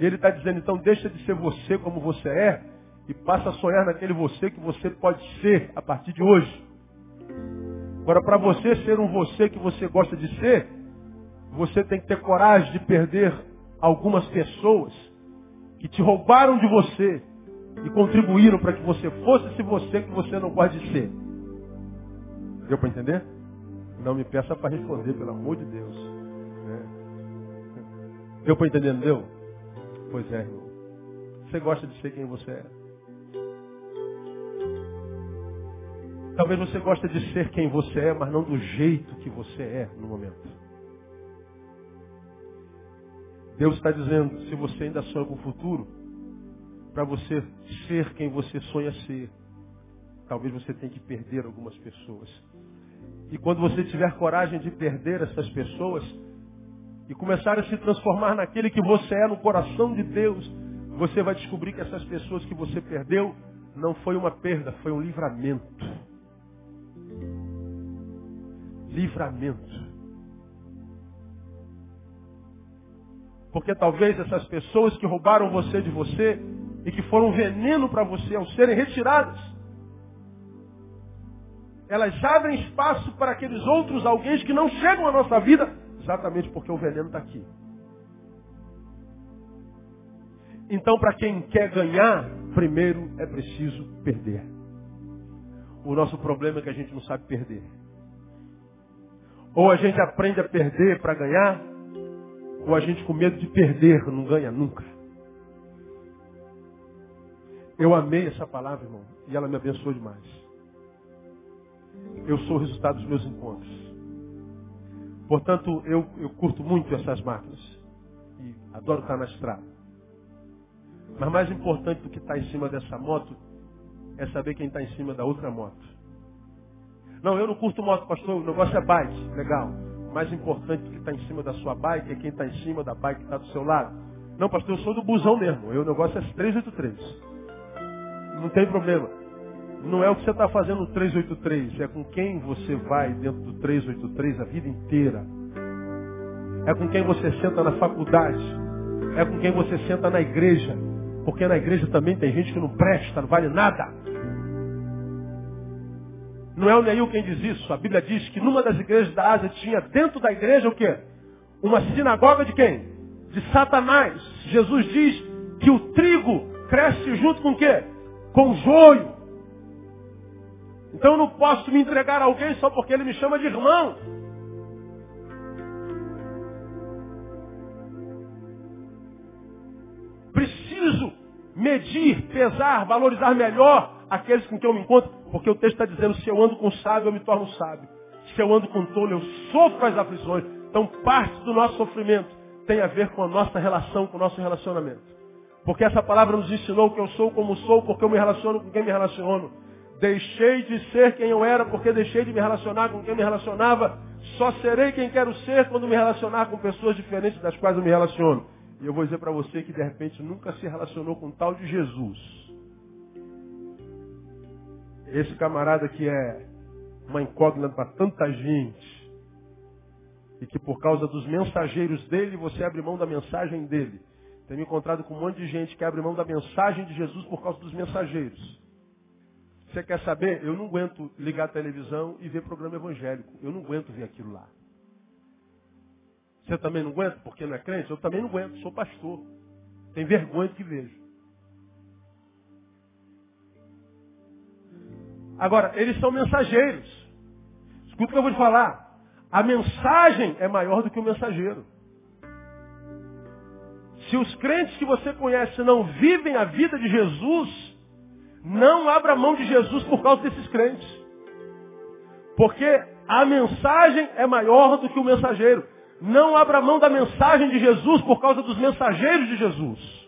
E 0.00 0.04
Ele 0.04 0.16
está 0.16 0.30
dizendo, 0.30 0.58
então 0.58 0.76
deixa 0.78 1.08
de 1.08 1.24
ser 1.24 1.34
você 1.34 1.78
como 1.78 2.00
você 2.00 2.28
é 2.28 2.62
e 3.08 3.14
passa 3.14 3.50
a 3.50 3.52
sonhar 3.54 3.86
naquele 3.86 4.12
você 4.12 4.50
que 4.50 4.58
você 4.58 4.90
pode 4.90 5.22
ser 5.40 5.70
a 5.76 5.82
partir 5.82 6.12
de 6.12 6.22
hoje. 6.22 6.66
Agora, 8.02 8.22
para 8.22 8.38
você 8.38 8.74
ser 8.84 8.98
um 8.98 9.06
você 9.06 9.48
que 9.48 9.58
você 9.58 9.86
gosta 9.86 10.16
de 10.16 10.26
ser, 10.40 10.66
você 11.52 11.84
tem 11.84 12.00
que 12.00 12.08
ter 12.08 12.20
coragem 12.20 12.72
de 12.72 12.80
perder 12.80 13.32
algumas 13.80 14.26
pessoas 14.28 14.92
que 15.78 15.86
te 15.86 16.02
roubaram 16.02 16.58
de 16.58 16.66
você 16.66 17.22
e 17.84 17.90
contribuíram 17.90 18.58
para 18.58 18.72
que 18.72 18.82
você 18.82 19.08
fosse 19.24 19.46
esse 19.52 19.62
você 19.62 20.02
que 20.02 20.10
você 20.10 20.40
não 20.40 20.50
gosta 20.50 20.76
de 20.76 20.92
ser. 20.92 21.29
Deu 22.70 22.78
para 22.78 22.88
entender? 22.88 23.24
Não 23.98 24.14
me 24.14 24.22
peça 24.22 24.54
para 24.54 24.70
responder, 24.70 25.12
pelo 25.14 25.30
amor 25.30 25.56
de 25.56 25.64
Deus. 25.64 25.96
É. 26.68 28.44
Deu 28.44 28.56
para 28.56 28.68
entender, 28.68 28.92
não 28.92 29.00
deu? 29.00 29.24
Pois 30.12 30.32
é, 30.32 30.42
irmão. 30.42 30.70
Você 31.46 31.58
gosta 31.58 31.84
de 31.84 32.00
ser 32.00 32.12
quem 32.12 32.26
você 32.26 32.48
é. 32.48 32.64
Talvez 36.36 36.60
você 36.60 36.78
goste 36.78 37.08
de 37.08 37.32
ser 37.32 37.50
quem 37.50 37.68
você 37.68 37.98
é, 37.98 38.14
mas 38.14 38.30
não 38.30 38.44
do 38.44 38.56
jeito 38.56 39.16
que 39.16 39.30
você 39.30 39.62
é 39.64 39.90
no 39.98 40.06
momento. 40.06 40.48
Deus 43.58 43.74
está 43.74 43.90
dizendo, 43.90 44.42
se 44.48 44.54
você 44.54 44.84
ainda 44.84 45.02
sonha 45.02 45.26
com 45.26 45.34
o 45.34 45.38
futuro, 45.38 45.88
para 46.94 47.02
você 47.02 47.42
ser 47.88 48.14
quem 48.14 48.30
você 48.30 48.60
sonha 48.72 48.92
ser, 49.06 49.28
talvez 50.28 50.54
você 50.54 50.72
tenha 50.72 50.92
que 50.92 51.00
perder 51.00 51.44
algumas 51.44 51.76
pessoas. 51.78 52.30
E 53.30 53.38
quando 53.38 53.60
você 53.60 53.84
tiver 53.84 54.12
coragem 54.16 54.58
de 54.58 54.70
perder 54.70 55.22
essas 55.22 55.48
pessoas 55.50 56.04
e 57.08 57.14
começar 57.14 57.58
a 57.58 57.64
se 57.64 57.76
transformar 57.78 58.34
naquele 58.34 58.70
que 58.70 58.82
você 58.82 59.14
é 59.14 59.26
no 59.28 59.36
coração 59.36 59.94
de 59.94 60.02
Deus, 60.02 60.50
você 60.98 61.22
vai 61.22 61.34
descobrir 61.34 61.72
que 61.72 61.80
essas 61.80 62.04
pessoas 62.04 62.44
que 62.44 62.54
você 62.54 62.80
perdeu 62.80 63.34
não 63.76 63.94
foi 63.96 64.16
uma 64.16 64.30
perda, 64.30 64.72
foi 64.82 64.92
um 64.92 65.00
livramento. 65.00 65.64
Livramento. 68.88 69.90
Porque 73.52 73.74
talvez 73.74 74.18
essas 74.18 74.44
pessoas 74.46 74.96
que 74.98 75.06
roubaram 75.06 75.50
você 75.50 75.80
de 75.82 75.90
você 75.90 76.40
e 76.84 76.92
que 76.92 77.02
foram 77.02 77.32
veneno 77.32 77.88
para 77.88 78.04
você 78.04 78.36
ao 78.36 78.46
serem 78.48 78.76
retiradas, 78.76 79.38
elas 81.90 82.14
abrem 82.22 82.60
espaço 82.60 83.10
para 83.16 83.32
aqueles 83.32 83.60
outros 83.66 84.06
alguém 84.06 84.38
que 84.44 84.52
não 84.52 84.68
chegam 84.68 85.08
à 85.08 85.12
nossa 85.12 85.40
vida, 85.40 85.68
exatamente 86.00 86.48
porque 86.50 86.70
o 86.70 86.76
veneno 86.76 87.06
está 87.06 87.18
aqui. 87.18 87.44
Então, 90.70 90.96
para 91.00 91.14
quem 91.14 91.42
quer 91.48 91.68
ganhar, 91.72 92.30
primeiro 92.54 93.10
é 93.18 93.26
preciso 93.26 93.84
perder. 94.04 94.46
O 95.84 95.96
nosso 95.96 96.16
problema 96.18 96.60
é 96.60 96.62
que 96.62 96.70
a 96.70 96.72
gente 96.72 96.94
não 96.94 97.00
sabe 97.00 97.26
perder. 97.26 97.64
Ou 99.52 99.68
a 99.68 99.74
gente 99.74 100.00
aprende 100.00 100.38
a 100.38 100.48
perder 100.48 101.00
para 101.00 101.14
ganhar, 101.14 101.60
ou 102.68 102.74
a 102.76 102.78
gente 102.78 103.02
com 103.02 103.12
medo 103.12 103.36
de 103.36 103.48
perder 103.48 104.06
não 104.06 104.26
ganha 104.26 104.52
nunca. 104.52 104.84
Eu 107.76 107.96
amei 107.96 108.28
essa 108.28 108.46
palavra, 108.46 108.84
irmão, 108.84 109.04
e 109.26 109.36
ela 109.36 109.48
me 109.48 109.56
abençoou 109.56 109.92
demais. 109.92 110.39
Eu 112.26 112.38
sou 112.40 112.56
o 112.56 112.60
resultado 112.60 112.96
dos 112.96 113.06
meus 113.06 113.24
encontros. 113.26 113.80
Portanto, 115.28 115.82
eu, 115.84 116.06
eu 116.18 116.30
curto 116.30 116.62
muito 116.62 116.92
essas 116.94 117.20
máquinas. 117.22 117.60
E 118.40 118.54
adoro 118.74 119.02
estar 119.02 119.16
na 119.16 119.24
estrada. 119.26 119.62
Mas 121.18 121.30
mais 121.30 121.50
importante 121.50 122.00
do 122.02 122.10
que 122.10 122.18
estar 122.18 122.38
em 122.38 122.50
cima 122.50 122.68
dessa 122.68 122.98
moto 122.98 123.36
é 124.18 124.26
saber 124.28 124.54
quem 124.54 124.66
está 124.66 124.82
em 124.82 124.88
cima 124.96 125.14
da 125.14 125.24
outra 125.24 125.50
moto. 125.50 125.78
Não, 127.22 127.38
eu 127.38 127.46
não 127.46 127.54
curto 127.54 127.82
moto, 127.82 128.06
pastor. 128.06 128.40
O 128.42 128.44
negócio 128.44 128.76
é 128.76 128.80
bike. 128.80 129.20
Legal. 129.36 129.70
Mais 130.12 130.32
importante 130.32 130.82
do 130.82 130.90
que 130.90 130.96
estar 130.96 131.12
em 131.12 131.26
cima 131.26 131.42
da 131.42 131.52
sua 131.54 131.74
bike 131.74 132.12
é 132.12 132.14
quem 132.16 132.30
está 132.30 132.46
em 132.46 132.52
cima 132.64 132.82
da 132.82 132.94
bike 132.94 133.20
que 133.20 133.26
está 133.26 133.38
do 133.38 133.46
seu 133.48 133.62
lado. 133.62 133.94
Não, 134.38 134.48
pastor, 134.48 134.78
eu 134.78 134.84
sou 134.84 134.94
do 134.94 135.02
busão 135.02 135.36
mesmo. 135.36 135.72
Eu, 135.72 135.82
o 135.82 135.84
negócio 135.84 136.18
é 136.18 136.22
383. 136.32 136.98
Não 138.40 138.48
tem 138.48 138.66
problema. 138.66 139.19
Não 139.84 140.04
é 140.04 140.10
o 140.10 140.16
que 140.16 140.24
você 140.24 140.30
está 140.30 140.48
fazendo 140.48 140.80
no 140.80 140.86
383, 140.88 141.80
é 141.80 141.88
com 141.88 142.04
quem 142.04 142.38
você 142.40 142.76
vai 142.76 143.12
dentro 143.14 143.40
do 143.40 143.54
383 143.54 144.40
a 144.40 144.44
vida 144.44 144.68
inteira. 144.68 145.24
É 146.66 146.74
com 146.74 146.88
quem 146.88 147.02
você 147.02 147.32
senta 147.40 147.64
na 147.64 147.72
faculdade. 147.72 148.42
É 149.16 149.24
com 149.24 149.38
quem 149.40 149.50
você 149.50 149.78
senta 149.86 150.10
na 150.10 150.20
igreja. 150.20 150.76
Porque 151.24 151.46
na 151.46 151.56
igreja 151.56 151.86
também 151.88 152.16
tem 152.16 152.32
gente 152.32 152.52
que 152.52 152.58
não 152.58 152.68
presta, 152.68 153.20
não 153.20 153.28
vale 153.28 153.48
nada. 153.48 153.88
Não 156.56 156.68
é 156.68 156.76
o 156.76 156.82
Neil 156.82 157.08
quem 157.08 157.22
diz 157.22 157.42
isso. 157.42 157.72
A 157.72 157.76
Bíblia 157.76 158.02
diz 158.02 158.28
que 158.30 158.40
numa 158.40 158.62
das 158.62 158.78
igrejas 158.78 159.14
da 159.14 159.32
Ásia 159.32 159.48
tinha 159.60 159.80
dentro 159.80 160.20
da 160.20 160.30
igreja 160.30 160.68
o 160.68 160.74
quê? 160.74 160.98
Uma 161.62 161.80
sinagoga 161.94 162.44
de 162.44 162.52
quem? 162.52 162.84
De 163.30 163.40
Satanás. 163.52 164.20
Jesus 164.46 164.86
diz 164.92 165.22
que 165.60 165.70
o 165.70 165.78
trigo 165.92 166.46
cresce 166.68 167.16
junto 167.16 167.40
com 167.40 167.52
o 167.52 167.56
quê? 167.56 167.82
Com 168.32 168.50
o 168.50 168.56
joio. 168.56 169.19
Então 170.92 171.12
eu 171.12 171.18
não 171.18 171.28
posso 171.30 171.70
me 171.70 171.80
entregar 171.80 172.20
a 172.20 172.24
alguém 172.24 172.54
só 172.56 172.70
porque 172.70 172.92
ele 172.92 173.04
me 173.04 173.14
chama 173.14 173.38
de 173.38 173.46
irmão. 173.46 173.96
Preciso 180.32 181.12
medir, 181.54 182.22
pesar, 182.28 182.84
valorizar 182.86 183.34
melhor 183.34 183.92
aqueles 184.08 184.46
com 184.46 184.58
quem 184.58 184.68
eu 184.68 184.74
me 184.74 184.80
encontro, 184.80 185.10
porque 185.30 185.48
o 185.48 185.54
texto 185.54 185.74
está 185.74 185.86
dizendo, 185.86 186.14
se 186.16 186.28
eu 186.28 186.42
ando 186.42 186.56
com 186.56 186.70
sábio, 186.72 187.08
eu 187.08 187.12
me 187.12 187.20
torno 187.20 187.46
sábio. 187.50 187.88
Se 188.34 188.40
eu 188.40 188.52
ando 188.52 188.68
com 188.68 188.84
tolo, 188.86 189.12
eu 189.12 189.20
sofro 189.52 189.86
as 189.86 189.96
aflições. 189.96 190.44
Então 190.68 190.86
parte 191.04 191.34
do 191.44 191.52
nosso 191.52 191.76
sofrimento 191.76 192.28
tem 192.66 192.80
a 192.80 192.86
ver 192.86 193.10
com 193.10 193.22
a 193.22 193.28
nossa 193.28 193.58
relação, 193.58 194.06
com 194.06 194.16
o 194.16 194.20
nosso 194.20 194.40
relacionamento. 194.40 195.00
Porque 195.64 195.84
essa 195.84 196.02
palavra 196.02 196.36
nos 196.36 196.50
ensinou 196.50 196.90
que 196.90 197.00
eu 197.00 197.08
sou 197.08 197.30
como 197.30 197.56
sou, 197.58 197.82
porque 197.82 198.04
eu 198.04 198.08
me 198.08 198.18
relaciono 198.18 198.60
com 198.60 198.70
quem 198.70 198.82
me 198.82 198.90
relaciono. 198.90 199.50
Deixei 200.00 200.62
de 200.62 200.90
ser 200.90 201.14
quem 201.16 201.28
eu 201.28 201.44
era 201.44 201.66
porque 201.66 201.92
deixei 201.92 202.24
de 202.24 202.32
me 202.32 202.40
relacionar 202.40 202.88
com 202.88 203.02
quem 203.02 203.14
me 203.14 203.22
relacionava. 203.22 203.98
Só 204.38 204.50
serei 204.54 204.92
quem 204.92 205.10
quero 205.10 205.34
ser 205.40 205.68
quando 205.68 205.86
me 205.86 205.94
relacionar 205.94 206.46
com 206.46 206.56
pessoas 206.56 206.96
diferentes 206.96 207.40
das 207.42 207.54
quais 207.58 207.76
eu 207.76 207.82
me 207.82 207.90
relaciono. 207.90 208.46
E 208.80 208.86
eu 208.86 208.94
vou 208.94 209.04
dizer 209.04 209.18
para 209.18 209.30
você 209.30 209.62
que 209.62 209.72
de 209.72 209.82
repente 209.82 210.22
nunca 210.22 210.54
se 210.54 210.66
relacionou 210.66 211.16
com 211.16 211.30
tal 211.30 211.54
de 211.54 211.66
Jesus. 211.66 212.18
Esse 215.08 215.34
camarada 215.34 215.86
que 215.88 216.08
é 216.08 216.46
uma 217.06 217.20
incógnita 217.20 217.68
para 217.68 217.86
tanta 217.92 218.32
gente. 218.32 219.12
E 220.40 220.46
que 220.46 220.58
por 220.58 220.80
causa 220.80 221.06
dos 221.08 221.26
mensageiros 221.26 222.08
dele, 222.08 222.38
você 222.38 222.64
abre 222.64 222.80
mão 222.80 222.96
da 222.96 223.04
mensagem 223.04 223.66
dele. 223.66 224.00
Tenho 224.48 224.62
encontrado 224.62 225.04
com 225.04 225.14
um 225.14 225.20
monte 225.20 225.36
de 225.36 225.46
gente 225.48 225.76
que 225.76 225.84
abre 225.84 226.00
mão 226.00 226.14
da 226.14 226.24
mensagem 226.24 226.86
de 226.86 226.94
Jesus 226.94 227.26
por 227.26 227.42
causa 227.42 227.60
dos 227.60 227.74
mensageiros. 227.74 228.59
Você 229.72 229.84
quer 229.84 230.00
saber? 230.00 230.42
Eu 230.42 230.56
não 230.56 230.66
aguento 230.66 231.10
ligar 231.18 231.44
a 231.44 231.48
televisão 231.48 232.16
e 232.20 232.28
ver 232.28 232.42
programa 232.42 232.76
evangélico. 232.76 233.32
Eu 233.40 233.52
não 233.52 233.60
aguento 233.60 233.92
ver 233.92 234.04
aquilo 234.04 234.32
lá. 234.32 234.48
Você 236.44 236.58
também 236.58 236.82
não 236.82 236.90
aguenta 236.90 237.18
porque 237.22 237.46
não 237.46 237.54
é 237.54 237.58
crente? 237.58 237.88
Eu 237.88 237.96
também 237.96 238.20
não 238.20 238.28
aguento, 238.28 238.56
sou 238.58 238.72
pastor. 238.72 239.20
Tem 239.94 240.04
vergonha 240.04 240.48
do 240.48 240.54
que 240.54 240.64
vejo. 240.64 240.98
Agora, 245.38 245.72
eles 245.80 245.98
são 246.00 246.10
mensageiros. 246.10 247.08
Escuta 247.86 248.04
o 248.04 248.08
que 248.08 248.18
eu 248.18 248.22
vou 248.22 248.32
te 248.32 248.36
falar. 248.36 248.98
A 249.30 249.42
mensagem 249.44 250.36
é 250.40 250.48
maior 250.48 250.82
do 250.82 250.90
que 250.90 250.98
o 250.98 251.02
mensageiro. 251.02 251.64
Se 254.08 254.16
os 254.16 254.34
crentes 254.36 254.76
que 254.78 254.84
você 254.84 255.12
conhece 255.12 255.62
não 255.62 255.84
vivem 255.84 256.34
a 256.34 256.44
vida 256.44 256.76
de 256.76 256.88
Jesus, 256.88 257.69
não 258.44 258.88
abra 258.88 259.14
mão 259.14 259.34
de 259.34 259.44
Jesus 259.44 259.84
por 259.84 260.02
causa 260.02 260.22
desses 260.22 260.46
crentes. 260.48 260.88
Porque 262.36 262.84
a 263.06 263.24
mensagem 263.24 264.08
é 264.16 264.26
maior 264.26 264.78
do 264.78 264.88
que 264.88 264.98
o 264.98 265.04
mensageiro. 265.04 265.66
Não 266.00 266.36
abra 266.36 266.60
mão 266.62 266.78
da 266.78 266.88
mensagem 266.88 267.50
de 267.50 267.58
Jesus 267.58 268.00
por 268.02 268.20
causa 268.20 268.42
dos 268.42 268.56
mensageiros 268.56 269.28
de 269.28 269.36
Jesus. 269.36 270.00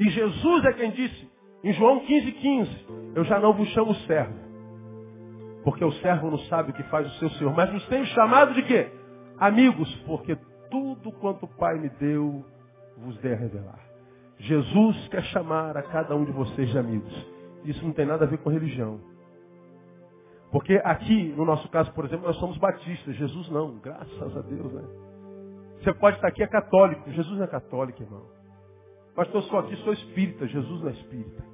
E 0.00 0.08
Jesus 0.08 0.64
é 0.64 0.72
quem 0.72 0.90
disse, 0.92 1.30
em 1.62 1.74
João 1.74 2.00
15,15, 2.00 2.32
15, 2.32 2.86
eu 3.14 3.24
já 3.24 3.38
não 3.38 3.52
vos 3.52 3.68
chamo 3.68 3.94
servo, 4.06 4.34
porque 5.62 5.84
o 5.84 5.92
servo 5.92 6.30
não 6.30 6.38
sabe 6.46 6.70
o 6.70 6.74
que 6.74 6.82
faz 6.84 7.06
o 7.06 7.18
seu 7.18 7.28
Senhor, 7.32 7.54
mas 7.54 7.70
nos 7.70 7.86
tenho 7.86 8.06
chamado 8.06 8.54
de 8.54 8.62
quê? 8.62 8.90
Amigos, 9.38 9.94
porque 10.06 10.38
tudo 10.70 11.12
quanto 11.20 11.44
o 11.44 11.56
Pai 11.58 11.78
me 11.78 11.90
deu, 11.90 12.42
vos 13.04 13.16
dê 13.18 13.32
a 13.32 13.36
revelar. 13.36 13.80
Jesus 14.38 15.08
quer 15.08 15.22
chamar 15.24 15.76
a 15.76 15.82
cada 15.82 16.16
um 16.16 16.24
de 16.24 16.32
vocês 16.32 16.68
de 16.70 16.78
amigos. 16.78 17.12
Isso 17.64 17.84
não 17.84 17.92
tem 17.92 18.06
nada 18.06 18.24
a 18.24 18.28
ver 18.28 18.38
com 18.38 18.48
religião. 18.48 19.00
Porque 20.50 20.80
aqui, 20.84 21.32
no 21.36 21.44
nosso 21.44 21.68
caso, 21.68 21.92
por 21.92 22.04
exemplo, 22.04 22.26
nós 22.26 22.36
somos 22.36 22.56
batistas. 22.58 23.14
Jesus 23.16 23.48
não, 23.50 23.78
graças 23.78 24.36
a 24.36 24.40
Deus, 24.40 24.72
né? 24.72 24.82
Você 25.78 25.92
pode 25.94 26.16
estar 26.16 26.28
aqui, 26.28 26.42
é 26.42 26.46
católico. 26.46 27.10
Jesus 27.10 27.36
não 27.36 27.44
é 27.44 27.48
católico, 27.48 28.02
irmão. 28.02 28.22
Pastor, 29.14 29.42
eu 29.42 29.48
sou 29.48 29.58
aqui, 29.58 29.76
sou 29.76 29.92
espírita. 29.92 30.46
Jesus 30.46 30.80
não 30.80 30.88
é 30.88 30.92
espírita. 30.92 31.44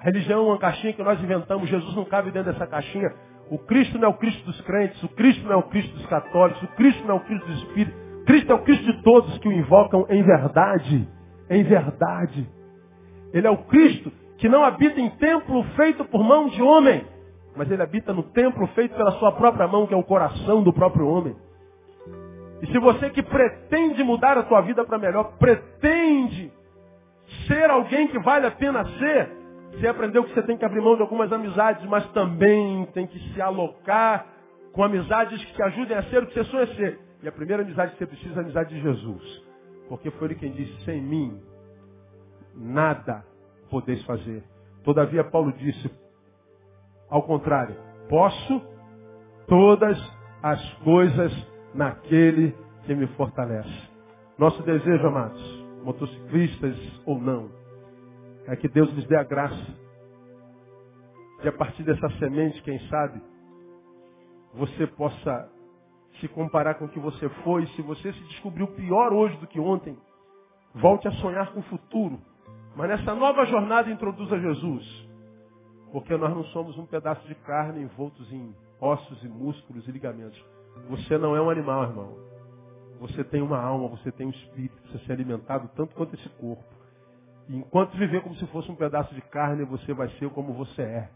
A 0.00 0.04
religião 0.04 0.40
é 0.40 0.42
uma 0.48 0.58
caixinha 0.58 0.92
que 0.92 1.02
nós 1.02 1.22
inventamos. 1.22 1.68
Jesus 1.68 1.94
não 1.94 2.04
cabe 2.04 2.30
dentro 2.30 2.52
dessa 2.52 2.66
caixinha. 2.66 3.14
O 3.50 3.58
Cristo 3.58 3.98
não 3.98 4.08
é 4.08 4.10
o 4.10 4.14
Cristo 4.14 4.44
dos 4.44 4.60
crentes. 4.62 5.02
O 5.02 5.08
Cristo 5.10 5.44
não 5.44 5.52
é 5.52 5.56
o 5.56 5.62
Cristo 5.64 5.94
dos 5.94 6.06
católicos. 6.06 6.62
O 6.62 6.68
Cristo 6.68 7.06
não 7.06 7.16
é 7.16 7.18
o 7.18 7.24
Cristo 7.24 7.46
dos 7.46 7.58
espíritos. 7.62 8.07
Cristo 8.28 8.52
é 8.52 8.54
o 8.54 8.58
Cristo 8.58 8.84
de 8.84 9.02
todos 9.02 9.38
que 9.38 9.48
o 9.48 9.52
invocam 9.52 10.04
em 10.10 10.22
verdade. 10.22 11.08
Em 11.48 11.62
verdade. 11.62 12.46
Ele 13.32 13.46
é 13.46 13.50
o 13.50 13.56
Cristo 13.64 14.12
que 14.36 14.50
não 14.50 14.62
habita 14.62 15.00
em 15.00 15.08
templo 15.16 15.64
feito 15.74 16.04
por 16.04 16.22
mão 16.22 16.46
de 16.50 16.62
homem, 16.62 17.06
mas 17.56 17.70
ele 17.70 17.82
habita 17.82 18.12
no 18.12 18.22
templo 18.22 18.66
feito 18.68 18.94
pela 18.94 19.12
sua 19.12 19.32
própria 19.32 19.66
mão, 19.66 19.86
que 19.86 19.94
é 19.94 19.96
o 19.96 20.04
coração 20.04 20.62
do 20.62 20.74
próprio 20.74 21.08
homem. 21.08 21.34
E 22.60 22.66
se 22.66 22.78
você 22.78 23.08
que 23.08 23.22
pretende 23.22 24.04
mudar 24.04 24.36
a 24.36 24.44
sua 24.44 24.60
vida 24.60 24.84
para 24.84 24.98
melhor, 24.98 25.32
pretende 25.38 26.52
ser 27.46 27.70
alguém 27.70 28.08
que 28.08 28.18
vale 28.18 28.46
a 28.46 28.50
pena 28.50 28.84
ser, 28.98 29.32
você 29.72 29.88
aprendeu 29.88 30.22
que 30.24 30.34
você 30.34 30.42
tem 30.42 30.58
que 30.58 30.66
abrir 30.66 30.82
mão 30.82 30.96
de 30.96 31.02
algumas 31.02 31.32
amizades, 31.32 31.82
mas 31.86 32.06
também 32.10 32.84
tem 32.92 33.06
que 33.06 33.18
se 33.32 33.40
alocar 33.40 34.26
com 34.74 34.84
amizades 34.84 35.42
que 35.42 35.54
te 35.54 35.62
ajudem 35.62 35.96
a 35.96 36.02
ser 36.04 36.22
o 36.22 36.26
que 36.26 36.34
você 36.34 36.44
sonha 36.44 36.66
ser. 36.74 37.07
E 37.22 37.28
a 37.28 37.32
primeira 37.32 37.62
amizade 37.62 37.92
que 37.92 37.98
você 37.98 38.06
precisa 38.06 38.34
é 38.34 38.38
a 38.38 38.40
amizade 38.42 38.74
de 38.74 38.80
Jesus. 38.80 39.42
Porque 39.88 40.10
foi 40.12 40.28
ele 40.28 40.34
quem 40.36 40.52
disse, 40.52 40.84
sem 40.84 41.02
mim, 41.02 41.40
nada 42.54 43.24
podeis 43.70 44.02
fazer. 44.04 44.44
Todavia, 44.84 45.24
Paulo 45.24 45.52
disse, 45.52 45.90
ao 47.08 47.22
contrário, 47.22 47.74
posso 48.08 48.62
todas 49.46 49.98
as 50.42 50.74
coisas 50.84 51.32
naquele 51.74 52.54
que 52.84 52.94
me 52.94 53.06
fortalece. 53.08 53.88
Nosso 54.38 54.62
desejo, 54.62 55.06
amados, 55.06 55.64
motociclistas 55.82 56.76
ou 57.04 57.18
não, 57.18 57.50
é 58.46 58.54
que 58.56 58.68
Deus 58.68 58.90
lhes 58.92 59.06
dê 59.06 59.16
a 59.16 59.24
graça 59.24 59.88
de 61.42 61.48
a 61.48 61.52
partir 61.52 61.82
dessa 61.84 62.08
semente, 62.18 62.62
quem 62.62 62.78
sabe, 62.88 63.20
você 64.54 64.86
possa 64.86 65.48
se 66.20 66.28
comparar 66.28 66.74
com 66.74 66.86
o 66.86 66.88
que 66.88 66.98
você 66.98 67.28
foi, 67.42 67.66
se 67.68 67.82
você 67.82 68.12
se 68.12 68.20
descobriu 68.24 68.66
pior 68.68 69.12
hoje 69.12 69.36
do 69.38 69.46
que 69.46 69.60
ontem, 69.60 69.96
volte 70.74 71.08
a 71.08 71.12
sonhar 71.12 71.52
com 71.52 71.60
o 71.60 71.64
futuro. 71.64 72.20
Mas 72.76 72.88
nessa 72.88 73.14
nova 73.14 73.44
jornada 73.46 73.90
introduza 73.90 74.38
Jesus. 74.38 75.08
Porque 75.92 76.16
nós 76.16 76.34
não 76.34 76.44
somos 76.44 76.76
um 76.78 76.86
pedaço 76.86 77.26
de 77.26 77.34
carne 77.34 77.82
envoltos 77.82 78.30
em 78.32 78.54
ossos 78.80 79.22
e 79.22 79.28
músculos 79.28 79.86
e 79.88 79.92
ligamentos. 79.92 80.42
Você 80.88 81.18
não 81.18 81.34
é 81.34 81.40
um 81.40 81.50
animal, 81.50 81.82
irmão. 81.84 82.16
Você 83.00 83.24
tem 83.24 83.40
uma 83.40 83.60
alma, 83.60 83.88
você 83.88 84.10
tem 84.12 84.26
um 84.26 84.30
espírito, 84.30 84.76
precisa 84.82 85.04
ser 85.04 85.12
alimentado 85.12 85.70
tanto 85.76 85.94
quanto 85.94 86.14
esse 86.14 86.28
corpo. 86.30 86.64
E 87.48 87.56
enquanto 87.56 87.96
viver 87.96 88.22
como 88.22 88.34
se 88.34 88.46
fosse 88.48 88.70
um 88.70 88.76
pedaço 88.76 89.14
de 89.14 89.22
carne, 89.22 89.64
você 89.64 89.94
vai 89.94 90.08
ser 90.18 90.28
como 90.30 90.52
você 90.52 90.82
é. 90.82 91.10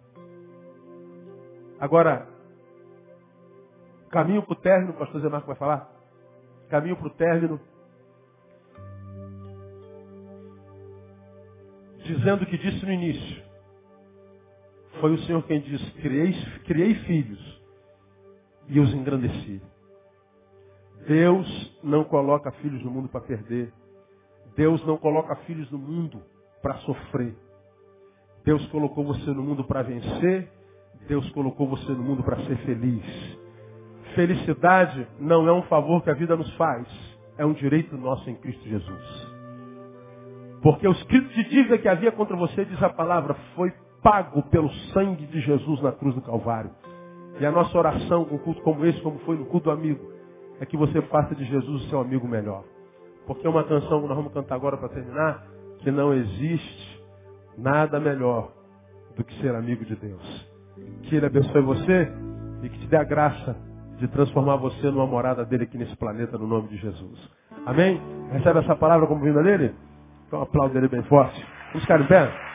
Agora, 1.78 2.28
Caminho 4.12 4.42
para 4.42 4.52
o 4.52 4.56
término, 4.56 4.92
o 4.92 4.96
pastor 4.96 5.22
Zé 5.22 5.28
Marco 5.30 5.46
vai 5.46 5.56
falar. 5.56 5.90
Caminho 6.68 6.96
para 6.98 7.06
o 7.06 7.10
término. 7.10 7.58
Dizendo 12.04 12.42
o 12.42 12.46
que 12.46 12.58
disse 12.58 12.84
no 12.84 12.92
início. 12.92 13.42
Foi 15.00 15.14
o 15.14 15.18
Senhor 15.20 15.42
quem 15.44 15.60
disse, 15.60 15.90
criei, 15.92 16.34
criei 16.66 16.94
filhos 17.06 17.62
e 18.68 18.78
os 18.78 18.92
engrandeci. 18.92 19.62
Deus 21.08 21.80
não 21.82 22.04
coloca 22.04 22.52
filhos 22.52 22.84
no 22.84 22.90
mundo 22.90 23.08
para 23.08 23.22
perder. 23.22 23.72
Deus 24.54 24.84
não 24.84 24.98
coloca 24.98 25.34
filhos 25.46 25.70
no 25.70 25.78
mundo 25.78 26.22
para 26.60 26.74
sofrer. 26.80 27.34
Deus 28.44 28.64
colocou 28.66 29.06
você 29.06 29.30
no 29.30 29.42
mundo 29.42 29.64
para 29.64 29.82
vencer. 29.82 30.52
Deus 31.08 31.28
colocou 31.30 31.66
você 31.66 31.92
no 31.92 32.02
mundo 32.02 32.22
para 32.22 32.36
ser 32.44 32.58
feliz. 32.58 33.41
Felicidade 34.14 35.06
não 35.18 35.48
é 35.48 35.52
um 35.52 35.62
favor 35.62 36.02
que 36.02 36.10
a 36.10 36.14
vida 36.14 36.36
nos 36.36 36.52
faz, 36.56 36.86
é 37.38 37.44
um 37.44 37.52
direito 37.52 37.96
nosso 37.96 38.28
em 38.28 38.34
Cristo 38.36 38.68
Jesus. 38.68 39.32
Porque 40.62 40.86
o 40.86 40.92
escrito 40.92 41.28
de 41.34 41.44
dívida 41.48 41.78
que 41.78 41.88
havia 41.88 42.12
contra 42.12 42.36
você, 42.36 42.64
diz 42.64 42.80
a 42.82 42.88
palavra, 42.88 43.34
foi 43.56 43.72
pago 44.02 44.42
pelo 44.44 44.70
sangue 44.92 45.26
de 45.26 45.40
Jesus 45.40 45.80
na 45.82 45.92
cruz 45.92 46.14
do 46.14 46.20
Calvário. 46.20 46.70
E 47.40 47.46
a 47.46 47.50
nossa 47.50 47.76
oração 47.76 48.24
com 48.24 48.36
um 48.36 48.38
culto 48.38 48.62
como 48.62 48.84
esse, 48.84 49.00
como 49.00 49.18
foi 49.20 49.36
no 49.36 49.46
culto 49.46 49.64
do 49.64 49.70
amigo, 49.70 50.12
é 50.60 50.66
que 50.66 50.76
você 50.76 51.00
faça 51.02 51.34
de 51.34 51.44
Jesus 51.44 51.84
o 51.84 51.88
seu 51.88 52.00
amigo 52.00 52.28
melhor. 52.28 52.64
Porque 53.26 53.46
é 53.46 53.50
uma 53.50 53.64
canção 53.64 54.02
que 54.02 54.08
nós 54.08 54.16
vamos 54.16 54.32
cantar 54.32 54.54
agora 54.54 54.76
para 54.76 54.88
terminar, 54.88 55.44
que 55.78 55.90
não 55.90 56.12
existe 56.12 57.02
nada 57.56 57.98
melhor 57.98 58.52
do 59.16 59.24
que 59.24 59.34
ser 59.40 59.54
amigo 59.54 59.84
de 59.84 59.96
Deus. 59.96 60.52
Que 61.04 61.16
Ele 61.16 61.26
abençoe 61.26 61.62
você 61.62 62.12
e 62.62 62.68
que 62.68 62.78
te 62.78 62.86
dê 62.86 62.96
a 62.96 63.04
graça 63.04 63.56
de 63.98 64.08
transformar 64.08 64.56
você 64.56 64.90
numa 64.90 65.06
morada 65.06 65.44
dele 65.44 65.64
aqui 65.64 65.78
nesse 65.78 65.96
planeta, 65.96 66.38
no 66.38 66.46
nome 66.46 66.68
de 66.68 66.76
Jesus. 66.76 67.30
Amém? 67.66 68.00
Recebe 68.32 68.58
essa 68.60 68.76
palavra 68.76 69.06
como 69.06 69.22
vinda 69.22 69.42
dele? 69.42 69.74
Então 70.26 70.42
aplaude 70.42 70.76
ele 70.76 70.88
bem 70.88 71.02
forte. 71.04 71.44
Vamos 71.68 71.82
ficar 71.82 72.00
em 72.00 72.06
pé? 72.06 72.51